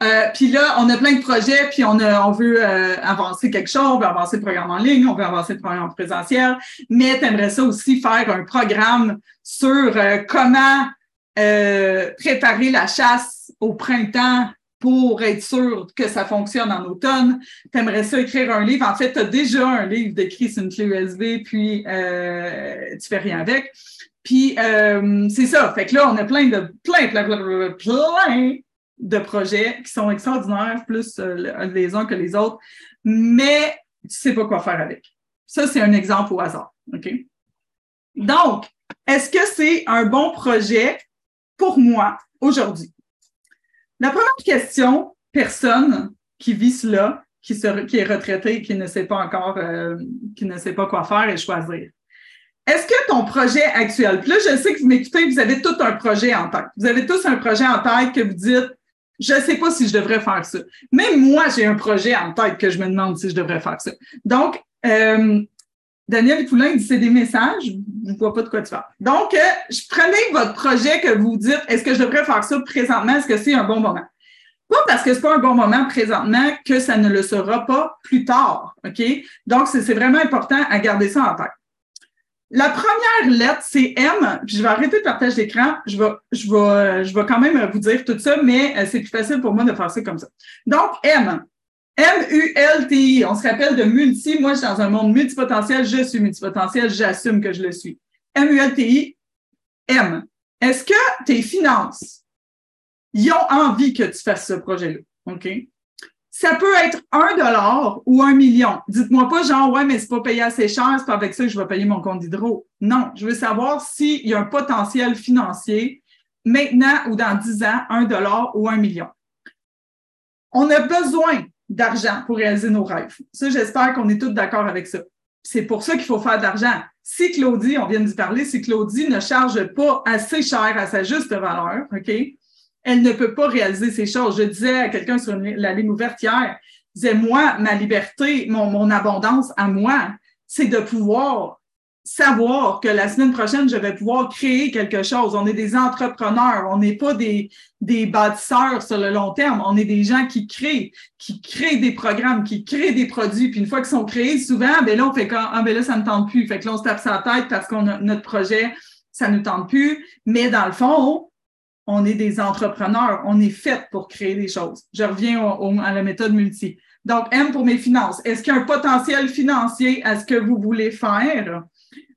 Euh, 0.02 0.28
puis 0.34 0.50
là, 0.50 0.76
on 0.78 0.88
a 0.88 0.96
plein 0.96 1.12
de 1.12 1.20
projets, 1.20 1.68
puis 1.70 1.84
on, 1.84 1.98
on 1.98 2.30
veut 2.30 2.56
euh, 2.58 2.96
avancer 3.02 3.50
quelque 3.50 3.68
chose, 3.68 3.82
on 3.84 3.98
veut 3.98 4.06
avancer 4.06 4.36
le 4.36 4.42
programme 4.42 4.70
en 4.70 4.78
ligne, 4.78 5.06
on 5.06 5.14
veut 5.14 5.24
avancer 5.24 5.54
le 5.54 5.60
programme 5.60 5.84
en 5.84 5.88
présentiel, 5.90 6.56
mais 6.88 7.18
tu 7.18 7.26
aimerais 7.26 7.50
ça 7.50 7.62
aussi 7.62 8.00
faire 8.00 8.30
un 8.30 8.44
programme 8.44 9.18
sur 9.42 9.96
euh, 9.96 10.18
comment 10.26 10.86
préparer 11.34 12.70
la 12.70 12.86
chasse 12.86 13.50
au 13.60 13.72
printemps 13.72 14.50
pour 14.78 15.22
être 15.22 15.42
sûr 15.42 15.86
que 15.96 16.06
ça 16.06 16.26
fonctionne 16.26 16.70
en 16.70 16.84
automne. 16.84 17.38
Tu 17.72 17.78
aimerais 17.78 18.04
ça 18.04 18.20
écrire 18.20 18.54
un 18.54 18.64
livre. 18.64 18.86
En 18.86 18.94
fait, 18.94 19.12
tu 19.12 19.20
as 19.20 19.24
déjà 19.24 19.66
un 19.66 19.86
livre 19.86 20.14
d'écrit 20.14 20.50
sur 20.50 20.62
une 20.62 20.70
clé 20.70 20.84
USB, 20.84 21.42
puis 21.44 21.82
tu 21.82 23.08
fais 23.08 23.18
rien 23.18 23.40
avec. 23.40 23.72
Puis 24.22 24.56
c'est 25.30 25.46
ça. 25.46 25.72
Fait 25.74 25.86
que 25.86 25.94
là, 25.94 26.12
on 26.12 26.16
a 26.18 26.24
plein 26.24 26.48
de 26.48 26.74
plein, 26.82 27.08
plein, 27.08 27.24
plein, 27.24 27.70
plein 27.78 28.56
de 29.00 29.18
projets 29.18 29.82
qui 29.82 29.90
sont 29.90 30.10
extraordinaires, 30.10 30.84
plus 30.86 31.18
euh, 31.18 31.66
les 31.66 31.94
uns 31.94 32.06
que 32.06 32.14
les 32.14 32.34
autres, 32.34 32.58
mais 33.04 33.76
tu 34.02 34.06
ne 34.06 34.10
sais 34.10 34.34
pas 34.34 34.46
quoi 34.46 34.60
faire 34.60 34.80
avec. 34.80 35.04
Ça, 35.46 35.66
c'est 35.66 35.80
un 35.80 35.92
exemple 35.92 36.32
au 36.32 36.40
hasard. 36.40 36.74
OK? 36.92 37.10
Donc, 38.14 38.66
est-ce 39.06 39.30
que 39.30 39.44
c'est 39.54 39.84
un 39.86 40.06
bon 40.06 40.32
projet 40.32 40.98
pour 41.56 41.78
moi 41.78 42.18
aujourd'hui? 42.40 42.92
La 43.98 44.10
première 44.10 44.34
question, 44.44 45.14
personne 45.32 46.14
qui 46.38 46.54
vit 46.54 46.72
cela, 46.72 47.24
qui, 47.42 47.58
qui 47.86 47.98
est 47.98 48.04
retraité, 48.04 48.62
qui 48.62 48.74
ne 48.74 48.86
sait 48.86 49.04
pas 49.04 49.16
encore, 49.16 49.56
euh, 49.58 49.96
qui 50.36 50.44
ne 50.44 50.58
sait 50.58 50.72
pas 50.72 50.86
quoi 50.86 51.04
faire 51.04 51.28
et 51.28 51.36
choisir. 51.36 51.90
Est-ce 52.66 52.86
que 52.86 53.06
ton 53.08 53.24
projet 53.24 53.64
actuel, 53.64 54.20
puis 54.20 54.30
là, 54.30 54.36
je 54.38 54.56
sais 54.56 54.74
que 54.74 54.80
vous 54.80 54.86
m'écoutez, 54.86 55.28
vous 55.28 55.38
avez 55.38 55.60
tout 55.60 55.74
un 55.80 55.92
projet 55.92 56.34
en 56.34 56.48
tête. 56.48 56.66
Vous 56.76 56.86
avez 56.86 57.06
tous 57.06 57.24
un 57.26 57.36
projet 57.36 57.66
en 57.66 57.82
tête 57.82 58.14
que 58.14 58.20
vous 58.20 58.34
dites, 58.34 58.70
je 59.20 59.34
ne 59.34 59.40
sais 59.40 59.56
pas 59.56 59.70
si 59.70 59.86
je 59.86 59.92
devrais 59.92 60.20
faire 60.20 60.44
ça. 60.44 60.58
Même 60.90 61.20
moi, 61.20 61.44
j'ai 61.54 61.66
un 61.66 61.74
projet 61.74 62.16
en 62.16 62.32
tête 62.32 62.58
que 62.58 62.70
je 62.70 62.78
me 62.78 62.86
demande 62.86 63.18
si 63.18 63.28
je 63.28 63.34
devrais 63.34 63.60
faire 63.60 63.80
ça. 63.80 63.92
Donc, 64.24 64.60
euh, 64.86 65.42
Daniel 66.08 66.46
Poulain 66.46 66.74
dit 66.74 66.84
c'est 66.84 66.98
des 66.98 67.10
messages, 67.10 67.62
je 67.64 68.10
ne 68.10 68.16
vois 68.16 68.34
pas 68.34 68.42
de 68.42 68.48
quoi 68.48 68.62
tu 68.62 68.70
parles. 68.70 68.84
Donc, 68.98 69.34
euh, 69.34 69.38
je 69.68 69.82
prenais 69.88 70.16
votre 70.32 70.54
projet 70.54 71.00
que 71.00 71.18
vous 71.18 71.36
dites, 71.36 71.60
est-ce 71.68 71.84
que 71.84 71.94
je 71.94 72.02
devrais 72.02 72.24
faire 72.24 72.42
ça 72.42 72.58
présentement? 72.60 73.16
Est-ce 73.16 73.28
que 73.28 73.36
c'est 73.36 73.54
un 73.54 73.64
bon 73.64 73.78
moment? 73.78 74.02
Pas 74.68 74.84
parce 74.86 75.02
que 75.02 75.10
ce 75.10 75.16
n'est 75.16 75.22
pas 75.22 75.34
un 75.34 75.38
bon 75.38 75.54
moment 75.54 75.86
présentement 75.86 76.50
que 76.64 76.80
ça 76.80 76.96
ne 76.96 77.08
le 77.08 77.22
sera 77.22 77.66
pas 77.66 77.98
plus 78.02 78.24
tard. 78.24 78.74
OK? 78.86 79.02
Donc, 79.46 79.68
c'est 79.68 79.94
vraiment 79.94 80.20
important 80.20 80.64
à 80.70 80.78
garder 80.78 81.08
ça 81.08 81.32
en 81.32 81.34
tête. 81.34 81.52
La 82.52 82.70
première 82.70 83.38
lettre, 83.38 83.62
c'est 83.62 83.94
M. 83.96 84.40
Puis 84.44 84.56
je 84.56 84.62
vais 84.62 84.68
arrêter 84.68 84.98
de 84.98 85.04
partager 85.04 85.42
l'écran. 85.42 85.76
Je 85.86 85.96
vais, 85.96 86.10
je, 86.32 86.50
vais, 86.50 87.04
je 87.04 87.14
vais 87.14 87.24
quand 87.24 87.38
même 87.38 87.70
vous 87.72 87.78
dire 87.78 88.04
tout 88.04 88.18
ça, 88.18 88.42
mais 88.42 88.76
euh, 88.76 88.86
c'est 88.90 89.00
plus 89.00 89.08
facile 89.08 89.40
pour 89.40 89.54
moi 89.54 89.62
de 89.64 89.72
faire 89.72 89.90
ça 89.90 90.02
comme 90.02 90.18
ça. 90.18 90.26
Donc, 90.66 90.90
M. 91.04 91.44
M-U-L-T-I. 91.96 93.24
On 93.24 93.34
se 93.34 93.46
rappelle 93.46 93.76
de 93.76 93.84
multi. 93.84 94.40
Moi, 94.40 94.54
je 94.54 94.58
suis 94.58 94.66
dans 94.66 94.80
un 94.80 94.88
monde 94.88 95.12
multipotentiel. 95.12 95.84
Je 95.84 96.02
suis 96.02 96.18
multipotentiel. 96.18 96.90
J'assume 96.90 97.40
que 97.40 97.52
je 97.52 97.62
le 97.62 97.72
suis. 97.72 97.98
M-U-L-T-I. 98.34 99.16
M. 99.88 100.24
Est-ce 100.60 100.84
que 100.84 101.24
tes 101.24 101.42
finances, 101.42 102.24
ils 103.12 103.30
ont 103.32 103.50
envie 103.50 103.92
que 103.92 104.04
tu 104.04 104.22
fasses 104.22 104.46
ce 104.46 104.54
projet-là? 104.54 104.98
OK? 105.26 105.48
Ça 106.40 106.54
peut 106.54 106.74
être 106.82 107.02
un 107.12 107.36
dollar 107.36 108.00
ou 108.06 108.22
un 108.22 108.32
million. 108.32 108.80
Dites-moi 108.88 109.28
pas 109.28 109.42
genre, 109.42 109.70
ouais, 109.74 109.84
mais 109.84 109.98
c'est 109.98 110.08
pas 110.08 110.22
payé 110.22 110.40
assez 110.40 110.68
cher, 110.68 110.96
c'est 110.98 111.04
pas 111.04 111.12
avec 111.12 111.34
ça 111.34 111.44
que 111.44 111.50
je 111.50 111.60
vais 111.60 111.66
payer 111.66 111.84
mon 111.84 112.00
compte 112.00 112.20
d'hydro. 112.20 112.66
Non, 112.80 113.10
je 113.14 113.26
veux 113.26 113.34
savoir 113.34 113.82
s'il 113.82 114.26
y 114.26 114.32
a 114.32 114.38
un 114.38 114.44
potentiel 114.44 115.16
financier 115.16 116.02
maintenant 116.46 117.10
ou 117.10 117.14
dans 117.14 117.36
dix 117.36 117.62
ans, 117.62 117.82
un 117.90 118.04
dollar 118.04 118.56
ou 118.56 118.70
un 118.70 118.78
million. 118.78 119.08
On 120.50 120.70
a 120.70 120.80
besoin 120.80 121.44
d'argent 121.68 122.22
pour 122.24 122.38
réaliser 122.38 122.70
nos 122.70 122.84
rêves. 122.84 123.18
Ça, 123.34 123.50
j'espère 123.50 123.92
qu'on 123.92 124.08
est 124.08 124.18
tous 124.18 124.30
d'accord 124.30 124.66
avec 124.66 124.86
ça. 124.86 125.00
C'est 125.42 125.66
pour 125.66 125.82
ça 125.82 125.92
qu'il 125.92 126.06
faut 126.06 126.20
faire 126.20 126.38
de 126.38 126.44
l'argent. 126.44 126.80
Si 127.02 127.32
Claudie, 127.32 127.76
on 127.76 127.86
vient 127.86 128.00
d'y 128.00 128.14
parler, 128.14 128.46
si 128.46 128.62
Claudie 128.62 129.08
ne 129.08 129.20
charge 129.20 129.62
pas 129.74 130.02
assez 130.06 130.40
cher 130.40 130.72
à 130.78 130.86
sa 130.86 131.02
juste 131.02 131.34
valeur, 131.34 131.84
OK, 131.92 132.10
elle 132.82 133.02
ne 133.02 133.12
peut 133.12 133.34
pas 133.34 133.48
réaliser 133.48 133.90
ces 133.90 134.06
choses. 134.06 134.38
Je 134.38 134.44
disais 134.44 134.78
à 134.78 134.88
quelqu'un 134.88 135.18
sur 135.18 135.36
la 135.36 135.74
ligne 135.74 135.90
ouverte 135.90 136.22
hier, 136.22 136.58
je 136.94 137.02
disais, 137.02 137.14
moi, 137.14 137.56
ma 137.58 137.74
liberté, 137.74 138.46
mon, 138.48 138.66
mon 138.70 138.90
abondance 138.90 139.52
à 139.56 139.68
moi, 139.68 140.12
c'est 140.46 140.66
de 140.66 140.78
pouvoir 140.78 141.60
savoir 142.02 142.80
que 142.80 142.88
la 142.88 143.08
semaine 143.08 143.32
prochaine, 143.32 143.68
je 143.68 143.76
vais 143.76 143.94
pouvoir 143.94 144.30
créer 144.30 144.70
quelque 144.72 145.02
chose. 145.02 145.36
On 145.36 145.46
est 145.46 145.52
des 145.52 145.76
entrepreneurs, 145.76 146.68
on 146.70 146.78
n'est 146.78 146.96
pas 146.96 147.14
des, 147.14 147.50
des 147.80 148.06
bâtisseurs 148.06 148.82
sur 148.82 148.98
le 148.98 149.10
long 149.10 149.32
terme, 149.32 149.62
on 149.64 149.76
est 149.76 149.84
des 149.84 150.02
gens 150.02 150.26
qui 150.26 150.48
créent, 150.48 150.92
qui 151.18 151.40
créent 151.40 151.76
des 151.76 151.92
programmes, 151.92 152.42
qui 152.42 152.64
créent 152.64 152.92
des 152.92 153.06
produits, 153.06 153.50
puis 153.50 153.60
une 153.60 153.66
fois 153.66 153.80
qu'ils 153.80 153.90
sont 153.90 154.04
créés, 154.04 154.38
souvent, 154.38 154.82
ben 154.84 154.96
là, 154.96 155.06
on 155.06 155.12
fait 155.12 155.28
quand, 155.28 155.46
ah 155.52 155.62
ben 155.62 155.74
là, 155.74 155.82
ça 155.82 155.96
ne 155.96 156.04
tente 156.04 156.30
plus. 156.30 156.48
Fait 156.48 156.58
que 156.58 156.66
là, 156.66 156.74
on 156.74 156.78
se 156.78 156.82
tape 156.82 156.98
sa 156.98 157.18
tête 157.18 157.48
parce 157.48 157.68
qu'on 157.68 157.86
a 157.86 157.98
notre 157.98 158.22
projet, 158.22 158.74
ça 159.12 159.28
ne 159.28 159.36
nous 159.36 159.42
tente 159.42 159.68
plus. 159.68 160.04
Mais 160.26 160.50
dans 160.50 160.66
le 160.66 160.72
fond, 160.72 161.29
on 161.92 162.04
est 162.04 162.14
des 162.14 162.38
entrepreneurs, 162.38 163.22
on 163.26 163.40
est 163.40 163.50
fait 163.50 163.88
pour 163.90 164.06
créer 164.06 164.36
des 164.36 164.46
choses. 164.46 164.84
Je 164.94 165.02
reviens 165.02 165.44
à 165.82 165.92
la 165.92 166.04
méthode 166.04 166.32
multi. 166.32 166.78
Donc, 167.04 167.26
M 167.32 167.50
pour 167.50 167.64
mes 167.64 167.78
finances. 167.78 168.20
Est-ce 168.24 168.44
qu'il 168.44 168.54
y 168.54 168.56
a 168.56 168.60
un 168.60 168.64
potentiel 168.64 169.28
financier 169.28 170.04
à 170.04 170.18
ce 170.18 170.24
que 170.24 170.36
vous 170.36 170.56
voulez 170.56 170.92
faire? 170.92 171.64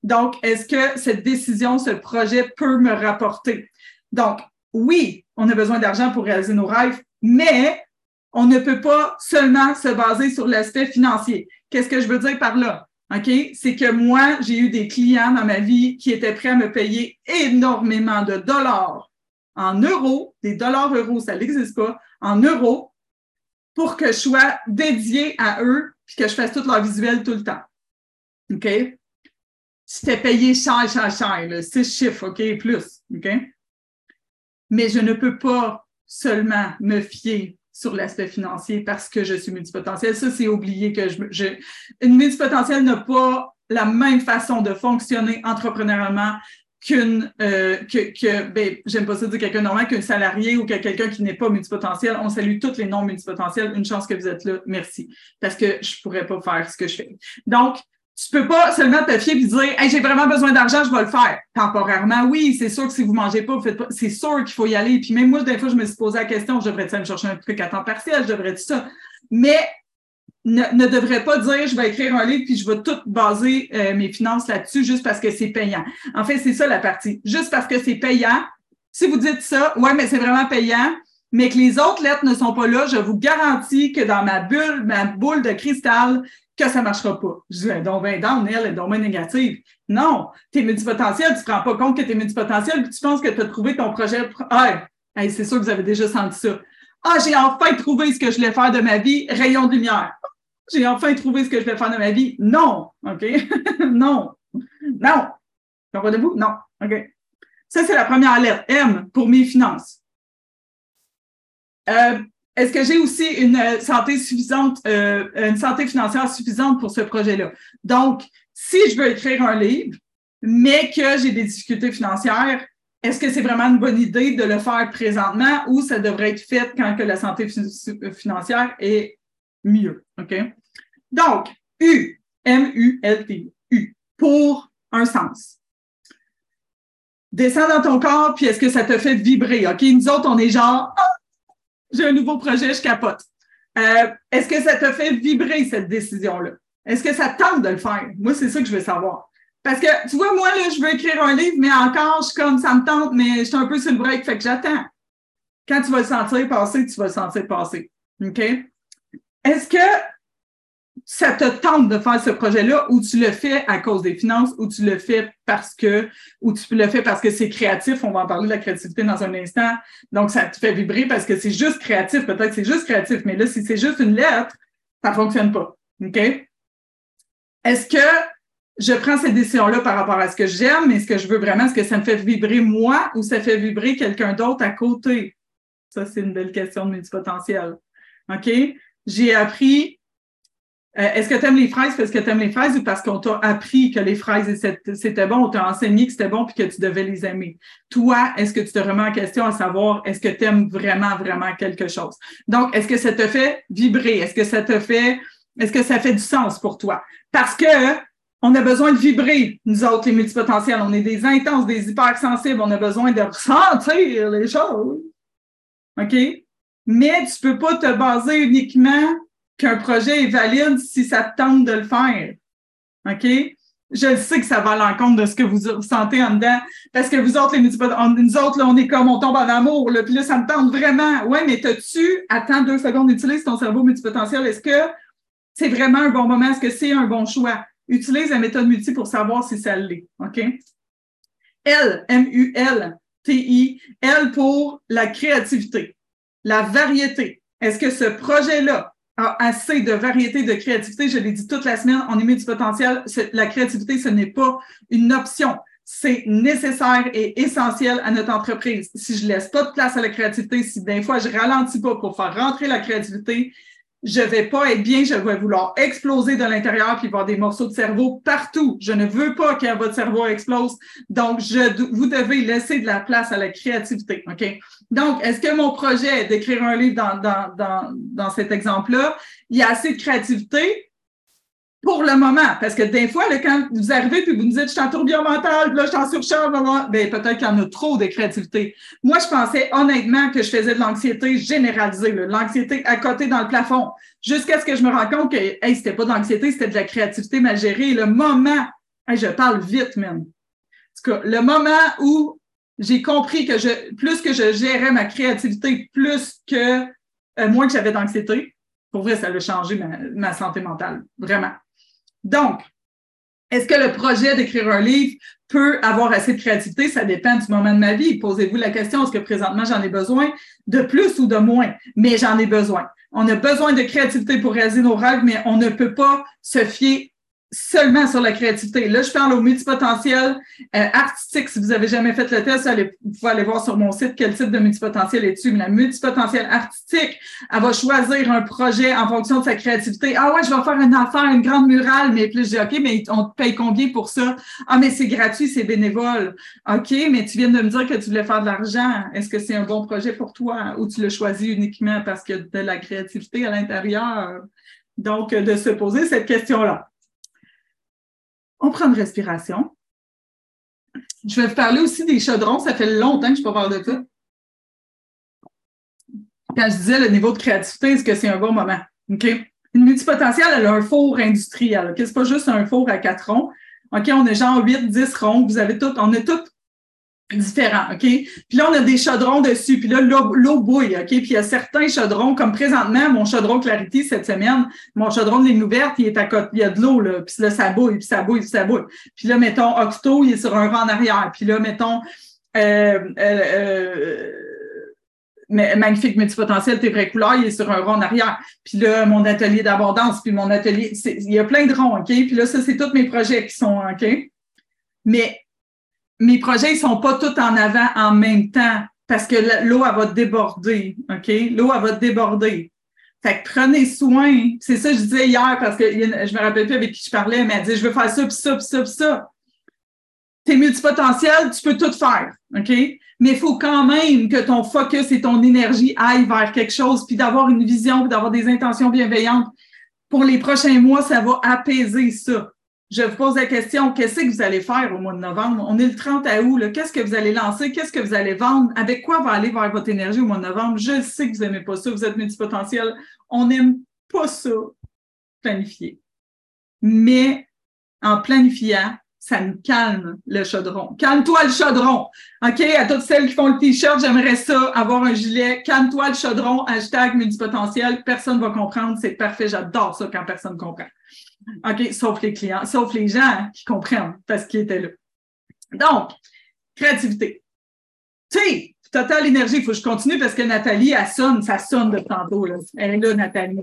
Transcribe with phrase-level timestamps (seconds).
[0.03, 3.71] Donc, est-ce que cette décision, ce projet peut me rapporter?
[4.11, 4.41] Donc,
[4.73, 7.81] oui, on a besoin d'argent pour réaliser nos rêves, mais
[8.31, 11.47] on ne peut pas seulement se baser sur l'aspect financier.
[11.71, 12.87] Qu'est-ce que je veux dire par là?
[13.15, 13.29] OK?
[13.55, 16.71] C'est que moi, j'ai eu des clients dans ma vie qui étaient prêts à me
[16.71, 19.09] payer énormément de dollars
[19.55, 22.91] en euros, des dollars euros, ça n'existe pas, en euros,
[23.73, 27.33] pour que je sois dédié à eux puis que je fasse tout leur visuel tout
[27.33, 27.61] le temps.
[28.51, 28.67] OK?
[29.85, 33.01] C'était payé cher, cher, cher, six chiffres, OK, plus.
[33.15, 33.27] OK?
[34.69, 39.51] Mais je ne peux pas seulement me fier sur l'aspect financier parce que je suis
[39.51, 40.15] multipotentiel.
[40.15, 41.45] Ça, c'est oublié que je, je
[42.01, 46.37] une multipotentielle n'a pas la même façon de fonctionner entrepreneurialement
[46.85, 50.73] qu'une euh, que, que ben, j'aime pas ça dire quelqu'un normal qu'un salarié ou que
[50.75, 52.17] quelqu'un qui n'est pas multipotentiel.
[52.21, 53.73] On salue tous les non multipotentiels.
[53.75, 54.59] Une chance que vous êtes là.
[54.65, 55.13] Merci.
[55.39, 57.17] Parce que je pourrais pas faire ce que je fais.
[57.47, 57.77] Donc,
[58.15, 61.01] tu peux pas seulement te fier et dire hey, j'ai vraiment besoin d'argent, je vais
[61.01, 61.39] le faire.
[61.55, 63.87] Temporairement, oui, c'est sûr que si vous mangez pas, vous faites pas.
[63.89, 64.99] C'est sûr qu'il faut y aller.
[64.99, 67.27] Puis même moi, des fois, je me suis posé la question, je devrais me chercher
[67.27, 68.87] un truc à temps partiel, je devrais tout ça?
[69.31, 69.57] Mais
[70.45, 73.69] ne, ne devrait pas dire je vais écrire un livre puis je vais tout baser
[73.73, 75.83] euh, mes finances là-dessus juste parce que c'est payant.
[76.13, 77.21] En fait, c'est ça la partie.
[77.23, 78.43] Juste parce que c'est payant.
[78.91, 80.95] Si vous dites ça, ouais, mais c'est vraiment payant,
[81.31, 84.41] mais que les autres lettres ne sont pas là, je vous garantis que dans ma
[84.41, 86.21] bulle, ma boule de cristal,
[86.55, 87.39] que ça marchera pas.
[87.49, 89.57] Je dis, donc ben down, elle est donc ben négative.
[89.89, 93.29] Non, t'es multipotentiel, tu te rends pas compte que t'es multipotentiel, puis tu penses que
[93.29, 94.29] tu as trouvé ton projet.
[94.51, 94.83] Ah,
[95.15, 96.59] c'est sûr que vous avez déjà senti ça.
[97.03, 100.13] Ah, j'ai enfin trouvé ce que je voulais faire de ma vie, rayon de lumière
[100.71, 102.35] j'ai enfin trouvé ce que je vais faire de ma vie.
[102.39, 103.25] Non, OK?
[103.91, 104.31] non.
[104.53, 105.27] Non.
[105.93, 106.35] Comprenez-vous?
[106.35, 106.55] Non.
[106.83, 107.09] OK.
[107.67, 108.63] Ça, c'est la première lettre.
[108.67, 110.01] M pour mes finances.
[111.89, 112.19] Euh,
[112.55, 117.51] est-ce que j'ai aussi une santé suffisante, euh, une santé financière suffisante pour ce projet-là?
[117.83, 118.23] Donc,
[118.53, 119.97] si je veux écrire un livre,
[120.41, 122.65] mais que j'ai des difficultés financières,
[123.01, 126.41] est-ce que c'est vraiment une bonne idée de le faire présentement ou ça devrait être
[126.41, 127.47] fait quand que la santé
[128.13, 129.17] financière est
[129.63, 130.03] mieux.
[130.19, 130.33] OK?
[131.11, 131.49] Donc,
[131.79, 135.59] U, M-U-L-T, U, pour un sens.
[137.31, 139.65] Descends dans ton corps, puis est-ce que ça te fait vibrer?
[139.67, 139.81] OK?
[139.81, 141.15] Nous autres, on est genre, ah,
[141.91, 143.21] j'ai un nouveau projet, je capote.
[143.77, 146.51] Euh, est-ce que ça te fait vibrer, cette décision-là?
[146.85, 148.09] Est-ce que ça tente de le faire?
[148.19, 149.29] Moi, c'est ça que je veux savoir.
[149.63, 152.35] Parce que, tu vois, moi, là, je veux écrire un livre, mais encore, je suis
[152.35, 154.85] comme, ça me tente, mais je suis un peu sur le break, fait que j'attends.
[155.67, 157.89] Quand tu vas le sentir passer, tu vas le sentir passer.
[158.21, 158.41] OK?
[159.43, 159.77] Est-ce que
[161.05, 164.51] ça te tente de faire ce projet-là ou tu le fais à cause des finances
[164.57, 166.07] ou tu le fais parce que,
[166.41, 168.03] ou tu le fais parce que c'est créatif?
[168.03, 169.75] On va en parler de la créativité dans un instant.
[170.11, 172.25] Donc, ça te fait vibrer parce que c'est juste créatif.
[172.25, 174.55] Peut-être que c'est juste créatif, mais là, si c'est juste une lettre,
[175.03, 175.75] ça fonctionne pas.
[176.01, 176.17] OK?
[177.65, 177.97] Est-ce que
[178.77, 181.37] je prends cette décision-là par rapport à ce que j'aime, mais ce que je veux
[181.37, 184.69] vraiment, est-ce que ça me fait vibrer moi ou ça fait vibrer quelqu'un d'autre à
[184.71, 185.35] côté?
[185.89, 187.75] Ça, c'est une belle question de multipotentiel.
[188.29, 188.49] OK?
[189.05, 189.99] J'ai appris.
[190.99, 193.01] Euh, est-ce que tu aimes les fraises parce que tu aimes les fraises ou parce
[193.01, 194.61] qu'on t'a appris que les fraises
[194.93, 197.57] c'était bon, on t'a enseigné que c'était bon puis que tu devais les aimer?
[197.89, 201.15] Toi, est-ce que tu te remets en question à savoir est-ce que tu aimes vraiment,
[201.17, 202.15] vraiment quelque chose?
[202.47, 204.19] Donc, est-ce que ça te fait vibrer?
[204.19, 205.19] Est-ce que ça te fait,
[205.59, 207.03] est-ce que ça fait du sens pour toi?
[207.31, 207.97] Parce que
[208.45, 210.81] on a besoin de vibrer, nous autres, les multipotentiels.
[210.81, 212.59] On est des intenses, des hypersensibles.
[212.59, 214.99] On a besoin de ressentir les choses.
[215.97, 216.42] OK?
[216.85, 219.13] Mais tu peux pas te baser uniquement
[219.57, 222.33] qu'un projet est valide si ça te tente de le faire.
[223.09, 223.27] OK?
[223.91, 226.59] Je sais que ça va à l'encontre de ce que vous ressentez en dedans.
[226.91, 229.91] Parce que vous autres, les nous autres, là, on est comme, on tombe en amour,
[229.91, 231.23] là, puis là, ça me tente vraiment.
[231.25, 234.47] Ouais, mais t'as-tu, attends deux secondes, utilise ton cerveau multipotentiel.
[234.47, 234.91] Est-ce que
[235.53, 236.49] c'est vraiment un bon moment?
[236.49, 237.65] Est-ce que c'est un bon choix?
[237.87, 240.07] utilise la méthode multi pour savoir si ça l'est.
[240.19, 240.41] OK?
[241.65, 245.95] L, M-U-L-T-I, L pour la créativité,
[246.43, 247.41] la variété.
[247.61, 251.07] Est-ce que ce projet-là a assez de variété, de créativité?
[251.07, 253.03] Je l'ai dit toute la semaine, on émet du potentiel.
[253.31, 255.55] La créativité, ce n'est pas une option.
[255.85, 258.89] C'est nécessaire et essentiel à notre entreprise.
[258.95, 261.95] Si je laisse pas de place à la créativité, si des fois je ralentis pas
[261.95, 263.53] pour faire rentrer la créativité,
[264.03, 267.67] je vais pas être bien, je vais vouloir exploser de l'intérieur puis voir des morceaux
[267.67, 268.77] de cerveau partout.
[268.81, 270.77] Je ne veux pas que votre cerveau explose.
[271.09, 274.23] Donc, je, vous devez laisser de la place à la créativité.
[274.27, 274.43] OK?
[274.91, 279.15] Donc, est-ce que mon projet d'écrire un livre dans, dans, dans, dans cet exemple-là,
[279.49, 280.91] il y a assez de créativité?
[281.83, 282.55] Pour le moment.
[282.59, 284.89] Parce que des fois, là, quand vous arrivez puis vous me dites, je suis en
[284.89, 286.51] tourbillon mental, là, je suis en surcharge,
[286.89, 288.75] ben, peut-être qu'il y en a trop de créativité.
[289.03, 293.49] Moi, je pensais honnêtement que je faisais de l'anxiété généralisée, l'anxiété à côté dans le
[293.49, 293.91] plafond,
[294.21, 296.75] jusqu'à ce que je me rende compte que, hey, c'était pas de l'anxiété, c'était de
[296.75, 297.93] la créativité mal gérée.
[297.93, 298.65] Le moment,
[299.13, 300.19] je parle vite, même.
[300.19, 301.69] En tout cas, le moment
[301.99, 302.39] où
[302.79, 306.85] j'ai compris que je, plus que je gérais ma créativité, plus que,
[307.39, 308.55] euh, moins que j'avais d'anxiété,
[308.89, 309.81] pour vrai, ça a changé
[310.15, 311.51] ma santé mentale, vraiment.
[312.23, 312.61] Donc,
[313.51, 315.15] est-ce que le projet d'écrire un livre
[315.47, 316.87] peut avoir assez de créativité?
[316.89, 318.17] Ça dépend du moment de ma vie.
[318.17, 320.31] Posez-vous la question, est-ce que présentement j'en ai besoin
[320.65, 321.73] de plus ou de moins?
[321.95, 322.87] Mais j'en ai besoin.
[323.11, 326.65] On a besoin de créativité pour réaliser nos rêves, mais on ne peut pas se
[326.65, 327.12] fier
[327.53, 328.89] seulement sur la créativité.
[328.89, 330.37] Là, je parle au multipotentiel
[330.75, 331.49] euh, artistique.
[331.49, 334.15] Si vous avez jamais fait le test, allez, vous pouvez aller voir sur mon site
[334.15, 335.51] quel type de multipotentiel est-tu.
[335.51, 337.19] Mais la multipotentiel artistique,
[337.51, 340.15] elle va choisir un projet en fonction de sa créativité.
[340.17, 342.81] Ah ouais, je vais faire une affaire, une grande murale, mais plus je dis, OK,
[342.81, 344.35] mais on te paye combien pour ça?
[344.67, 346.35] Ah, mais c'est gratuit, c'est bénévole.
[346.67, 349.03] OK, mais tu viens de me dire que tu voulais faire de l'argent.
[349.13, 350.75] Est-ce que c'est un bon projet pour toi?
[350.79, 354.41] Ou tu l'as choisi uniquement parce que de la créativité à l'intérieur?
[354.97, 356.92] Donc, de se poser cette question-là.
[358.63, 359.75] On prend une respiration.
[361.27, 362.59] Je vais vous parler aussi des chaudrons.
[362.59, 364.03] Ça fait longtemps que je ne pas parler de ça.
[366.55, 368.79] Quand je disais le niveau de créativité, est-ce que c'est un bon moment?
[369.09, 371.93] Une multipotentielle, elle a un four industriel.
[371.97, 373.51] Ce n'est pas juste un four à quatre ronds.
[373.91, 375.45] OK, on a genre 8, 10 ronds.
[375.45, 376.39] Vous avez tout, on a tout
[377.31, 377.99] différents, OK?
[377.99, 381.07] Puis là, on a des chaudrons dessus, puis là, l'eau bouille, OK?
[381.07, 385.39] Puis il y a certains chaudrons, comme présentement, mon chaudron Clarity cette semaine, mon chaudron
[385.39, 387.49] de ligne ouverte, il est à côté, il y a de l'eau, là, puis là,
[387.49, 388.83] ça bouille, puis ça bouille, puis ça bouille.
[389.15, 391.31] Puis là, mettons, Octo, il est sur un rang en arrière.
[391.33, 392.01] Puis là, mettons,
[392.55, 394.31] euh, euh, euh
[395.49, 398.39] magnifique multipotentiel, tes vraies couleurs, il est sur un rond en arrière.
[398.63, 402.07] Puis là, mon atelier d'abondance, puis mon atelier, il y a plein de ronds, OK?
[402.07, 404.31] Puis là, ça, c'est tous mes projets qui sont, OK?
[405.05, 405.42] Mais
[406.19, 409.95] mes projets, ils sont pas tous en avant en même temps parce que l'eau, elle
[409.95, 411.27] va déborder, OK?
[411.51, 412.71] L'eau, elle va déborder.
[413.21, 414.49] Fait que prenez soin.
[414.59, 417.11] C'est ça que je disais hier parce que je me rappelle plus avec qui je
[417.11, 419.29] parlais, mais elle dit, je veux faire ça, puis ça, puis ça, puis ça.
[420.45, 422.69] T'es multipotentiel, tu peux tout faire, OK?
[423.19, 427.05] Mais il faut quand même que ton focus et ton énergie aillent vers quelque chose,
[427.07, 429.47] puis d'avoir une vision, puis d'avoir des intentions bienveillantes.
[430.09, 432.52] Pour les prochains mois, ça va apaiser ça
[432.93, 435.65] je vous pose la question, qu'est-ce que vous allez faire au mois de novembre?
[435.67, 437.71] On est le 30 août, qu'est-ce que vous allez lancer?
[437.71, 438.71] Qu'est-ce que vous allez vendre?
[438.75, 440.77] Avec quoi va aller vers votre énergie au mois de novembre?
[440.77, 442.93] Je sais que vous n'aimez pas ça, vous êtes multipotentiel.
[443.29, 443.77] On n'aime
[444.11, 444.51] pas ça,
[445.41, 445.99] planifier.
[446.83, 447.47] Mais
[448.03, 450.95] en planifiant, ça nous calme le chaudron.
[450.95, 452.09] Calme-toi le chaudron.
[452.45, 452.61] OK?
[452.61, 455.63] À toutes celles qui font le t-shirt, j'aimerais ça, avoir un gilet.
[455.63, 458.03] Calme-toi le chaudron, hashtag multipotentiel.
[458.03, 458.97] Personne ne va comprendre.
[459.01, 459.47] C'est parfait.
[459.47, 460.87] J'adore ça quand personne comprend.
[461.65, 464.89] OK, sauf les clients, sauf les gens qui comprennent parce qu'ils étaient là.
[465.73, 466.11] Donc,
[466.75, 467.43] créativité.
[468.29, 471.89] Sais, Total Énergie, il faut que je continue parce que Nathalie, elle sonne, ça sonne
[471.89, 472.45] de tantôt.
[472.45, 472.57] Là.
[472.77, 473.57] Elle est là, Nathalie.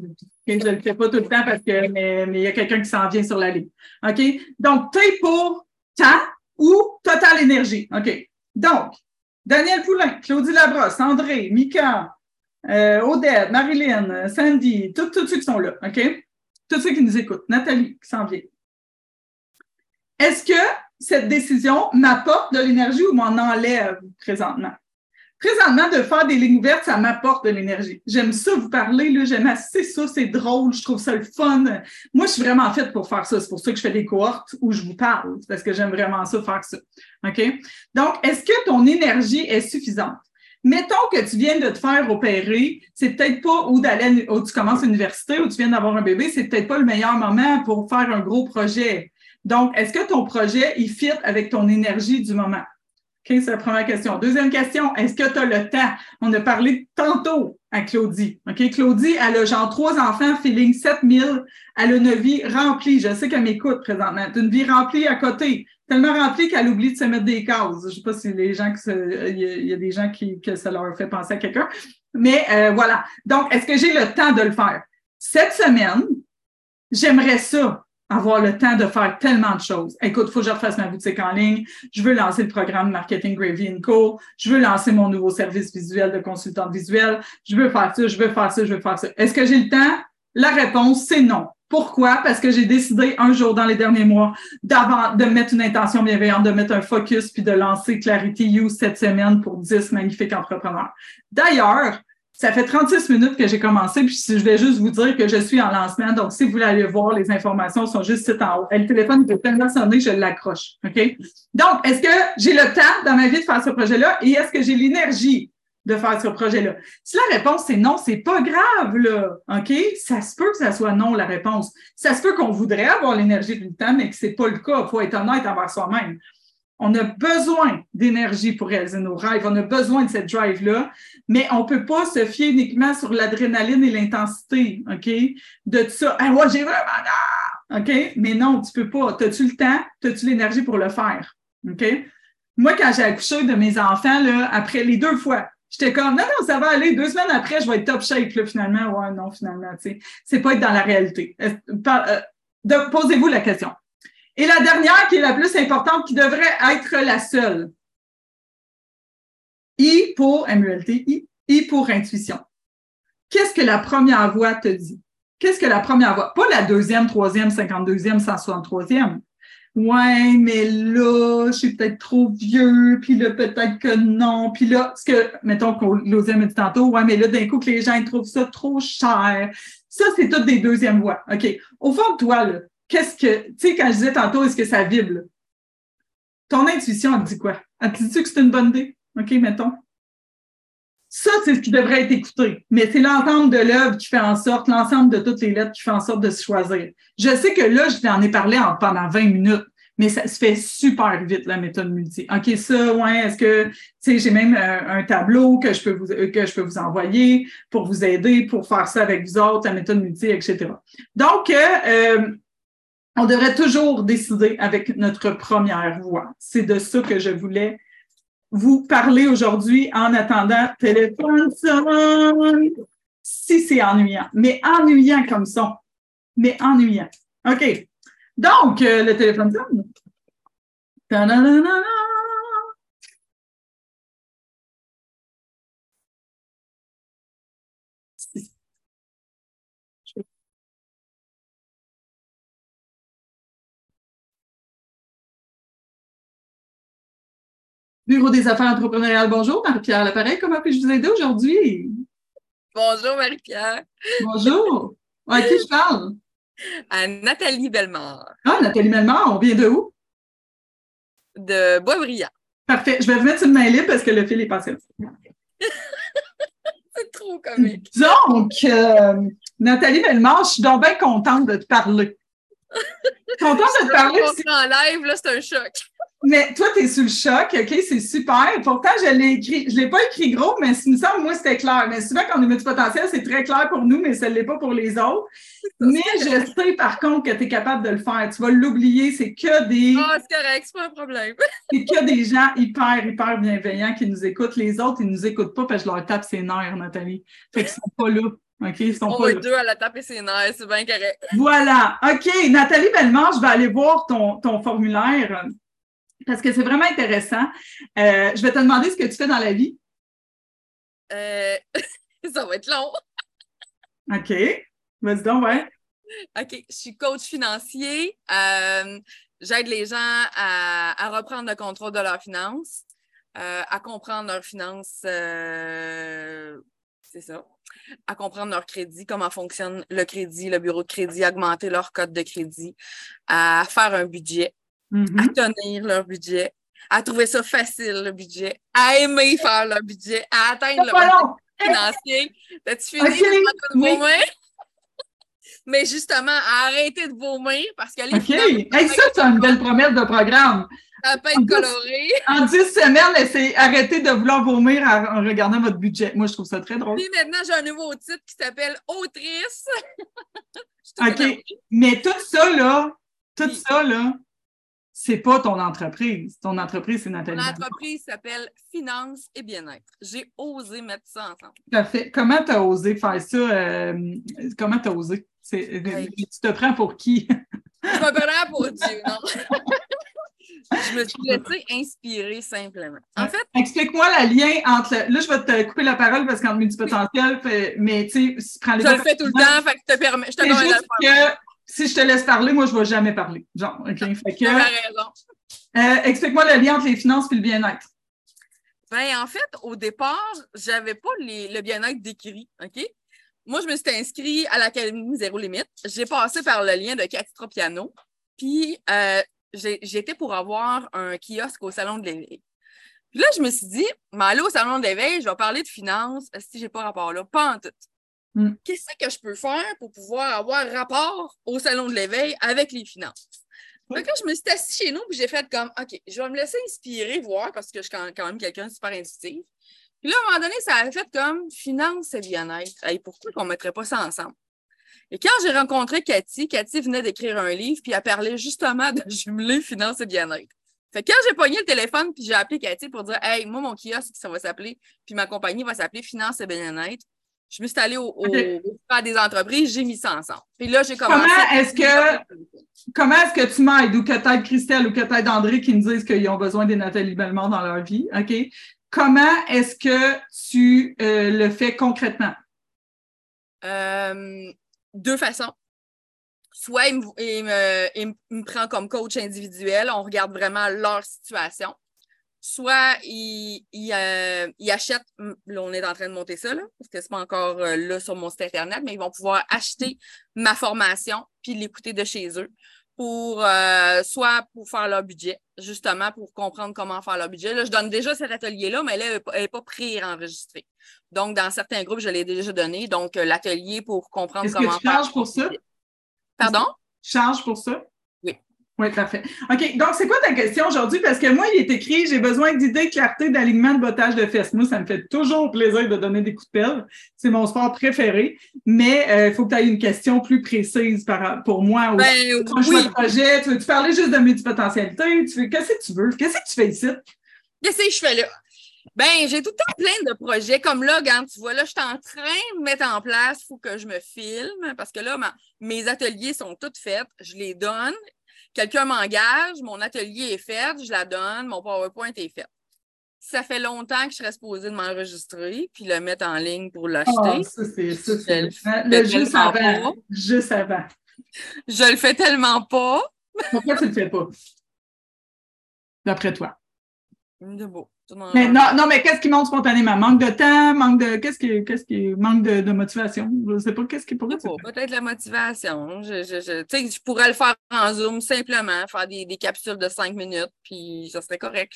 [0.44, 2.80] Je ne le fais pas tout le temps parce que mais, il y a quelqu'un
[2.80, 3.68] qui s'en vient sur la ligne.
[4.02, 4.20] OK?
[4.58, 6.20] Donc, T pour temps
[6.58, 7.88] ou Total Énergie.
[7.94, 8.28] OK?
[8.56, 8.94] Donc,
[9.46, 12.12] Daniel Poulain, Claudie Labrosse, André, Mika,
[12.68, 15.74] euh, Odette, Marilyn, Sandy, tous ceux qui sont là.
[15.80, 16.24] OK?
[16.70, 18.40] Tous ceux qui nous écoutent, Nathalie qui s'en vient.
[20.18, 20.60] Est-ce que
[20.98, 24.72] cette décision m'apporte de l'énergie ou m'en enlève présentement?
[25.40, 28.02] présentement, de faire des lignes ouvertes, ça m'apporte de l'énergie.
[28.06, 31.64] J'aime ça vous parler, j'aime assez ça, c'est drôle, je trouve ça le fun.
[32.12, 33.40] Moi, je suis vraiment faite pour faire ça.
[33.40, 35.90] C'est pour ça que je fais des cohortes où je vous parle, parce que j'aime
[35.90, 36.76] vraiment ça, faire ça.
[37.26, 37.42] OK?
[37.94, 40.18] Donc, est-ce que ton énergie est suffisante?
[40.62, 44.52] Mettons que tu viens de te faire opérer, c'est peut-être pas où d'aller, où tu
[44.52, 47.88] commences l'université, où tu viens d'avoir un bébé, c'est peut-être pas le meilleur moment pour
[47.88, 49.10] faire un gros projet.
[49.44, 52.62] Donc, est-ce que ton projet, il fit avec ton énergie du moment?
[53.28, 54.18] OK, c'est la première question.
[54.18, 55.92] Deuxième question, est-ce que tu as le temps?
[56.20, 58.40] On a parlé tantôt à Claudie.
[58.48, 61.44] OK, Claudie, elle a genre trois enfants, feeling 7000.
[61.76, 62.98] Elle a une vie remplie.
[62.98, 64.26] Je sais qu'elle m'écoute présentement.
[64.34, 65.66] une vie remplie à côté.
[65.90, 67.84] Tellement remplie qu'elle oublie de se mettre des cases.
[67.88, 70.96] Je sais pas si les gens il y, a des gens qui, que ça leur
[70.96, 71.68] fait penser à quelqu'un.
[72.14, 73.04] Mais euh, voilà.
[73.26, 74.84] Donc, est-ce que j'ai le temps de le faire?
[75.18, 76.04] Cette semaine,
[76.92, 79.96] j'aimerais ça avoir le temps de faire tellement de choses.
[80.00, 81.64] Écoute, il faut que je refasse ma boutique en ligne.
[81.92, 84.20] Je veux lancer le programme Marketing Gravy Co.
[84.36, 87.18] Je veux lancer mon nouveau service visuel de consultante visuelle.
[87.42, 89.08] Je veux faire ça, je veux faire ça, je veux faire ça.
[89.16, 89.98] Est-ce que j'ai le temps?
[90.36, 91.48] La réponse, c'est non.
[91.70, 92.20] Pourquoi?
[92.24, 96.02] Parce que j'ai décidé un jour dans les derniers mois d'avant, de mettre une intention
[96.02, 100.32] bienveillante, de mettre un focus puis de lancer Clarity You cette semaine pour 10 magnifiques
[100.32, 100.90] entrepreneurs.
[101.30, 102.02] D'ailleurs,
[102.32, 105.36] ça fait 36 minutes que j'ai commencé, puis je vais juste vous dire que je
[105.36, 106.12] suis en lancement.
[106.12, 108.66] Donc, si vous voulez aller voir, les informations sont juste ici en haut.
[108.72, 110.72] Et le téléphone peut tellement sonner, je l'accroche.
[110.84, 111.16] OK?
[111.54, 114.18] Donc, est-ce que j'ai le temps dans ma vie de faire ce projet-là?
[114.22, 115.52] Et est-ce que j'ai l'énergie
[115.86, 116.76] de faire ce projet-là?
[117.02, 119.30] Si la réponse c'est non, c'est pas grave, là.
[119.48, 119.72] OK?
[120.04, 121.72] Ça se peut que ça soit non, la réponse.
[121.96, 124.82] Ça se peut qu'on voudrait avoir l'énergie du temps, mais que c'est pas le cas.
[124.84, 126.18] Il faut être honnête envers soi-même.
[126.82, 129.42] On a besoin d'énergie pour réaliser nos rêves.
[129.44, 130.90] On a besoin de cette drive-là,
[131.28, 135.10] mais on peut pas se fier uniquement sur l'adrénaline et l'intensité, OK?
[135.66, 136.16] De ça.
[136.18, 136.76] Ah, moi, j'ai vraiment
[137.72, 138.12] OK?
[138.16, 139.16] Mais non, tu peux pas.
[139.20, 139.80] As-tu le temps?
[140.02, 141.36] As-tu l'énergie pour le faire?
[141.68, 141.84] OK?
[142.56, 146.24] Moi, quand j'ai accouché de mes enfants, là, après les deux fois, j'étais comme, non,
[146.24, 146.94] non, ça va aller.
[146.94, 148.98] Deux semaines après, je vais être top shape, là, finalement.
[148.98, 149.98] Ouais, non, finalement, tu sais.
[150.24, 151.36] C'est pas être dans la réalité.
[151.40, 153.70] Euh, posez-vous la question.
[154.36, 157.70] Et la dernière, qui est la plus importante, qui devrait être la seule.
[159.78, 162.38] I pour MULT, I, I pour intuition.
[163.30, 165.00] Qu'est-ce que la première voix te dit?
[165.38, 166.34] Qu'est-ce que la première voix?
[166.34, 169.20] Pas la deuxième, troisième, cinquante-deuxième, cent soixante-troisième.
[169.76, 174.50] Ouais, mais là, je suis peut-être trop vieux, puis là, peut-être que non.
[174.50, 177.60] Puis là, ce que, mettons qu'on l'osait me dit tantôt, ouais, mais là, d'un coup,
[177.60, 179.50] que les gens ils trouvent ça trop cher.
[179.88, 181.22] Ça, c'est toutes des deuxièmes voix.
[181.30, 181.46] OK?
[181.78, 184.64] Au fond de toi, là, qu'est-ce que, tu sais, quand je disais tantôt, est-ce que
[184.64, 185.20] ça vibre?
[186.48, 187.60] Ton intuition, elle te dit quoi?
[187.80, 188.96] Elle te dit que c'est une bonne idée?
[189.18, 189.72] OK, mettons.
[191.12, 192.64] Ça, c'est ce qui devrait être écouté.
[192.70, 195.82] Mais c'est l'ensemble de l'œuvre qui fait en sorte, l'ensemble de toutes les lettres qui
[195.82, 196.90] fait en sorte de se choisir.
[197.18, 199.66] Je sais que là, je t'en ai parlé en, pendant 20 minutes,
[199.98, 202.28] mais ça se fait super vite, la méthode multi.
[202.32, 205.90] OK, ça, ouais, est-ce que, tu sais, j'ai même euh, un tableau que je peux
[205.90, 209.36] vous, euh, que je peux vous envoyer pour vous aider, pour faire ça avec vous
[209.36, 210.68] autres, la méthode multi, etc.
[211.16, 212.28] Donc, euh,
[213.16, 216.32] on devrait toujours décider avec notre première voix.
[216.38, 217.78] C'est de ça que je voulais
[218.50, 222.70] vous parler aujourd'hui en attendant téléphone sonne.
[223.22, 225.80] Si c'est ennuyant, mais ennuyant comme ça.
[226.36, 227.08] Mais ennuyant.
[227.48, 227.86] OK.
[228.36, 229.84] Donc, euh, le téléphone sonne.
[248.10, 249.62] Bureau des affaires entrepreneuriales, bonjour.
[249.64, 251.88] Marie-Pierre L'appareil, comment puis-je vous aider aujourd'hui?
[252.74, 253.84] Bonjour Marie-Pierre.
[254.22, 254.96] Bonjour.
[255.28, 256.14] À qui je parle?
[256.90, 258.34] À Nathalie Bellemare.
[258.44, 259.94] Ah, Nathalie Bellemare, on vient de où?
[261.36, 262.30] De Boisbriand.
[262.66, 262.98] Parfait.
[263.00, 264.74] Je vais vous mettre une main libre parce que le fil est passé.
[266.96, 267.90] C'est trop comique.
[267.94, 269.22] Donc, euh,
[269.60, 272.18] Nathalie Bellemare, je suis donc bien contente de te parler.
[273.38, 274.20] contente de te parler.
[274.20, 275.89] en live, là, c'est un choc.
[276.22, 278.50] Mais toi, tu es sous le choc, OK, c'est super.
[278.62, 281.56] Pourtant, je l'ai écrit, je l'ai pas écrit gros, mais il me semble, moi, c'était
[281.56, 281.86] clair.
[281.88, 284.44] Mais souvent, quand on est multipotentiel, c'est très clair pour nous, mais ça ne l'est
[284.44, 285.26] pas pour les autres.
[285.80, 288.28] Mais je sais, par contre, que tu es capable de le faire.
[288.34, 289.96] Tu vas l'oublier, c'est que des.
[289.98, 291.34] Ah, c'est correct, c'est pas un problème.
[291.72, 294.56] c'est que des gens hyper, hyper bienveillants qui nous écoutent.
[294.56, 297.24] Les autres, ils nous écoutent pas parce que je leur tape ses nerfs, Nathalie.
[297.54, 298.28] Fait qu'ils sont pas là.
[298.62, 301.18] OK, ils sont on pas deux à la taper ses nerfs, c'est bien correct.
[301.34, 301.98] Voilà.
[302.02, 305.46] OK, Nathalie Bellemare, je vais aller voir ton, ton formulaire
[306.26, 307.46] parce que c'est vraiment intéressant.
[307.98, 309.78] Euh, je vais te demander ce que tu fais dans la vie.
[311.12, 311.56] Euh,
[312.32, 312.92] ça va être long.
[314.12, 314.32] OK.
[315.02, 315.68] Vas-y donc, ouais.
[316.40, 316.64] OK.
[316.68, 318.18] Je suis coach financier.
[318.30, 319.00] Euh,
[319.40, 322.82] j'aide les gens à, reprendre le contrôle de leurs finances.
[323.34, 326.60] à comprendre leurs finances, c'est
[327.22, 327.46] ça,
[328.06, 332.12] à comprendre leur crédit, comment fonctionne le crédit, le bureau de crédit, augmenter leur code
[332.12, 332.76] de crédit,
[333.26, 334.54] à faire un budget,
[334.92, 336.52] À tenir leur budget,
[336.88, 341.36] à trouver ça facile, le budget, à aimer faire leur budget, à atteindre Pas long.
[341.60, 342.32] financier.
[342.64, 344.00] T'as-tu fini de vomir?
[345.66, 348.30] Mais justement, à arrêter de vomir parce que les OK.
[348.74, 350.66] Hey, ça, c'est une belle promesse de programme.
[351.04, 352.08] ça peut être coloré.
[352.26, 356.12] En 10 semaines, c'est arrêter de vouloir vomir en regardant votre budget.
[356.16, 356.96] Moi, je trouve ça très drôle.
[356.96, 359.66] Puis maintenant, j'ai un nouveau titre qui s'appelle Autrice.
[361.06, 361.44] OK.
[361.70, 362.90] Mais tout ça, là,
[363.36, 363.62] tout Oui.
[363.68, 364.14] ça, là,
[365.02, 366.38] c'est pas ton entreprise.
[366.40, 367.38] Ton entreprise, c'est Nathalie.
[367.40, 369.84] Mon entreprise s'appelle Finance et Bien-être.
[370.02, 371.54] J'ai osé mettre ça ensemble.
[371.72, 372.10] À fait.
[372.10, 373.36] Comment tu as osé faire ça?
[373.38, 374.14] euh,
[374.58, 375.26] comment tu as osé?
[375.54, 376.06] Euh, Ouais.
[376.16, 377.26] Tu te prends pour qui?
[377.82, 379.18] Je me prends pour Dieu, non?
[380.70, 382.98] je me suis laissée inspirer simplement.
[383.16, 384.94] En fait, Explique-moi le lien entre.
[384.94, 388.58] le- Là, je vais te couper la parole parce qu'entre multipotentiel, fait- mais tu sais,
[388.60, 390.26] prends les je le fais tout le temps, fait que je te permets.
[390.30, 392.84] Je te permets le juste que si je te laisse parler, moi, je ne vais
[392.84, 393.46] jamais parler.
[393.54, 393.98] Genre, OK?
[393.98, 395.10] Fait que, Tu as raison.
[395.76, 397.86] euh, explique-moi le lien entre les finances et le bien-être.
[398.90, 402.84] Ben, en fait, au départ, j'avais pas les- le bien-être décrit, OK?
[403.46, 405.68] Moi, je me suis inscrite à l'Académie Zéro Limite.
[405.84, 407.94] J'ai passé par le lien de Cathy Tropiano.
[408.36, 409.22] Puis, euh,
[409.54, 412.42] j'étais pour avoir un kiosque au Salon de l'éveil.
[413.10, 415.62] Puis là, je me suis dit, mais aller au Salon de l'éveil, je vais parler
[415.62, 417.24] de finances si j'ai pas rapport là.
[417.24, 417.70] Pas en tout.
[418.34, 418.52] Mm.
[418.64, 422.84] Qu'est-ce que je peux faire pour pouvoir avoir rapport au Salon de l'éveil avec les
[422.84, 423.28] finances?
[423.88, 426.28] Que là, je me suis assise chez nous, puis j'ai fait comme, OK, je vais
[426.28, 429.42] me laisser inspirer, voir, parce que je suis quand quand même quelqu'un de super intuitif.
[430.00, 432.84] Puis là, à un moment donné, ça a fait comme finance et bien-être.
[432.84, 434.34] Hey, pourquoi qu'on ne mettrait pas ça ensemble?
[435.10, 439.02] Et quand j'ai rencontré Cathy, Cathy venait d'écrire un livre, puis elle parlait justement de
[439.08, 440.54] jumeler finance et bien-être.
[440.92, 443.60] Fait que quand j'ai pogné le téléphone, puis j'ai appelé Cathy pour dire, hey, moi,
[443.60, 447.04] mon kiosque, ça va s'appeler, puis ma compagnie va s'appeler Finance et bien-être.
[447.50, 450.40] Je me suis allée au, au, des entreprises, j'ai mis ça ensemble.
[450.56, 451.20] Puis là, j'ai commencé.
[451.28, 452.24] Comment est-ce que-
[452.94, 455.80] Comment est-ce que tu m'aides ou que t'aides Christelle ou que t'aides André qui me
[455.82, 458.08] disent qu'ils ont besoin des Nathalie Bellemare dans leur vie?
[458.14, 458.32] OK?
[458.90, 460.16] Comment est-ce que
[460.50, 462.32] tu euh, le fais concrètement?
[463.64, 464.52] Euh,
[464.94, 465.52] deux façons.
[466.52, 471.74] Soit me- il me- il me prend comme coach individuel, on regarde vraiment leur situation.
[472.42, 476.62] Soit il, il, euh, il achète, là on est en train de monter ça, là,
[476.78, 479.44] parce que c'est pas encore euh, là sur mon site internet, mais ils vont pouvoir
[479.50, 479.98] acheter
[480.34, 482.50] ma formation puis l'écouter de chez eux
[482.96, 487.54] pour euh, soit pour faire leur budget, justement pour comprendre comment faire leur budget.
[487.54, 490.66] Là, je donne déjà cet atelier-là, mais là, elle n'est pas- n'est pré-enregistrée.
[491.12, 492.88] Donc, dans certains groupes, je l'ai déjà donné.
[492.88, 495.12] Donc, euh, l'atelier pour comprendre comment que tu faire.
[495.12, 495.50] pour ça?
[496.36, 496.66] Pardon?
[497.02, 497.82] Tu charges pour ça?
[498.80, 498.90] Oui.
[498.90, 499.22] Parfait.
[499.50, 499.76] OK.
[499.76, 501.00] Donc, c'est quoi ta question aujourd'hui?
[501.00, 504.52] Parce que moi, il est écrit j'ai besoin d'idées, clarté, d'alignement, de bottage de fesses.
[504.52, 506.86] Moi, ça me fait toujours plaisir de donner des coups de pelle.
[507.16, 508.38] C'est mon sport préféré.
[508.64, 511.94] Mais euh, il faut que tu aies une question plus précise par, pour moi.
[511.94, 512.84] Ben, je oui.
[512.84, 515.24] le projet, tu veux-tu parler juste de multipotentialité?
[515.26, 516.10] Tu veux, qu'est-ce que tu veux?
[516.16, 516.88] Qu'est-ce que tu fais ici?
[517.62, 518.26] Qu'est-ce que je fais là?
[518.96, 520.60] Ben, j'ai tout le temps plein de projets.
[520.60, 523.46] Comme là, quand tu vois, là, je suis en train de mettre en place, il
[523.46, 527.06] faut que je me filme parce que là, ma- mes ateliers sont toutes faits.
[527.20, 527.94] Je les donne.
[528.52, 532.46] Quelqu'un m'engage, mon atelier est fait, je la donne, mon PowerPoint est fait.
[533.22, 536.88] Ça fait longtemps que je serais supposée de m'enregistrer puis le mettre en ligne pour
[536.88, 537.12] l'acheter.
[537.22, 539.92] Ah, ça, c'est ça, c'est Je le juste tellement avant.
[539.92, 540.00] pas.
[540.08, 540.84] Juste avant.
[541.68, 543.02] Je le fais tellement pas.
[543.50, 544.26] Pourquoi tu ne le fais pas?
[546.04, 546.58] D'après toi.
[547.40, 547.90] De beau.
[548.10, 549.96] Dans- Mais non, non, mais qu'est-ce qui monte spontanément?
[549.96, 551.16] Manque de temps, manque de.
[551.16, 553.30] Qu'est-ce qui, qu'est-ce qui manque de, de motivation?
[553.46, 556.02] Je ne sais pas qu'est-ce qui pourrait Peut-être la motivation.
[556.02, 559.36] Je, je, je, tu sais, je pourrais le faire en Zoom simplement, faire des, des
[559.36, 561.74] capsules de cinq minutes, puis ça serait correct.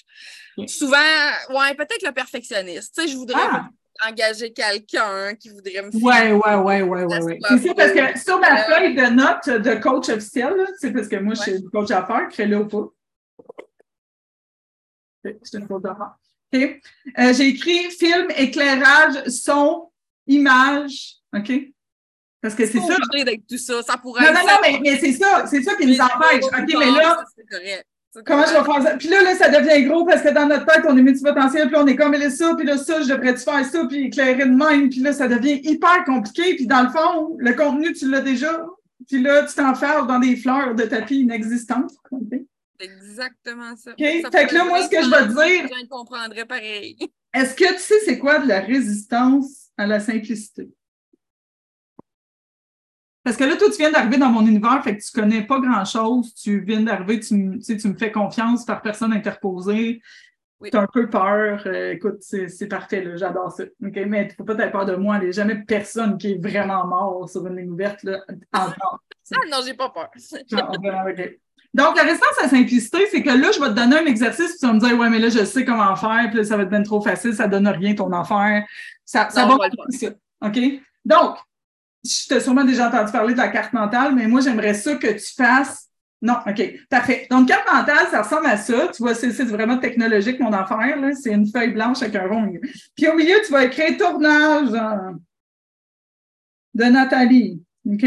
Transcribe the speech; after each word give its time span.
Souvent, 0.67 0.97
ouais, 1.51 1.75
peut-être 1.77 2.03
le 2.05 2.13
perfectionniste. 2.13 2.95
Tu 2.95 3.03
sais, 3.03 3.09
je 3.09 3.17
voudrais 3.17 3.41
Ah! 3.41 3.69
engager 4.09 4.53
quelqu'un 4.53 5.35
qui 5.37 5.51
voudrait 5.51 5.83
me 5.83 5.91
Ouais, 6.05 6.33
ouais, 6.33 6.55
ouais, 6.57 6.83
ouais, 6.83 7.05
ouais, 7.05 7.23
ouais. 7.23 7.39
C'est 7.49 7.69
ça 7.69 7.75
parce 7.75 7.93
que 7.93 8.19
sur 8.19 8.41
ma 8.41 8.57
feuille 8.65 8.95
de 8.95 9.11
notes 9.11 9.49
de 9.63 9.75
coach 9.81 10.09
officiel, 10.09 10.55
c'est 10.79 10.93
parce 10.93 11.07
que 11.07 11.17
moi, 11.17 11.35
je 11.35 11.43
suis 11.43 11.65
coach 11.73 11.91
à 11.93 12.05
faire, 12.05 12.29
crée-le 12.29 12.59
ou 12.59 12.67
pas. 12.67 12.89
C'est 15.43 15.59
une 15.59 15.67
faute 15.67 15.83
d'erreur. 15.83 16.17
Euh, 16.55 17.33
J'ai 17.35 17.49
écrit 17.49 17.91
film, 17.91 18.29
éclairage, 18.37 19.25
son, 19.29 19.91
image. 20.27 21.17
OK? 21.37 21.53
Parce 22.41 22.55
que 22.55 22.67
c'est 22.67 22.79
ça. 22.79 22.97
d'être 23.25 23.47
tout 23.49 23.59
ça. 23.59 23.83
Ça 23.83 23.97
pourrait 23.97 24.23
Non, 24.23 24.39
être 24.39 24.47
non, 24.47 24.53
non, 24.53 24.59
mais, 24.63 24.81
mais 24.83 24.99
c'est 24.99 25.13
ça. 25.13 25.47
C'est 25.47 25.63
ça 25.63 25.75
qui 25.77 25.87
nous 25.87 25.99
empêche. 25.99 26.45
OK, 26.45 26.75
mais 26.79 26.91
là, 26.91 27.25
correct. 27.51 27.87
Comment 28.25 28.45
je 28.47 28.53
vais 28.53 28.65
faire 28.65 28.83
ça? 28.83 28.97
Puis 28.97 29.09
là, 29.09 29.23
là, 29.23 29.35
ça 29.35 29.49
devient 29.49 29.89
gros 29.89 30.05
parce 30.05 30.23
que 30.23 30.33
dans 30.33 30.47
notre 30.47 30.67
tête, 30.67 30.85
on 30.89 30.97
est 30.97 31.03
multipotentiel, 31.03 31.67
puis 31.67 31.77
on 31.77 31.87
est 31.87 31.97
comme 31.97 32.15
ça, 32.31 32.55
puis 32.57 32.65
là, 32.65 32.79
ça, 32.79 33.03
je 33.03 33.09
devrais-tu 33.09 33.43
faire 33.43 33.65
ça, 33.65 33.85
puis 33.87 34.05
éclairer 34.05 34.47
de 34.47 34.55
même, 34.55 34.89
puis 34.89 35.01
là, 35.01 35.13
ça 35.13 35.27
devient 35.27 35.61
hyper 35.65 36.05
compliqué. 36.05 36.55
Puis 36.55 36.67
dans 36.67 36.83
le 36.83 36.91
fond, 36.91 37.35
le 37.39 37.53
contenu, 37.55 37.93
tu 37.93 38.09
l'as 38.09 38.21
déjà. 38.21 38.65
Puis 39.09 39.21
là, 39.21 39.45
tu 39.45 39.55
t'enfermes 39.55 40.07
dans 40.07 40.21
des 40.21 40.37
fleurs 40.37 40.75
de 40.75 40.85
tapis 40.85 41.21
inexistantes. 41.21 41.91
OK? 42.13 42.41
C'est 42.79 42.87
exactement 42.87 43.77
ça. 43.77 43.93
OK? 43.93 44.05
Ça 44.23 44.31
Fait 44.31 44.47
que 44.47 44.55
là, 44.55 44.65
moi, 44.65 44.83
ce 44.83 44.89
que 44.89 45.03
je 45.03 45.11
vais 45.11 45.29
te 45.29 45.69
dire, 45.69 45.79
Je 45.83 45.89
comprendrais 45.89 46.45
pareil. 46.45 46.97
est-ce 47.35 47.55
que 47.55 47.73
tu 47.73 47.79
sais 47.79 48.01
c'est 48.05 48.19
quoi 48.19 48.39
de 48.41 48.49
la 48.49 48.61
résistance 48.61 49.71
à 49.77 49.87
la 49.87 50.01
simplicité? 50.01 50.69
Parce 53.23 53.39
que 53.39 53.45
là, 53.45 53.57
toi, 53.57 53.71
tu 53.71 53.79
viens 53.79 53.91
d'arriver 53.91 54.19
dans 54.19 54.29
mon 54.29 54.47
univers, 54.47 54.83
fait 54.85 54.99
que 54.99 55.03
tu 55.03 55.11
connais 55.13 55.47
pas 55.47 55.59
grand-chose. 55.59 56.35
Tu 56.35 56.61
viens 56.61 56.83
d'arriver, 56.83 57.21
tu, 57.21 57.35
me- 57.35 57.57
tu 57.57 57.63
sais, 57.63 57.77
tu 57.79 57.89
me 57.89 57.97
fais 57.97 58.13
confiance 58.13 58.67
par 58.67 58.83
personne 58.83 59.15
interposée. 59.15 60.03
Oui. 60.61 60.71
Tu 60.71 60.77
as 60.77 60.83
un 60.83 60.87
peu 60.87 61.09
peur. 61.09 61.63
euh, 61.67 61.93
écoute, 61.93 62.19
c'est 62.21 62.69
parfait, 62.69 63.17
j'adore 63.17 63.51
ça. 63.51 63.65
OK? 63.65 63.97
Mais 64.07 64.23
il 64.25 64.29
ne 64.29 64.33
faut 64.35 64.45
pas 64.45 64.53
avoir 64.53 64.71
peur 64.71 64.87
de 64.87 64.97
moi. 64.97 65.17
Il 65.17 65.23
n'y 65.25 65.29
a 65.29 65.33
jamais 65.33 65.57
personne 65.63 66.19
qui 66.19 66.33
est 66.33 66.39
vraiment 66.39 66.87
mort 66.87 67.29
sur 67.29 67.47
une 67.47 67.57
ligne 67.57 67.71
ouverte 67.71 68.03
là, 68.03 68.21
encore. 68.53 69.01
Ah 69.35 69.39
non, 69.51 69.61
j'ai 69.65 69.73
pas 69.73 69.89
peur. 69.89 70.11
Genre. 70.47 70.71
Donc, 71.75 71.97
la 71.97 72.05
résistance 72.05 72.39
à 72.39 72.45
la 72.45 72.49
simplicité, 72.49 72.99
c'est 73.11 73.23
que 73.23 73.31
là, 73.31 73.51
je 73.53 73.61
vais 73.61 73.67
te 73.69 73.73
donner 73.73 73.99
un 73.99 74.07
exercice, 74.07 74.51
puis 74.51 74.59
tu 74.61 74.67
vas 74.67 74.73
me 74.75 74.79
dire, 74.79 74.97
ouais, 74.97 75.11
mais 75.11 75.19
là, 75.19 75.29
je 75.29 75.45
sais 75.45 75.65
comment 75.65 75.95
faire, 75.97 76.27
puis 76.29 76.39
là, 76.39 76.45
ça 76.45 76.57
va 76.57 76.63
être 76.63 76.71
bien 76.71 76.83
trop 76.85 77.01
facile, 77.03 77.35
ça 77.35 77.49
donne 77.49 77.67
rien 77.67 77.95
ton 77.95 78.13
affaire. 78.13 78.65
Ça, 79.05 79.29
ça 79.29 79.45
Non, 79.45 79.57
va 79.57 79.69
ça. 79.91 80.07
OK? 80.41 80.59
Donc, 81.05 81.37
je 82.05 82.29
t'ai 82.29 82.39
sûrement 82.41 82.65
déjà 82.65 82.89
entendu 82.89 83.11
parler 83.11 83.33
de 83.35 83.39
la 83.39 83.49
carte 83.49 83.73
mentale, 83.73 84.15
mais 84.15 84.27
moi, 84.29 84.41
j'aimerais 84.41 84.75
ça 84.75 84.95
que 84.95 85.09
tu 85.09 85.35
fasses. 85.37 85.89
Non, 86.23 86.37
OK, 86.47 86.63
parfait. 86.89 87.27
Donc, 87.31 87.49
carte 87.49 87.71
mentale, 87.71 88.07
ça 88.11 88.23
ressemble 88.23 88.47
à 88.47 88.57
ça. 88.57 88.89
Tu 88.95 89.03
vois, 89.03 89.15
c'est 89.15 89.29
vraiment 89.45 89.79
technologique, 89.79 90.39
mon 90.41 90.53
affaire. 90.53 90.97
là. 90.99 91.13
C'est 91.13 91.33
une 91.33 91.47
feuille 91.47 91.73
blanche 91.73 92.03
avec 92.03 92.15
un 92.15 92.27
rond. 92.29 92.41
milieu. 92.43 92.61
Puis 92.97 93.09
au 93.09 93.15
milieu, 93.15 93.35
tu 93.45 93.53
vas 93.53 93.65
écrire 93.65 93.97
tournage 93.99 94.71
de 96.75 96.85
Nathalie. 96.85 97.63
OK? 97.87 98.07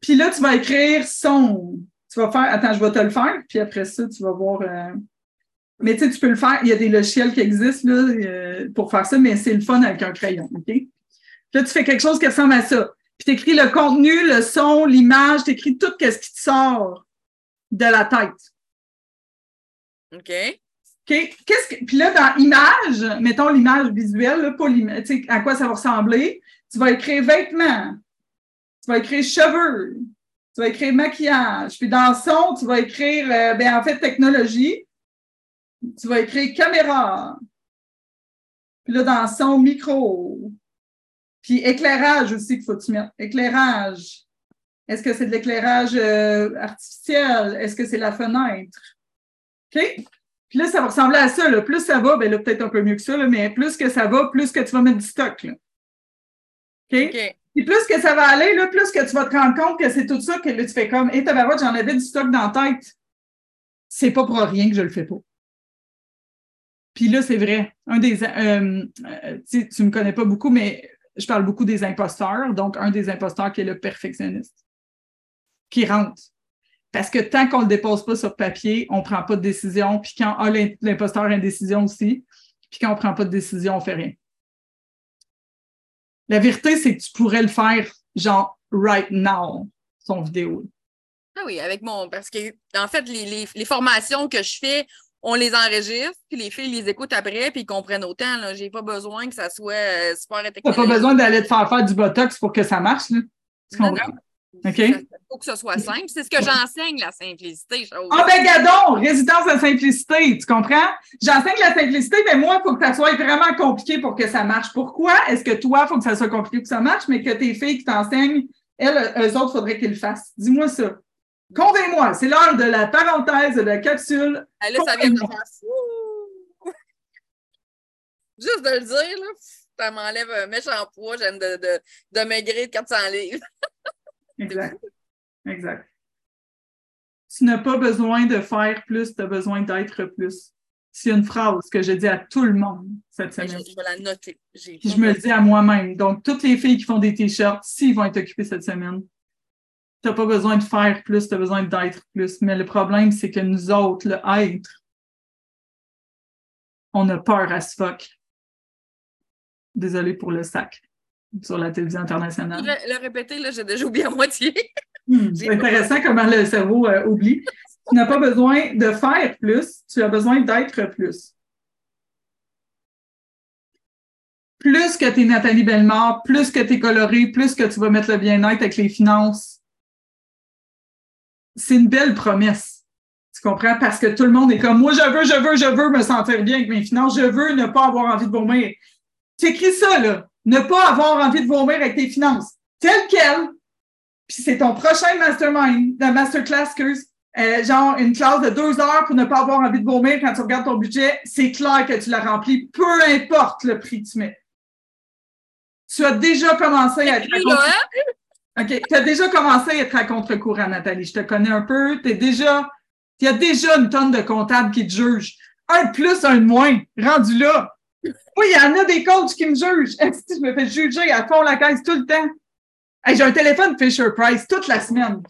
Puis 0.00 0.14
là, 0.14 0.30
tu 0.30 0.40
vas 0.40 0.54
écrire 0.54 1.06
son. 1.06 1.80
Tu 2.12 2.20
vas 2.20 2.30
faire. 2.30 2.52
Attends, 2.52 2.72
je 2.72 2.80
vais 2.80 2.92
te 2.92 2.98
le 2.98 3.10
faire. 3.10 3.42
Puis 3.48 3.58
après 3.58 3.84
ça, 3.84 4.08
tu 4.08 4.22
vas 4.22 4.32
voir. 4.32 4.62
euh, 4.62 4.94
Mais 5.78 5.94
tu 5.94 6.00
sais, 6.00 6.10
tu 6.10 6.18
peux 6.18 6.28
le 6.28 6.36
faire. 6.36 6.58
Il 6.62 6.68
y 6.68 6.72
a 6.72 6.76
des 6.76 6.88
logiciels 6.88 7.32
qui 7.32 7.40
existent 7.40 7.88
là, 7.88 8.02
euh, 8.02 8.68
pour 8.74 8.90
faire 8.90 9.06
ça, 9.06 9.18
mais 9.18 9.36
c'est 9.36 9.54
le 9.54 9.60
fun 9.60 9.82
avec 9.82 10.02
un 10.02 10.12
crayon. 10.12 10.48
OK? 10.54 10.64
Puis 10.64 10.90
là, 11.54 11.62
tu 11.62 11.70
fais 11.70 11.84
quelque 11.84 12.00
chose 12.00 12.18
qui 12.18 12.26
ressemble 12.26 12.52
à 12.52 12.62
ça. 12.62 12.90
Puis 13.18 13.24
tu 13.26 13.30
écris 13.32 13.54
le 13.54 13.70
contenu, 13.70 14.28
le 14.28 14.40
son, 14.40 14.86
l'image, 14.86 15.44
tu 15.44 15.50
écris 15.50 15.76
tout 15.76 15.92
ce 16.00 16.18
qui 16.18 16.32
te 16.32 16.40
sort 16.40 17.06
de 17.70 17.84
la 17.84 18.04
tête. 18.04 18.54
OK. 20.14 20.32
OK? 20.32 21.36
Qu'est-ce 21.46 21.68
que... 21.74 21.84
Puis 21.84 21.96
là, 21.96 22.12
dans 22.12 22.42
image, 22.42 23.20
mettons 23.20 23.48
l'image 23.48 23.92
visuelle, 23.92 24.40
là, 24.40 24.52
pas 24.52 24.68
l'image, 24.68 25.04
tu 25.04 25.22
sais, 25.22 25.24
à 25.28 25.40
quoi 25.40 25.54
ça 25.54 25.66
va 25.66 25.74
ressembler, 25.74 26.40
tu 26.70 26.78
vas 26.78 26.92
écrire 26.92 27.24
vêtements, 27.24 27.96
tu 28.82 28.90
vas 28.90 28.98
écrire 28.98 29.24
cheveux, 29.24 29.98
tu 30.54 30.60
vas 30.60 30.68
écrire 30.68 30.92
maquillage. 30.92 31.78
Puis 31.78 31.88
dans 31.88 32.14
son, 32.14 32.54
tu 32.54 32.66
vas 32.66 32.80
écrire, 32.80 33.26
euh, 33.30 33.54
ben, 33.54 33.74
en 33.74 33.82
fait, 33.82 33.98
technologie. 33.98 34.86
Tu 35.98 36.08
vas 36.08 36.20
écrire 36.20 36.54
caméra. 36.54 37.38
Puis 38.84 38.94
là, 38.94 39.02
dans 39.02 39.26
son, 39.28 39.58
micro. 39.58 40.52
Puis 41.42 41.58
éclairage 41.58 42.32
aussi 42.32 42.56
qu'il 42.56 42.64
faut 42.64 42.76
que 42.76 42.84
tu 42.84 42.92
mettes. 42.92 43.12
Éclairage. 43.18 44.24
Est-ce 44.88 45.02
que 45.02 45.14
c'est 45.14 45.26
de 45.26 45.30
l'éclairage 45.30 45.94
euh, 45.94 46.54
artificiel? 46.56 47.56
Est-ce 47.60 47.76
que 47.76 47.86
c'est 47.86 47.96
la 47.96 48.12
fenêtre? 48.12 48.78
OK? 49.74 50.04
Puis 50.48 50.58
là, 50.58 50.66
ça 50.66 50.80
va 50.80 50.88
ressembler 50.88 51.18
à 51.18 51.28
ça. 51.28 51.48
Là. 51.48 51.62
Plus 51.62 51.80
ça 51.80 52.00
va, 52.00 52.16
ben 52.16 52.28
là, 52.28 52.40
peut-être 52.40 52.62
un 52.62 52.68
peu 52.68 52.82
mieux 52.82 52.96
que 52.96 53.02
ça, 53.02 53.16
là, 53.16 53.28
mais 53.28 53.50
plus 53.50 53.76
que 53.76 53.88
ça 53.88 54.08
va, 54.08 54.28
plus 54.32 54.50
que 54.50 54.58
tu 54.58 54.72
vas 54.72 54.82
mettre 54.82 54.98
du 54.98 55.06
stock. 55.06 55.44
Là. 55.44 55.52
OK? 56.92 57.08
OK. 57.14 57.39
Puis 57.54 57.64
plus 57.64 57.84
que 57.88 58.00
ça 58.00 58.14
va 58.14 58.28
aller, 58.28 58.54
là, 58.54 58.68
plus 58.68 58.90
que 58.92 59.04
tu 59.08 59.14
vas 59.14 59.24
te 59.24 59.36
rendre 59.36 59.56
compte 59.60 59.78
que 59.78 59.90
c'est 59.90 60.06
tout 60.06 60.20
ça 60.20 60.38
que 60.38 60.48
là, 60.50 60.64
tu 60.64 60.72
fais 60.72 60.88
comme, 60.88 61.10
hé, 61.12 61.24
tabarouette, 61.24 61.60
j'en 61.60 61.74
avais 61.74 61.94
du 61.94 62.00
stock 62.00 62.30
dans 62.30 62.52
la 62.52 62.72
tête. 62.72 62.92
C'est 63.88 64.12
pas 64.12 64.24
pour 64.24 64.38
rien 64.38 64.68
que 64.68 64.76
je 64.76 64.82
le 64.82 64.88
fais 64.88 65.04
pas. 65.04 65.16
Puis 66.94 67.08
là, 67.08 67.22
c'est 67.22 67.36
vrai. 67.36 67.72
Un 67.86 67.98
des, 67.98 68.22
euh, 68.22 68.84
euh, 69.04 69.38
tu 69.48 69.68
tu 69.68 69.82
me 69.82 69.90
connais 69.90 70.12
pas 70.12 70.24
beaucoup, 70.24 70.50
mais 70.50 70.88
je 71.16 71.26
parle 71.26 71.44
beaucoup 71.44 71.64
des 71.64 71.82
imposteurs. 71.82 72.54
Donc, 72.54 72.76
un 72.76 72.90
des 72.90 73.08
imposteurs 73.08 73.52
qui 73.52 73.62
est 73.62 73.64
le 73.64 73.80
perfectionniste, 73.80 74.64
qui 75.70 75.86
rentre. 75.86 76.20
Parce 76.92 77.10
que 77.10 77.18
tant 77.20 77.48
qu'on 77.48 77.60
le 77.62 77.66
dépose 77.66 78.04
pas 78.04 78.16
sur 78.16 78.34
papier, 78.34 78.86
on 78.90 79.02
prend 79.02 79.22
pas 79.22 79.36
de 79.36 79.42
décision. 79.42 80.00
Puis 80.00 80.14
quand 80.18 80.34
ah, 80.38 80.50
l'im- 80.50 80.74
l'imposteur 80.80 81.24
a 81.24 81.34
une 81.34 81.40
décision 81.40 81.84
aussi, 81.84 82.24
puis 82.70 82.80
quand 82.80 82.92
on 82.92 82.96
prend 82.96 83.14
pas 83.14 83.24
de 83.24 83.30
décision, 83.30 83.76
on 83.76 83.80
fait 83.80 83.94
rien. 83.94 84.12
La 86.30 86.38
vérité, 86.38 86.76
c'est 86.76 86.96
que 86.96 87.02
tu 87.02 87.10
pourrais 87.12 87.42
le 87.42 87.48
faire, 87.48 87.90
genre, 88.16 88.58
right 88.72 89.10
now, 89.10 89.68
son 89.98 90.22
vidéo. 90.22 90.64
Ah 91.36 91.42
oui, 91.44 91.60
avec 91.60 91.82
mon. 91.82 92.08
Parce 92.08 92.30
que, 92.30 92.54
en 92.76 92.88
fait, 92.88 93.02
les, 93.08 93.26
les, 93.26 93.48
les 93.54 93.64
formations 93.64 94.28
que 94.28 94.42
je 94.42 94.58
fais, 94.58 94.86
on 95.22 95.34
les 95.34 95.54
enregistre, 95.54 96.16
puis 96.30 96.38
les 96.38 96.50
filles 96.50 96.70
les 96.70 96.88
écoutent 96.88 97.12
après, 97.12 97.50
puis 97.50 97.62
ils 97.62 97.66
comprennent 97.66 98.04
autant. 98.04 98.36
Là. 98.38 98.54
J'ai 98.54 98.70
pas 98.70 98.80
besoin 98.82 99.28
que 99.28 99.34
ça 99.34 99.50
soit 99.50 99.74
euh, 99.74 100.14
super 100.18 100.42
T'as 100.42 100.50
technologique. 100.50 100.86
pas 100.88 100.94
besoin 100.94 101.14
d'aller 101.14 101.42
te 101.42 101.48
faire 101.48 101.68
faire 101.68 101.84
du 101.84 101.94
botox 101.94 102.38
pour 102.38 102.52
que 102.52 102.62
ça 102.62 102.80
marche, 102.80 103.10
là. 103.10 103.18
Tu 103.72 103.78
comprends? 103.78 104.12
OK. 104.64 104.78
Il 104.78 105.06
faut 105.28 105.38
que 105.38 105.44
ce 105.44 105.54
soit 105.54 105.78
simple. 105.78 106.06
C'est 106.08 106.24
ce 106.24 106.30
que 106.30 106.42
j'enseigne, 106.42 106.98
la 106.98 107.12
simplicité. 107.12 107.88
Ah 107.92 108.26
ben 108.26 108.44
gadon, 108.44 109.00
résidence 109.00 109.44
de 109.46 109.58
simplicité, 109.60 110.36
tu 110.36 110.46
comprends? 110.46 110.88
J'enseigne 111.22 111.58
la 111.60 111.72
simplicité, 111.72 112.16
mais 112.26 112.36
moi, 112.36 112.60
il 112.60 112.62
faut 112.68 112.76
que 112.76 112.84
ça 112.84 112.92
soit 112.92 113.14
vraiment 113.14 113.54
compliqué 113.56 114.00
pour 114.00 114.16
que 114.16 114.28
ça 114.28 114.42
marche. 114.42 114.72
Pourquoi 114.72 115.14
est-ce 115.28 115.44
que 115.44 115.52
toi, 115.52 115.82
il 115.84 115.88
faut 115.88 115.98
que 115.98 116.04
ça 116.04 116.16
soit 116.16 116.28
compliqué 116.28 116.58
pour 116.58 116.64
que 116.64 116.68
ça 116.68 116.80
marche, 116.80 117.06
mais 117.08 117.22
que 117.22 117.30
tes 117.30 117.54
filles 117.54 117.78
qui 117.78 117.84
t'enseignent, 117.84 118.48
elles, 118.76 119.14
eux 119.18 119.36
autres, 119.36 119.52
faudrait 119.52 119.78
qu'ils 119.78 119.90
le 119.90 119.96
fassent? 119.96 120.32
Dis-moi 120.36 120.68
ça. 120.68 120.96
Convainc-moi, 121.54 122.14
c'est 122.14 122.28
l'heure 122.28 122.56
de 122.56 122.64
la 122.64 122.86
parenthèse 122.88 123.56
de 123.56 123.62
la 123.62 123.78
capsule. 123.78 124.46
Ah, 124.60 124.70
là, 124.70 124.78
ça 124.84 124.96
vient 124.96 125.10
de 125.10 125.14
me 125.14 125.18
faire 125.18 125.44
fou. 125.60 126.72
Juste 128.38 128.62
de 128.62 128.70
le 128.70 128.80
dire, 128.80 128.96
là, 128.96 129.26
ça 129.78 129.90
m'enlève 129.90 130.30
un 130.30 130.46
méchant 130.46 130.86
poids. 130.94 131.16
J'aime 131.16 131.38
de, 131.38 131.56
de, 131.56 131.80
de 132.12 132.20
maigrir 132.26 132.66
de 132.66 132.70
400 132.70 132.96
livres. 133.12 133.44
Exact. 134.40 134.84
Exact. 135.46 135.88
Tu 137.36 137.44
n'as 137.44 137.58
pas 137.58 137.76
besoin 137.76 138.26
de 138.26 138.40
faire 138.40 138.82
plus, 138.84 139.14
tu 139.14 139.22
as 139.22 139.26
besoin 139.26 139.62
d'être 139.62 140.04
plus. 140.04 140.52
C'est 140.92 141.10
une 141.10 141.22
phrase 141.22 141.70
que 141.70 141.82
je 141.82 141.92
dis 141.92 142.08
à 142.08 142.18
tout 142.18 142.44
le 142.44 142.54
monde 142.54 142.88
cette 143.10 143.32
semaine. 143.32 143.50
je 143.64 143.76
vais 143.76 143.82
la 143.84 143.98
noter. 143.98 144.40
Puis 144.52 144.80
je 144.82 144.96
me 144.96 145.12
le 145.12 145.14
dis 145.18 145.30
à 145.30 145.40
moi-même. 145.40 145.94
Donc, 145.94 146.24
toutes 146.24 146.42
les 146.42 146.56
filles 146.56 146.78
qui 146.78 146.84
font 146.84 146.98
des 146.98 147.14
t-shirts, 147.14 147.62
s'ils 147.62 147.94
vont 147.94 148.04
être 148.04 148.16
occupés 148.16 148.44
cette 148.44 148.64
semaine, 148.64 149.02
tu 150.02 150.08
n'as 150.08 150.14
pas 150.14 150.26
besoin 150.26 150.56
de 150.56 150.62
faire 150.64 151.04
plus, 151.04 151.28
tu 151.28 151.34
as 151.34 151.38
besoin 151.38 151.62
d'être 151.62 152.04
plus. 152.12 152.42
Mais 152.42 152.56
le 152.56 152.64
problème, 152.64 153.12
c'est 153.12 153.30
que 153.30 153.40
nous 153.40 153.70
autres, 153.70 154.08
le 154.08 154.18
être, 154.40 154.82
on 156.92 157.08
a 157.08 157.18
peur 157.18 157.52
à 157.52 157.60
ce 157.60 157.76
fuck. 157.76 158.08
Désolée 159.76 160.14
pour 160.14 160.32
le 160.32 160.42
sac 160.42 160.82
sur 161.42 161.58
la 161.58 161.70
télévision 161.70 162.00
internationale. 162.00 162.64
Le, 162.64 162.94
le 162.94 163.00
répéter, 163.00 163.38
là, 163.38 163.50
j'ai 163.50 163.64
déjà 163.64 163.84
oublié 163.84 164.06
à 164.06 164.10
moitié. 164.10 164.54
Hmm, 165.08 165.34
c'est 165.34 165.50
intéressant 165.50 166.00
comment 166.00 166.22
le 166.24 166.44
cerveau 166.44 166.86
euh, 166.86 167.04
oublie. 167.06 167.42
Tu 167.88 167.96
n'as 167.96 168.06
pas 168.06 168.18
besoin 168.18 168.74
de 168.74 168.92
faire 168.92 169.36
plus, 169.38 169.82
tu 169.92 170.02
as 170.04 170.08
besoin 170.08 170.40
d'être 170.40 170.82
plus. 170.94 171.34
Plus 174.60 174.96
que 174.96 175.10
tu 175.10 175.22
es 175.22 175.24
Nathalie 175.24 175.64
Bellemare, 175.64 176.22
plus 176.22 176.52
que 176.52 176.60
tu 176.60 176.74
es 176.74 176.78
colorée, 176.78 177.26
plus 177.28 177.56
que 177.56 177.64
tu 177.64 177.80
vas 177.80 177.90
mettre 177.90 178.12
le 178.12 178.18
bien-être 178.18 178.60
avec 178.60 178.76
les 178.76 178.88
finances. 178.88 179.60
C'est 181.56 181.74
une 181.74 181.88
belle 181.88 182.14
promesse. 182.14 182.84
Tu 183.34 183.40
comprends? 183.40 183.78
Parce 183.80 183.98
que 183.98 184.14
tout 184.14 184.24
le 184.24 184.30
monde 184.30 184.52
est 184.52 184.58
comme 184.58 184.78
moi, 184.78 184.92
je 184.92 185.10
veux, 185.10 185.24
je 185.24 185.40
veux, 185.40 185.56
je 185.56 185.74
veux 185.74 185.90
me 185.90 186.02
sentir 186.02 186.44
bien 186.44 186.56
avec 186.56 186.68
mes 186.68 186.82
finances, 186.82 187.18
je 187.18 187.24
veux 187.24 187.54
ne 187.54 187.66
pas 187.66 187.86
avoir 187.86 188.14
envie 188.14 188.26
de 188.26 188.30
vomir. 188.30 188.70
Tu 189.38 189.46
écris 189.46 189.72
ça, 189.72 189.98
là. 189.98 190.29
Ne 190.44 190.60
pas 190.60 190.88
avoir 190.90 191.16
envie 191.26 191.42
de 191.42 191.48
vomir 191.48 191.76
avec 191.76 191.96
tes 191.96 192.08
finances. 192.08 192.54
Tel 192.78 193.00
quel, 193.10 193.48
puis 194.26 194.42
c'est 194.42 194.58
ton 194.58 194.74
prochain 194.74 195.16
mastermind, 195.18 195.96
la 195.98 196.12
masterclass, 196.12 196.62
excuse, 196.62 197.06
euh, 197.38 197.62
genre 197.64 197.96
une 197.98 198.12
classe 198.14 198.40
de 198.42 198.50
deux 198.50 198.80
heures 198.80 199.04
pour 199.06 199.14
ne 199.14 199.24
pas 199.24 199.40
avoir 199.40 199.60
envie 199.60 199.80
de 199.80 199.84
vomir 199.84 200.20
quand 200.20 200.32
tu 200.32 200.40
regardes 200.40 200.64
ton 200.64 200.76
budget, 200.76 201.20
c'est 201.24 201.52
clair 201.52 201.84
que 201.86 202.02
tu 202.02 202.10
l'as 202.10 202.20
rempli, 202.20 202.68
peu 202.72 203.02
importe 203.08 203.64
le 203.64 203.78
prix 203.78 204.02
que 204.02 204.08
tu 204.08 204.18
mets. 204.18 204.36
Tu 205.92 206.04
as 206.04 206.12
déjà 206.12 206.54
commencé 206.56 207.08
à 207.08 207.18
être 207.18 207.28
à 207.50 207.66
hein? 207.66 208.62
OK. 208.62 208.80
Tu 208.88 208.94
as 208.94 209.00
déjà 209.00 209.28
commencé 209.28 209.70
à 209.70 209.76
être 209.76 209.96
à 209.96 210.04
contre-courant, 210.04 210.68
Nathalie. 210.68 211.04
Je 211.04 211.14
te 211.14 211.20
connais 211.20 211.50
un 211.50 211.62
peu. 211.62 212.00
T'es 212.00 212.14
déjà. 212.14 212.68
Il 213.18 213.24
y 213.24 213.28
a 213.28 213.32
déjà 213.32 213.76
une 213.76 213.90
tonne 213.90 214.12
de 214.12 214.22
comptables 214.22 214.70
qui 214.70 214.86
te 214.86 214.92
jugent. 214.92 215.36
Un 215.68 215.86
de 215.86 215.92
plus, 215.92 216.24
un 216.24 216.36
de 216.36 216.44
moins. 216.44 216.80
Rendu 216.96 217.38
là. 217.38 217.74
Oui, 218.02 218.46
il 218.46 218.52
y 218.52 218.56
en 218.64 218.78
a 218.78 218.84
des 218.84 219.04
coachs 219.04 219.34
qui 219.34 219.46
me 219.46 219.54
jugent. 219.54 219.96
Que 219.98 220.34
je 220.34 220.40
me 220.40 220.54
fais 220.54 220.66
juger 220.68 221.10
à 221.10 221.26
fond 221.26 221.42
la 221.42 221.56
caisse 221.56 221.82
tout 221.82 221.94
le 221.94 222.06
temps? 222.06 222.28
Hey, 223.04 223.16
J'ai 223.16 223.22
un 223.22 223.32
téléphone 223.32 223.76
Fisher 223.78 224.08
Price 224.16 224.46
toute 224.48 224.66
la 224.68 224.80
semaine. 224.80 225.22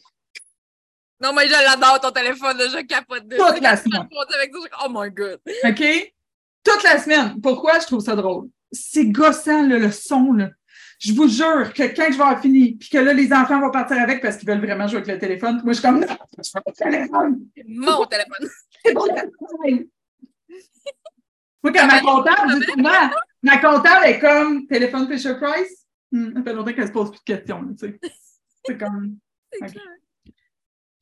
Non, 1.22 1.32
mais 1.34 1.46
je 1.46 1.52
l'adore, 1.52 2.00
ton 2.00 2.10
téléphone, 2.10 2.56
je 2.58 2.82
capote 2.86 3.26
de 3.28 3.36
Toute 3.36 3.60
la 3.60 3.76
semaine. 3.76 4.08
avec 4.34 4.52
ça, 4.54 4.58
je- 4.62 4.86
Oh 4.86 4.88
my 4.90 5.10
god. 5.10 5.38
OK? 5.64 6.12
Toute 6.64 6.82
la 6.82 6.98
semaine. 6.98 7.40
Pourquoi 7.40 7.78
je 7.80 7.86
trouve 7.86 8.00
ça 8.00 8.16
drôle? 8.16 8.48
C'est 8.72 9.06
gossant, 9.06 9.66
là, 9.66 9.78
le 9.78 9.90
son. 9.90 10.32
Là. 10.32 10.48
Je 10.98 11.12
vous 11.12 11.28
jure 11.28 11.72
que 11.74 11.82
quand 11.94 12.06
je 12.10 12.16
vais 12.16 12.22
avoir 12.22 12.40
fini, 12.40 12.76
puis 12.76 12.88
que 12.88 12.98
là, 12.98 13.12
les 13.12 13.32
enfants 13.32 13.60
vont 13.60 13.70
partir 13.70 13.98
avec 14.00 14.20
parce 14.22 14.36
qu'ils 14.36 14.48
veulent 14.48 14.64
vraiment 14.64 14.86
jouer 14.86 14.98
avec 14.98 15.08
le 15.14 15.18
téléphone, 15.18 15.60
moi, 15.64 15.72
je 15.72 15.80
suis 15.80 15.82
comme, 15.82 16.00
non, 16.00 16.06
je 16.38 16.50
de 16.70 16.74
téléphone. 16.74 17.40
Mon 17.66 18.04
téléphone. 18.06 18.48
C'est 18.84 18.94
bon. 18.94 19.06
Moi, 21.62 21.72
quand 21.72 21.86
ma 21.86 22.00
comptable, 22.00 22.58
dit 22.60 22.66
souvent, 22.66 23.10
ma 23.42 23.58
comptable 23.58 24.06
est 24.06 24.18
comme 24.18 24.66
téléphone 24.66 25.10
Fisher 25.10 25.34
Price. 25.40 25.86
Hmm, 26.12 26.34
ça 26.34 26.42
fait 26.42 26.52
longtemps 26.54 26.72
qu'elle 26.72 26.86
se 26.88 26.92
pose 26.92 27.10
plus 27.10 27.18
de 27.20 27.24
questions, 27.24 27.66
tu 27.78 27.86
sais. 27.86 28.00
C'est 28.66 28.78
comme. 28.78 29.16
C'est 29.52 29.64
Ok. 29.64 29.72
clair. 29.72 29.84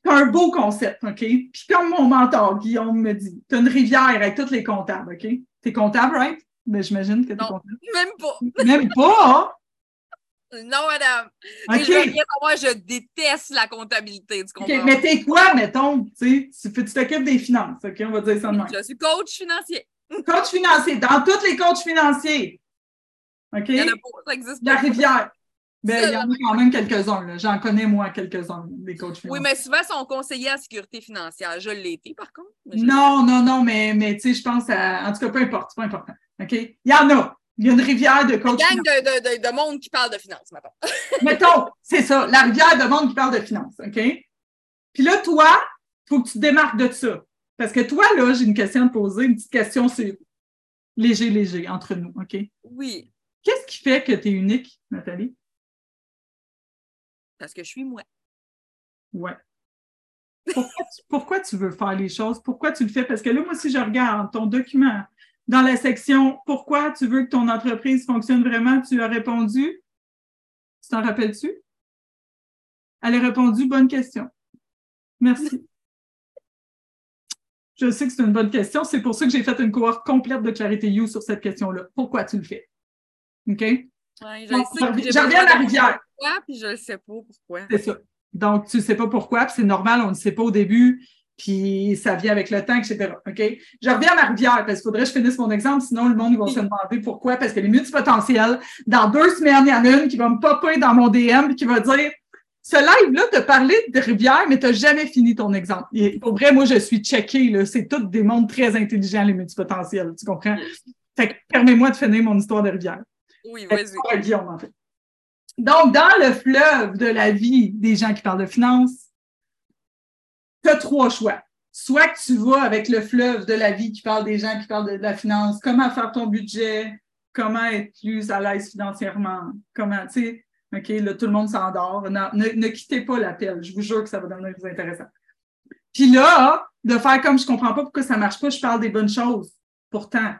C'est 0.05 0.11
un 0.11 0.25
beau 0.27 0.49
concept, 0.51 1.03
OK? 1.03 1.15
Puis 1.17 1.51
comme 1.69 1.89
mon 1.89 2.03
mentor, 2.03 2.57
Guillaume, 2.59 2.99
me 2.99 3.13
dit, 3.13 3.43
tu 3.49 3.55
as 3.55 3.59
une 3.59 3.67
rivière 3.67 4.01
avec 4.07 4.35
tous 4.35 4.49
les 4.49 4.63
comptables, 4.63 5.13
OK? 5.13 5.27
T'es 5.61 5.73
comptable, 5.73 6.15
right? 6.15 6.39
Ben, 6.65 6.81
j'imagine 6.81 7.23
que 7.25 7.33
t'es 7.33 7.37
comptable. 7.37 7.77
Même 7.93 8.09
pas. 8.17 8.37
Même 8.65 8.89
pas, 8.95 9.55
Non, 10.53 10.87
madame. 10.87 11.29
hein? 11.67 11.75
Et 11.77 11.81
OK. 11.81 11.85
je 11.85 11.91
savoir, 11.93 12.57
je 12.57 12.73
déteste 12.79 13.49
la 13.51 13.67
comptabilité, 13.67 14.43
tu 14.45 14.51
OK, 14.55 14.67
comprends? 14.67 14.83
mais 14.85 14.99
t'es 14.99 15.21
quoi, 15.23 15.53
mettons, 15.53 16.05
tu 16.05 16.49
sais, 16.51 16.71
tu 16.73 16.85
t'occupes 16.93 17.23
des 17.23 17.37
finances, 17.37 17.83
OK? 17.83 18.01
On 18.01 18.11
va 18.11 18.21
dire 18.21 18.41
ça 18.41 18.51
de 18.51 18.57
même. 18.57 18.67
Je 18.73 18.81
suis 18.83 18.97
coach 18.97 19.29
financier. 19.37 19.85
Coach 20.25 20.49
financier, 20.49 20.97
dans 20.97 21.23
tous 21.23 21.43
les 21.43 21.55
coachs 21.55 21.79
financiers. 21.79 22.59
OK? 23.55 23.65
Il 23.69 23.75
y 23.75 23.81
en 23.81 23.87
a 23.87 23.91
pas, 23.91 24.19
ça 24.27 24.33
existe 24.33 24.59
La 24.63 24.75
rivière. 24.75 25.31
Ben, 25.81 26.03
C'est 26.03 26.09
il 26.09 26.13
y 26.13 26.17
en 26.17 26.29
a 26.29 26.35
quand 26.41 26.55
même 26.55 26.71
quelques-uns. 26.71 27.37
J'en 27.37 27.57
connais, 27.59 27.85
moi, 27.85 28.09
quelques-uns, 28.09 28.65
des 28.69 28.97
coachs 28.97 29.17
financiers. 29.17 29.29
Oui, 29.29 29.39
mais 29.41 29.55
souvent, 29.55 29.81
sont 29.87 30.05
conseillers 30.05 30.51
en 30.51 30.57
sécurité 30.57 30.99
financière. 30.99 31.57
Je 31.59 31.69
l'ai 31.69 31.93
été, 31.93 32.13
par 32.13 32.33
contre. 32.33 32.49
mais 32.65 32.75
Non, 32.77 33.23
non, 33.23 33.41
non, 33.41 33.63
mais, 33.63 33.93
mais 33.93 34.15
tu 34.15 34.33
sais, 34.33 34.33
je 34.33 34.43
pense 34.43 34.69
à. 34.69 35.07
En 35.07 35.13
tout 35.13 35.19
cas, 35.19 35.29
peu 35.29 35.41
importe, 35.41 35.71
c'est 35.71 35.81
pas 35.81 35.87
important. 35.87 36.13
OK? 36.41 36.51
Il 36.51 36.77
y 36.85 36.93
en 36.93 37.09
a. 37.09 37.35
Il 37.57 37.67
y 37.67 37.69
a 37.69 37.73
une 37.73 37.81
rivière 37.81 38.25
de 38.25 38.37
coachs 38.37 38.57
Gang 38.57 38.77
de, 38.77 38.81
de, 38.81 39.37
de, 39.37 39.47
de 39.47 39.53
monde 39.53 39.79
qui 39.79 39.89
parle 39.89 40.11
de 40.11 40.17
finances, 40.17 40.51
maintenant. 40.51 40.73
Mettons, 41.21 41.67
c'est 41.81 42.03
ça, 42.03 42.25
la 42.27 42.43
rivière 42.43 42.77
de 42.77 42.85
monde 42.85 43.09
qui 43.09 43.15
parle 43.15 43.33
de 43.37 43.45
finances, 43.45 43.75
OK? 43.79 43.99
Puis 44.93 45.03
là, 45.03 45.17
toi, 45.17 45.47
il 46.05 46.09
faut 46.09 46.23
que 46.23 46.27
tu 46.27 46.33
te 46.35 46.39
démarques 46.39 46.77
de 46.77 46.89
ça. 46.91 47.21
Parce 47.59 47.73
que 47.73 47.81
toi, 47.81 48.05
là, 48.15 48.33
j'ai 48.33 48.45
une 48.45 48.53
question 48.53 48.85
à 48.85 48.87
te 48.87 48.93
poser, 48.93 49.25
une 49.25 49.35
petite 49.35 49.51
question 49.51 49.89
sur 49.89 50.15
léger, 50.95 51.29
léger, 51.29 51.67
entre 51.67 51.93
nous, 51.93 52.13
OK? 52.15 52.37
Oui, 52.63 53.11
Qu'est-ce 53.43 53.67
qui 53.67 53.77
fait 53.83 54.03
que 54.03 54.13
tu 54.13 54.29
es 54.29 54.31
unique, 54.31 54.81
Nathalie? 54.89 55.35
parce 57.37 57.53
que 57.53 57.63
je 57.63 57.69
suis 57.69 57.85
moi. 57.85 58.01
Ouais. 59.13 59.37
Pourquoi 60.53 60.85
tu, 60.93 61.01
pourquoi 61.07 61.39
tu 61.39 61.55
veux 61.55 61.71
faire 61.71 61.95
les 61.95 62.09
choses? 62.09 62.41
Pourquoi 62.43 62.73
tu 62.73 62.83
le 62.83 62.89
fais? 62.89 63.05
Parce 63.05 63.21
que 63.21 63.29
là, 63.29 63.41
moi, 63.41 63.55
si 63.55 63.69
je 63.69 63.77
regarde 63.77 64.29
ton 64.33 64.45
document 64.45 65.03
dans 65.47 65.61
la 65.61 65.77
section 65.77 66.39
Pourquoi 66.45 66.91
tu 66.91 67.07
veux 67.07 67.23
que 67.23 67.29
ton 67.29 67.47
entreprise 67.47 68.05
fonctionne 68.05 68.43
vraiment, 68.43 68.81
tu 68.81 69.01
as 69.01 69.07
répondu. 69.07 69.81
Tu 70.81 70.89
t'en 70.89 71.01
rappelles-tu? 71.01 71.49
Elle 73.01 73.15
a 73.15 73.19
répondu 73.21 73.67
Bonne 73.67 73.87
question. 73.87 74.27
Merci. 75.21 75.68
Je 77.79 77.91
sais 77.91 78.07
que 78.07 78.13
c'est 78.13 78.23
une 78.23 78.33
bonne 78.33 78.49
question. 78.49 78.83
C'est 78.83 79.01
pour 79.01 79.15
ça 79.15 79.25
que 79.25 79.31
j'ai 79.31 79.43
fait 79.43 79.57
une 79.59 79.71
cohorte 79.71 80.05
complète 80.05 80.41
de 80.41 80.51
Clarité 80.51 80.89
You 80.89 81.07
sur 81.07 81.23
cette 81.23 81.39
question-là. 81.39 81.83
Pourquoi 81.95 82.25
tu 82.25 82.37
le 82.37 82.43
fais? 82.43 82.67
OK? 83.49 83.61
Ouais, 83.61 83.87
je 84.49 84.53
sais, 85.11 85.21
reviens 85.21 85.41
à 85.41 85.45
la 85.45 85.59
rivière. 85.59 85.99
Pourquoi, 86.17 86.41
puis 86.45 86.59
je 86.59 86.67
ne 86.67 86.75
sais 86.75 86.97
pas 86.97 87.03
pourquoi. 87.05 87.61
C'est 87.71 87.83
ça. 87.83 87.97
Donc, 88.33 88.67
tu 88.67 88.77
ne 88.77 88.81
sais 88.81 88.95
pas 88.95 89.07
pourquoi, 89.07 89.45
puis 89.45 89.53
c'est 89.55 89.63
normal, 89.63 90.01
on 90.01 90.09
ne 90.09 90.13
sait 90.13 90.33
pas 90.33 90.43
au 90.43 90.51
début, 90.51 91.07
puis 91.37 91.95
ça 91.95 92.15
vient 92.15 92.33
avec 92.33 92.49
le 92.49 92.63
temps, 92.63 92.75
etc. 92.75 93.13
OK? 93.25 93.41
Je 93.81 93.89
reviens 93.89 94.11
à 94.11 94.15
ma 94.15 94.25
rivière, 94.25 94.65
parce 94.65 94.81
qu'il 94.81 94.83
faudrait 94.83 95.03
que 95.03 95.07
je 95.07 95.13
finisse 95.13 95.37
mon 95.37 95.49
exemple, 95.49 95.81
sinon 95.81 96.09
le 96.09 96.15
monde 96.15 96.37
va 96.37 96.47
se 96.47 96.59
demander 96.59 96.99
pourquoi, 97.01 97.37
parce 97.37 97.53
que 97.53 97.61
les 97.61 97.69
multipotentiels, 97.69 98.59
dans 98.85 99.09
deux 99.09 99.29
semaines, 99.35 99.65
il 99.65 99.69
y 99.69 99.73
en 99.73 99.85
a 99.85 100.03
une 100.03 100.09
qui 100.09 100.17
va 100.17 100.27
me 100.27 100.39
popper 100.39 100.77
dans 100.77 100.93
mon 100.93 101.07
DM 101.07 101.47
puis 101.47 101.55
qui 101.55 101.65
va 101.65 101.79
dire 101.79 102.11
Ce 102.69 102.75
live-là 102.75 103.23
te 103.31 103.39
parlait 103.39 103.83
de 103.89 103.99
rivière, 103.99 104.45
mais 104.47 104.59
tu 104.59 104.67
n'as 104.67 104.73
jamais 104.73 105.07
fini 105.07 105.33
ton 105.33 105.53
exemple. 105.53 105.87
Et 105.91 106.19
pour 106.19 106.35
vrai, 106.35 106.51
moi, 106.51 106.65
je 106.65 106.77
suis 106.77 106.99
checké, 106.99 107.49
là. 107.49 107.65
C'est 107.65 107.87
tous 107.87 108.05
des 108.05 108.21
mondes 108.21 108.47
très 108.47 108.75
intelligents, 108.75 109.23
les 109.23 109.33
multipotentiels. 109.33 110.13
Tu 110.15 110.23
comprends? 110.23 110.55
Fait 111.17 111.29
que 111.29 111.33
permets-moi 111.47 111.89
de 111.89 111.95
finir 111.95 112.21
mon 112.21 112.37
histoire 112.37 112.61
de 112.61 112.69
rivière. 112.69 113.01
Oui, 113.51 113.65
vas-y. 113.65 114.21
Guillaume, 114.21 114.49
en 114.49 114.59
fait. 114.59 114.71
Donc, 115.57 115.95
dans 115.95 116.15
le 116.19 116.31
fleuve 116.31 116.95
de 116.95 117.07
la 117.07 117.31
vie 117.31 117.71
des 117.71 117.95
gens 117.95 118.13
qui 118.13 118.21
parlent 118.21 118.41
de 118.41 118.45
finances, 118.45 119.07
tu 120.63 120.69
as 120.69 120.75
trois 120.75 121.09
choix. 121.09 121.41
Soit 121.71 122.09
que 122.09 122.19
tu 122.23 122.37
vas 122.37 122.61
avec 122.61 122.87
le 122.87 123.01
fleuve 123.01 123.47
de 123.47 123.55
la 123.55 123.71
vie 123.71 123.91
qui 123.91 124.03
parle 124.03 124.25
des 124.25 124.37
gens 124.37 124.59
qui 124.61 124.67
parlent 124.67 124.91
de, 124.91 124.97
de 124.97 125.01
la 125.01 125.15
finance, 125.15 125.59
comment 125.63 125.89
faire 125.89 126.11
ton 126.11 126.27
budget, 126.27 127.01
comment 127.33 127.65
être 127.65 127.99
plus 127.99 128.29
à 128.29 128.39
l'aise 128.39 128.69
financièrement, 128.69 129.53
comment, 129.73 130.05
tu 130.05 130.21
sais, 130.21 130.45
OK, 130.75 130.87
là, 130.89 131.13
tout 131.15 131.25
le 131.25 131.31
monde 131.31 131.49
s'endort. 131.49 132.09
Non, 132.09 132.29
Ne, 132.33 132.49
ne 132.55 132.67
quittez 132.67 133.01
pas 133.01 133.19
l'appel. 133.19 133.63
Je 133.63 133.73
vous 133.73 133.81
jure 133.81 134.03
que 134.03 134.09
ça 134.09 134.19
va 134.19 134.27
devenir 134.27 134.53
plus 134.53 134.69
intéressant. 134.69 135.05
Puis 135.93 136.11
là, 136.11 136.67
de 136.83 136.97
faire 136.97 137.21
comme 137.21 137.39
je 137.39 137.45
comprends 137.45 137.73
pas 137.73 137.83
pourquoi 137.83 138.03
ça 138.03 138.17
marche 138.17 138.39
pas, 138.39 138.49
je 138.49 138.59
parle 138.59 138.79
des 138.81 138.89
bonnes 138.89 139.09
choses. 139.09 139.51
Pourtant, 139.89 140.35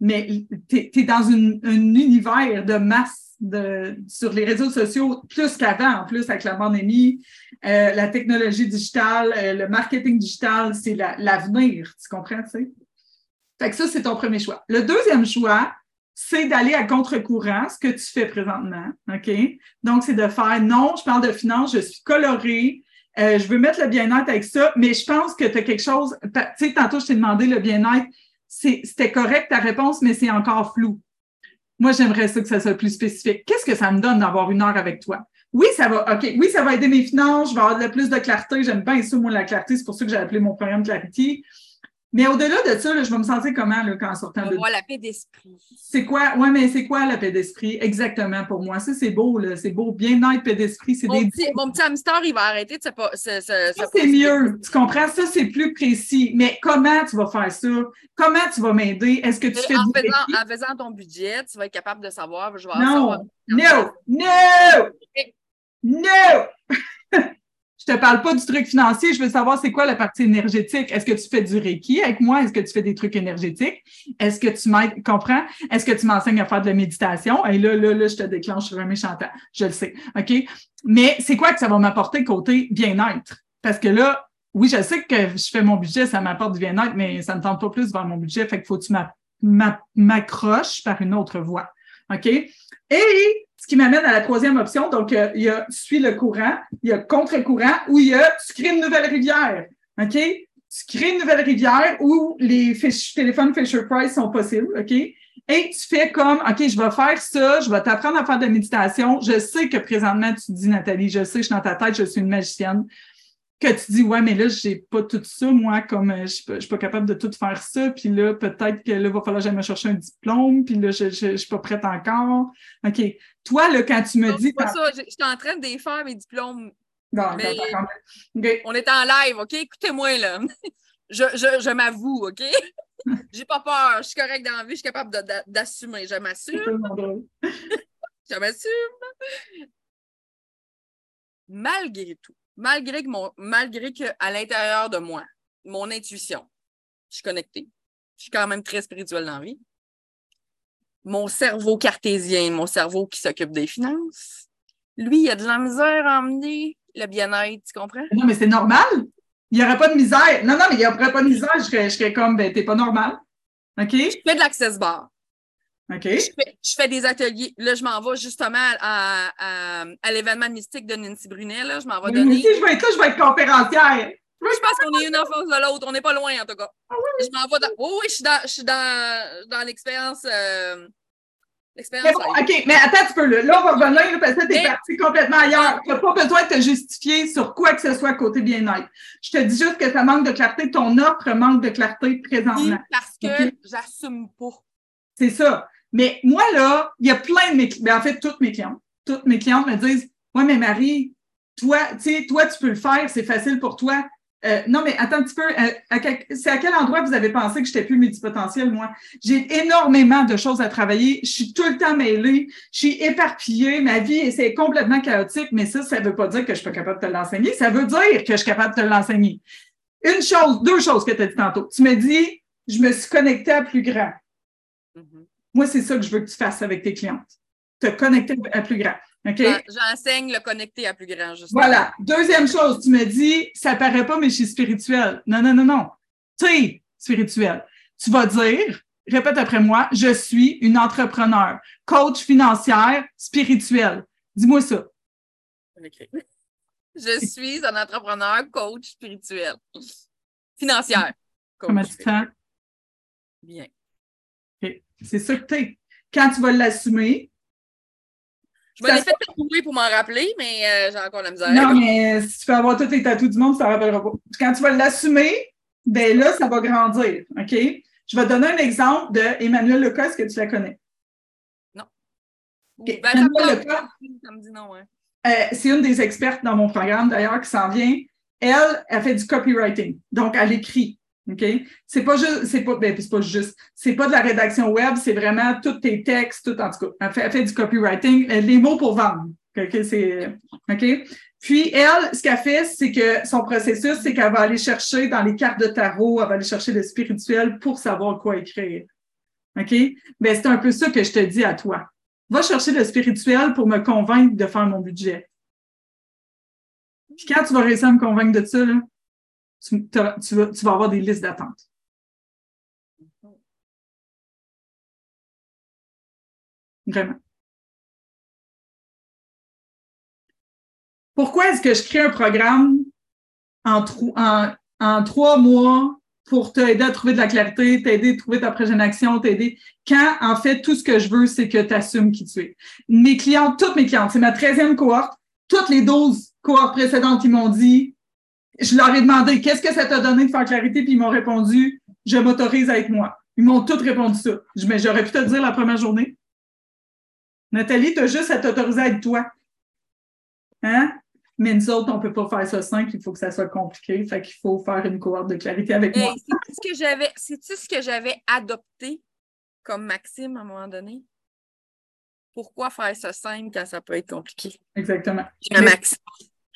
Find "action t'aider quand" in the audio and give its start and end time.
328.80-330.16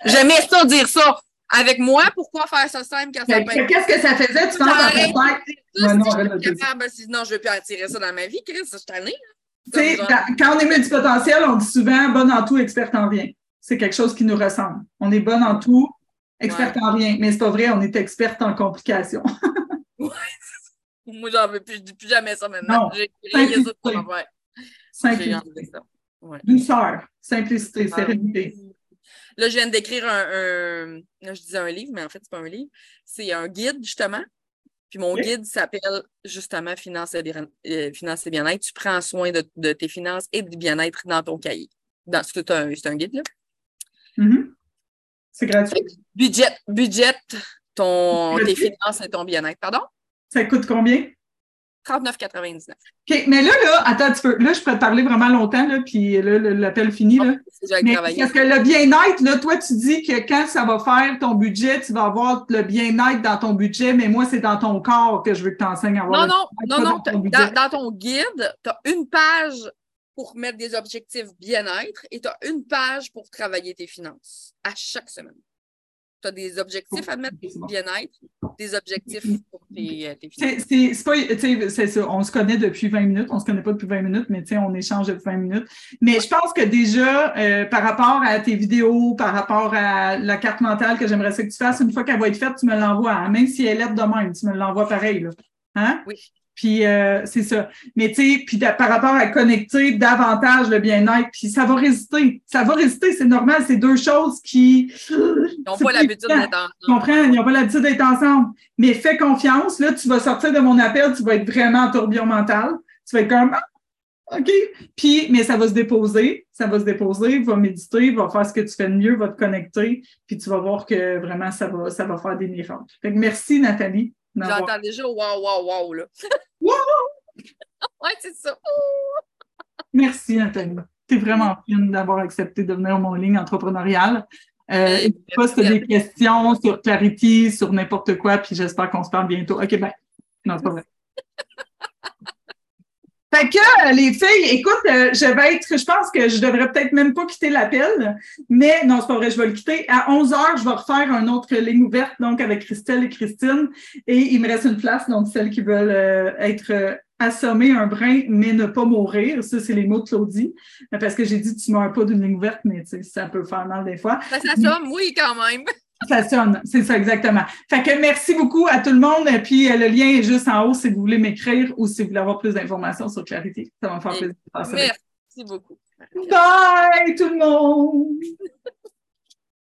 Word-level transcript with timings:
J'aimais 0.05 0.41
ça 0.49 0.65
dire 0.65 0.89
ça. 0.89 1.21
Avec 1.53 1.79
moi, 1.79 2.05
pourquoi 2.15 2.47
faire 2.47 2.69
ça 2.69 2.85
simple 2.85 3.11
quand 3.13 3.27
ça 3.29 3.41
peut 3.41 3.67
Qu'est-ce 3.67 3.87
que 3.87 4.01
ça 4.01 4.15
faisait? 4.15 4.51
Tu 4.51 4.59
penses 4.59 4.69
Ouais, 5.75 6.41
capable, 6.41 6.91
sinon 6.91 7.25
je 7.25 7.31
ne 7.31 7.35
veux 7.35 7.39
plus 7.41 7.49
attirer 7.49 7.89
ça 7.89 7.99
dans 7.99 8.13
ma 8.13 8.27
vie, 8.27 8.41
Chris, 8.47 8.59
je 8.71 8.77
suis 8.77 8.87
tannée. 8.87 9.15
Comme 9.73 10.37
quand, 10.39 10.57
on 10.57 10.59
est 10.61 10.67
multipotentiel, 10.67 11.45
on 11.45 11.57
dit 11.57 11.67
souvent 11.67 12.09
bonne 12.11 12.31
en 12.31 12.45
tout, 12.45 12.59
experte 12.59 12.95
en 12.95 13.09
rien. 13.09 13.27
C'est 13.61 13.77
quelque 13.79 13.95
chose 13.95 14.15
qui 14.15 14.25
nous 14.25 14.37
ressemble. 14.37 14.85
On 15.01 15.13
est 15.13 15.21
bonne 15.21 15.43
en 15.43 15.59
tout, 15.59 15.89
experte 16.39 16.77
en 16.79 16.93
rien. 16.93 17.17
Mais 17.19 17.33
c'est 17.33 17.39
pas 17.39 17.51
vrai, 17.51 17.69
on 17.71 17.81
est 17.81 17.95
experte 17.97 18.41
en 18.43 18.55
complications. 18.55 19.23
Moi, 21.07 21.31
j'en 21.31 21.49
veux 21.49 21.61
plus, 21.61 21.77
je 21.77 21.81
dis 21.81 21.95
plus 21.95 22.09
jamais 22.09 22.37
ça 22.37 22.49
maintenant. 22.49 22.85
Non. 22.85 22.91
J'ai 22.95 23.11
Simplicité. 23.31 23.73
Simplicité. 24.93 25.79
Ouais. 26.21 26.39
douceur, 26.45 27.07
simplicité, 27.21 27.89
Ah. 27.91 27.97
sérénité. 27.97 28.55
Là, 29.41 29.49
je 29.49 29.55
viens 29.57 29.67
d'écrire 29.69 30.07
un, 30.07 30.21
un- 30.21 31.01
Là, 31.23 31.35
je 31.35 31.41
disais 31.41 31.59
un 31.59 31.71
livre, 31.71 31.93
mais 31.95 32.03
en 32.05 32.09
fait, 32.09 32.21
c'est 32.23 32.31
pas 32.31 32.39
un 32.39 32.49
livre. 32.49 32.71
C'est 33.05 33.33
un 33.33 33.49
guide, 33.49 33.83
justement. 33.83 34.23
Puis 34.91 34.99
mon 34.99 35.15
guide 35.23 35.45
s'appelle 35.47 36.03
justement 36.25 36.75
Finances 36.77 37.15
et, 37.15 37.23
euh, 37.67 37.91
et 38.27 38.31
bien-être. 38.31 38.61
Tu 38.61 38.73
prends 38.73 39.01
soin 39.01 39.31
de, 39.31 39.49
de 39.57 39.73
tes 39.73 39.89
finances 39.89 40.27
et 40.33 40.43
du 40.43 40.57
bien-être 40.57 41.03
dans 41.07 41.23
ton 41.23 41.39
cahier. 41.39 41.69
C'est 42.25 42.51
un, 42.51 42.71
un 42.87 42.97
guide, 42.97 43.15
là. 43.15 43.23
Mhm. 44.17 44.55
C'est 45.33 45.47
gratuit? 45.47 45.81
Budget, 46.15 46.49
budget 46.69 47.15
ton, 47.75 48.37
tes 48.45 48.55
finances 48.57 49.01
et 49.01 49.09
ton 49.09 49.25
bien-être. 49.25 49.59
Pardon? 49.61 49.81
Ça 50.29 50.45
coûte 50.45 50.67
combien? 50.67 51.09
39,99. 51.87 52.71
OK, 52.71 53.25
mais 53.27 53.43
là, 53.43 53.51
là, 53.65 53.83
attends 53.87 54.05
un 54.05 54.13
petit 54.13 54.23
peu. 54.23 54.37
Là, 54.39 54.53
je 54.53 54.61
peux 54.61 54.73
te 54.73 54.79
parler 54.79 55.03
vraiment 55.03 55.29
longtemps, 55.29 55.67
là, 55.67 55.79
puis 55.85 56.21
là, 56.21 56.39
l'appel 56.39 56.93
fini, 56.93 57.19
là. 57.19 57.35
C'est 57.49 57.67
déjà 57.67 57.83
Mais 57.83 57.95
travaillé. 57.95 58.19
parce 58.19 58.33
que 58.33 58.39
le 58.39 58.63
bien-être, 58.63 59.21
là, 59.21 59.39
toi, 59.39 59.57
tu 59.57 59.75
dis 59.75 60.03
que 60.03 60.27
quand 60.29 60.47
ça 60.47 60.65
va 60.65 60.79
faire 60.79 61.19
ton 61.19 61.35
budget, 61.35 61.81
tu 61.81 61.93
vas 61.93 62.05
avoir 62.05 62.45
le 62.49 62.63
bien-être 62.63 63.23
dans 63.23 63.39
ton 63.39 63.55
budget, 63.55 63.95
mais 63.95 64.09
moi, 64.09 64.27
c'est 64.27 64.41
dans 64.41 64.59
ton 64.59 64.81
corps 64.81 65.23
que 65.23 65.35
je 65.35 65.43
veux 65.43 65.51
que 65.51 65.59
tu 65.59 65.65
enseignes 65.65 65.99
à 65.99 66.05
avoir. 66.05 66.27
Non, 66.27 66.35
non, 66.67 66.79
non, 66.79 66.85
non. 66.85 66.91
dans 66.99 67.01
ton 67.01 67.19
dans 67.21 67.69
ton 67.71 67.91
guide, 67.93 68.55
tu 68.63 68.71
as 68.71 68.81
une 68.85 69.09
page 69.09 69.71
pour 70.15 70.37
mettre 70.37 70.59
des 70.59 70.75
objectifs 70.75 71.29
bien-être 71.39 72.07
et 72.11 72.21
tu 72.21 72.29
as 72.29 72.37
une 72.47 72.65
page 72.65 73.11
pour 73.13 73.31
travailler 73.31 73.75
tes 73.75 73.87
finances 73.87 74.53
à 74.65 74.73
chaque 74.77 75.09
semaine. 75.09 75.35
Tu 76.23 76.29
as 76.29 76.33
des 76.33 76.59
objectifs 76.59 77.09
à 77.09 77.17
mettre 77.17 77.37
bon. 77.41 77.67
bien-être, 77.67 78.19
des 78.59 78.75
objectifs 78.75 79.25
pour 79.51 79.61
tes, 79.75 80.09
euh, 80.09 80.15
tes 80.15 80.29
C'est, 80.37 81.05
pas, 81.05 81.69
ça. 81.69 82.09
On 82.11 82.23
se 82.23 82.31
connaît 82.31 82.59
depuis 82.59 82.89
20 82.89 83.01
minutes. 83.01 83.29
On 83.31 83.39
se 83.39 83.45
connaît 83.45 83.63
pas 83.63 83.73
depuis 83.73 83.87
20 83.87 84.03
minutes, 84.03 84.27
mais 84.29 84.45
on 84.59 84.75
échange 84.75 85.07
depuis 85.07 85.25
20 85.25 85.37
minutes. 85.37 85.67
Mais 86.01 86.21
je 86.21 86.29
pense 86.29 86.53
que 86.53 86.63
déjà, 86.63 87.35
euh, 87.37 87.65
par 87.65 87.83
rapport 87.83 88.21
à 88.23 88.39
tes 88.41 88.57
vidéos, 88.57 89.15
par 89.15 89.33
rapport 89.33 89.73
à 89.75 90.19
la 90.19 90.37
carte 90.37 90.61
mentale 90.61 90.99
que 90.99 91.07
j'aimerais 91.07 91.31
que 91.33 91.43
tu 91.43 91.57
fasses, 91.57 91.81
une 91.81 91.93
fois 91.93 92.05
qu'elle 92.05 92.21
va 92.21 92.29
être 92.29 92.37
faite, 92.37 92.57
tu 92.59 92.67
me 92.67 92.79
l'envoies. 92.79 93.13
hein. 93.13 93.29
Même 93.31 93.47
si 93.47 93.67
elle 93.67 93.81
est 93.81 93.95
de 93.95 94.03
même, 94.03 94.33
tu 94.33 94.47
me 94.47 94.55
l'envoies 94.55 94.89
pareil, 94.89 95.21
là. 95.21 95.31
Hein? 95.77 96.03
Oui. 96.07 96.17
Puis 96.61 96.85
euh, 96.85 97.23
c'est 97.25 97.43
ça. 97.43 97.71
Mais 97.97 98.09
tu 98.13 98.17
sais, 98.17 98.45
puis 98.47 98.59
par 98.59 98.91
rapport 98.91 99.15
à 99.15 99.29
connecter 99.29 99.93
davantage 99.93 100.69
le 100.69 100.79
bien-être, 100.79 101.31
puis 101.33 101.49
ça 101.49 101.65
va 101.65 101.75
résister. 101.75 102.43
Ça 102.45 102.65
va 102.65 102.75
résister, 102.75 103.15
c'est 103.15 103.25
normal. 103.25 103.65
C'est 103.67 103.79
deux 103.79 103.97
choses 103.97 104.43
qui. 104.43 104.93
Ils 105.09 105.65
n'ont 105.67 105.79
pas 105.79 105.93
l'habitude 105.93 106.29
d'être 106.29 106.55
ensemble. 106.55 106.73
Tu 106.85 106.93
comprends? 106.93 107.25
Ils 107.25 107.31
n'ont 107.31 107.45
pas 107.45 107.53
l'habitude 107.53 107.81
d'être 107.81 108.03
ensemble. 108.03 108.49
Mais 108.77 108.93
fais 108.93 109.17
confiance. 109.17 109.81
Là, 109.81 109.95
tu 109.95 110.07
vas 110.07 110.21
sortir 110.21 110.53
de 110.53 110.59
mon 110.59 110.79
appel, 110.79 111.15
tu 111.17 111.23
vas 111.23 111.37
être 111.37 111.51
vraiment 111.51 111.85
en 111.85 111.91
tourbillon 111.91 112.27
mental. 112.27 112.75
Tu 113.09 113.17
vas 113.17 113.23
être 113.23 113.31
comme 113.31 113.55
Ah, 113.55 114.39
OK. 114.39 114.51
Puis, 114.97 115.29
mais 115.31 115.43
ça 115.43 115.57
va 115.57 115.67
se 115.67 115.73
déposer. 115.73 116.47
Ça 116.53 116.67
va 116.67 116.79
se 116.79 116.85
déposer. 116.85 117.39
Va 117.39 117.57
méditer, 117.57 118.11
va 118.11 118.29
faire 118.29 118.45
ce 118.45 118.53
que 118.53 118.61
tu 118.61 118.75
fais 118.75 118.89
de 118.89 118.97
mieux, 118.97 119.17
va 119.17 119.29
te 119.29 119.39
connecter. 119.39 120.03
Puis 120.27 120.37
tu 120.37 120.51
vas 120.51 120.59
voir 120.59 120.85
que 120.85 121.19
vraiment, 121.21 121.51
ça 121.51 121.69
va, 121.69 121.89
ça 121.89 122.05
va 122.05 122.19
faire 122.19 122.37
des 122.37 122.49
miracles. 122.49 122.85
Fait 123.01 123.15
que 123.15 123.19
merci, 123.19 123.61
Nathalie. 123.61 124.13
J'entends 124.35 124.79
déjà 124.79 125.07
wow, 125.07 125.41
wow, 125.41 125.65
wow, 125.65 125.95
là. 125.95 126.05
Wow! 126.61 126.75
ouais, 128.03 128.15
c'est 128.21 128.35
ça. 128.35 128.57
Merci, 129.93 130.37
Nathalie. 130.37 130.77
Tu 131.09 131.17
es 131.17 131.19
vraiment 131.19 131.57
fine 131.67 131.91
d'avoir 131.91 132.19
accepté 132.19 132.65
de 132.65 132.75
venir 132.75 132.99
mon 132.99 133.15
ligne 133.15 133.39
entrepreneuriale. 133.39 134.27
Euh, 134.71 134.97
n'hésite 134.97 135.35
pas 135.35 135.49
si 135.49 135.55
tu 135.55 135.67
as 135.67 135.71
des 135.71 135.87
questions 135.87 136.55
sur 136.61 136.81
Clarity, 136.81 137.51
sur 137.51 137.73
n'importe 137.73 138.17
quoi, 138.19 138.39
puis 138.39 138.55
j'espère 138.55 138.89
qu'on 138.91 139.03
se 139.03 139.11
parle 139.11 139.27
bientôt. 139.27 139.61
OK, 139.61 139.79
ben, 139.79 139.91
non, 140.45 140.57
c'est 140.59 140.65
pas 140.65 140.71
vrai. 140.71 140.85
Fait 143.33 143.49
que 143.49 143.89
euh, 143.89 143.93
les 143.93 144.13
filles, 144.13 144.59
écoute, 144.59 144.81
euh, 144.87 145.11
je 145.13 145.27
vais 145.27 145.55
être, 145.55 145.79
je 145.79 145.85
pense 145.85 146.11
que 146.13 146.29
je 146.29 146.41
devrais 146.41 146.71
peut-être 146.73 146.93
même 146.93 147.15
pas 147.15 147.27
quitter 147.27 147.49
l'appel, 147.49 148.19
mais 148.49 148.85
non, 148.85 149.01
c'est 149.01 149.07
pas 149.07 149.17
vrai, 149.17 149.31
je 149.31 149.39
vais 149.39 149.47
le 149.47 149.53
quitter. 149.53 149.85
À 149.89 150.11
11 150.11 150.33
heures, 150.33 150.57
je 150.57 150.65
vais 150.65 150.71
refaire 150.71 151.13
une 151.13 151.31
autre 151.31 151.55
ligne 151.55 151.85
ouverte, 151.85 152.13
donc 152.19 152.41
avec 152.41 152.65
Christelle 152.65 153.05
et 153.05 153.09
Christine, 153.09 153.69
et 154.09 154.17
il 154.17 154.41
me 154.41 154.49
reste 154.49 154.65
une 154.65 154.77
place, 154.77 155.09
donc 155.09 155.29
celles 155.29 155.51
qui 155.51 155.61
veulent 155.61 155.91
euh, 155.91 156.33
être 156.41 156.73
euh, 156.73 156.97
assommées 157.21 157.71
un 157.71 157.87
brin, 157.87 158.23
mais 158.29 158.53
ne 158.53 158.67
pas 158.67 158.85
mourir. 158.85 159.45
Ça, 159.45 159.61
c'est 159.61 159.75
les 159.75 159.87
mots 159.87 160.01
de 160.01 160.09
Claudie, 160.09 160.53
parce 160.99 161.15
que 161.15 161.25
j'ai 161.25 161.39
dit 161.39 161.55
tu 161.55 161.71
meurs 161.71 161.93
pas 161.93 162.05
d'une 162.05 162.23
ligne 162.23 162.35
ouverte, 162.35 162.61
mais 162.65 162.83
tu 162.83 162.89
sais, 162.89 163.03
ça 163.05 163.27
peut 163.27 163.45
faire 163.45 163.67
mal 163.67 163.85
des 163.85 163.97
fois. 163.97 164.19
Ça 164.29 164.41
s'assomme, 164.41 164.91
oui, 164.91 165.15
quand 165.17 165.37
même. 165.37 165.65
Ça 166.09 166.27
sonne, 166.27 166.61
c'est 166.65 166.83
ça 166.83 166.97
exactement. 166.97 167.43
Fait 167.69 167.83
que 167.83 168.01
merci 168.01 168.35
beaucoup 168.35 168.67
à 168.69 168.79
tout 168.79 168.91
le 168.91 168.99
monde. 168.99 169.29
Et 169.29 169.39
puis 169.41 169.71
euh, 169.71 169.77
le 169.77 169.89
lien 169.89 170.07
est 170.07 170.23
juste 170.23 170.49
en 170.49 170.65
haut 170.65 170.75
si 170.75 170.89
vous 170.89 171.01
voulez 171.01 171.19
m'écrire 171.19 171.73
ou 171.77 171.87
si 171.87 172.03
vous 172.03 172.09
voulez 172.09 172.21
avoir 172.21 172.39
plus 172.39 172.55
d'informations 172.55 173.09
sur 173.09 173.25
Clarité. 173.25 173.71
Ça 173.83 173.89
va 173.89 173.97
me 173.97 174.01
faire 174.01 174.13
plaisir 174.13 174.29
de 174.29 174.51
passer 174.53 174.73
avec 174.75 174.93
Merci 175.37 175.53
beaucoup. 175.53 175.79
Bye 176.15 177.15
tout 177.15 177.29
le 177.29 177.39
monde! 177.39 178.73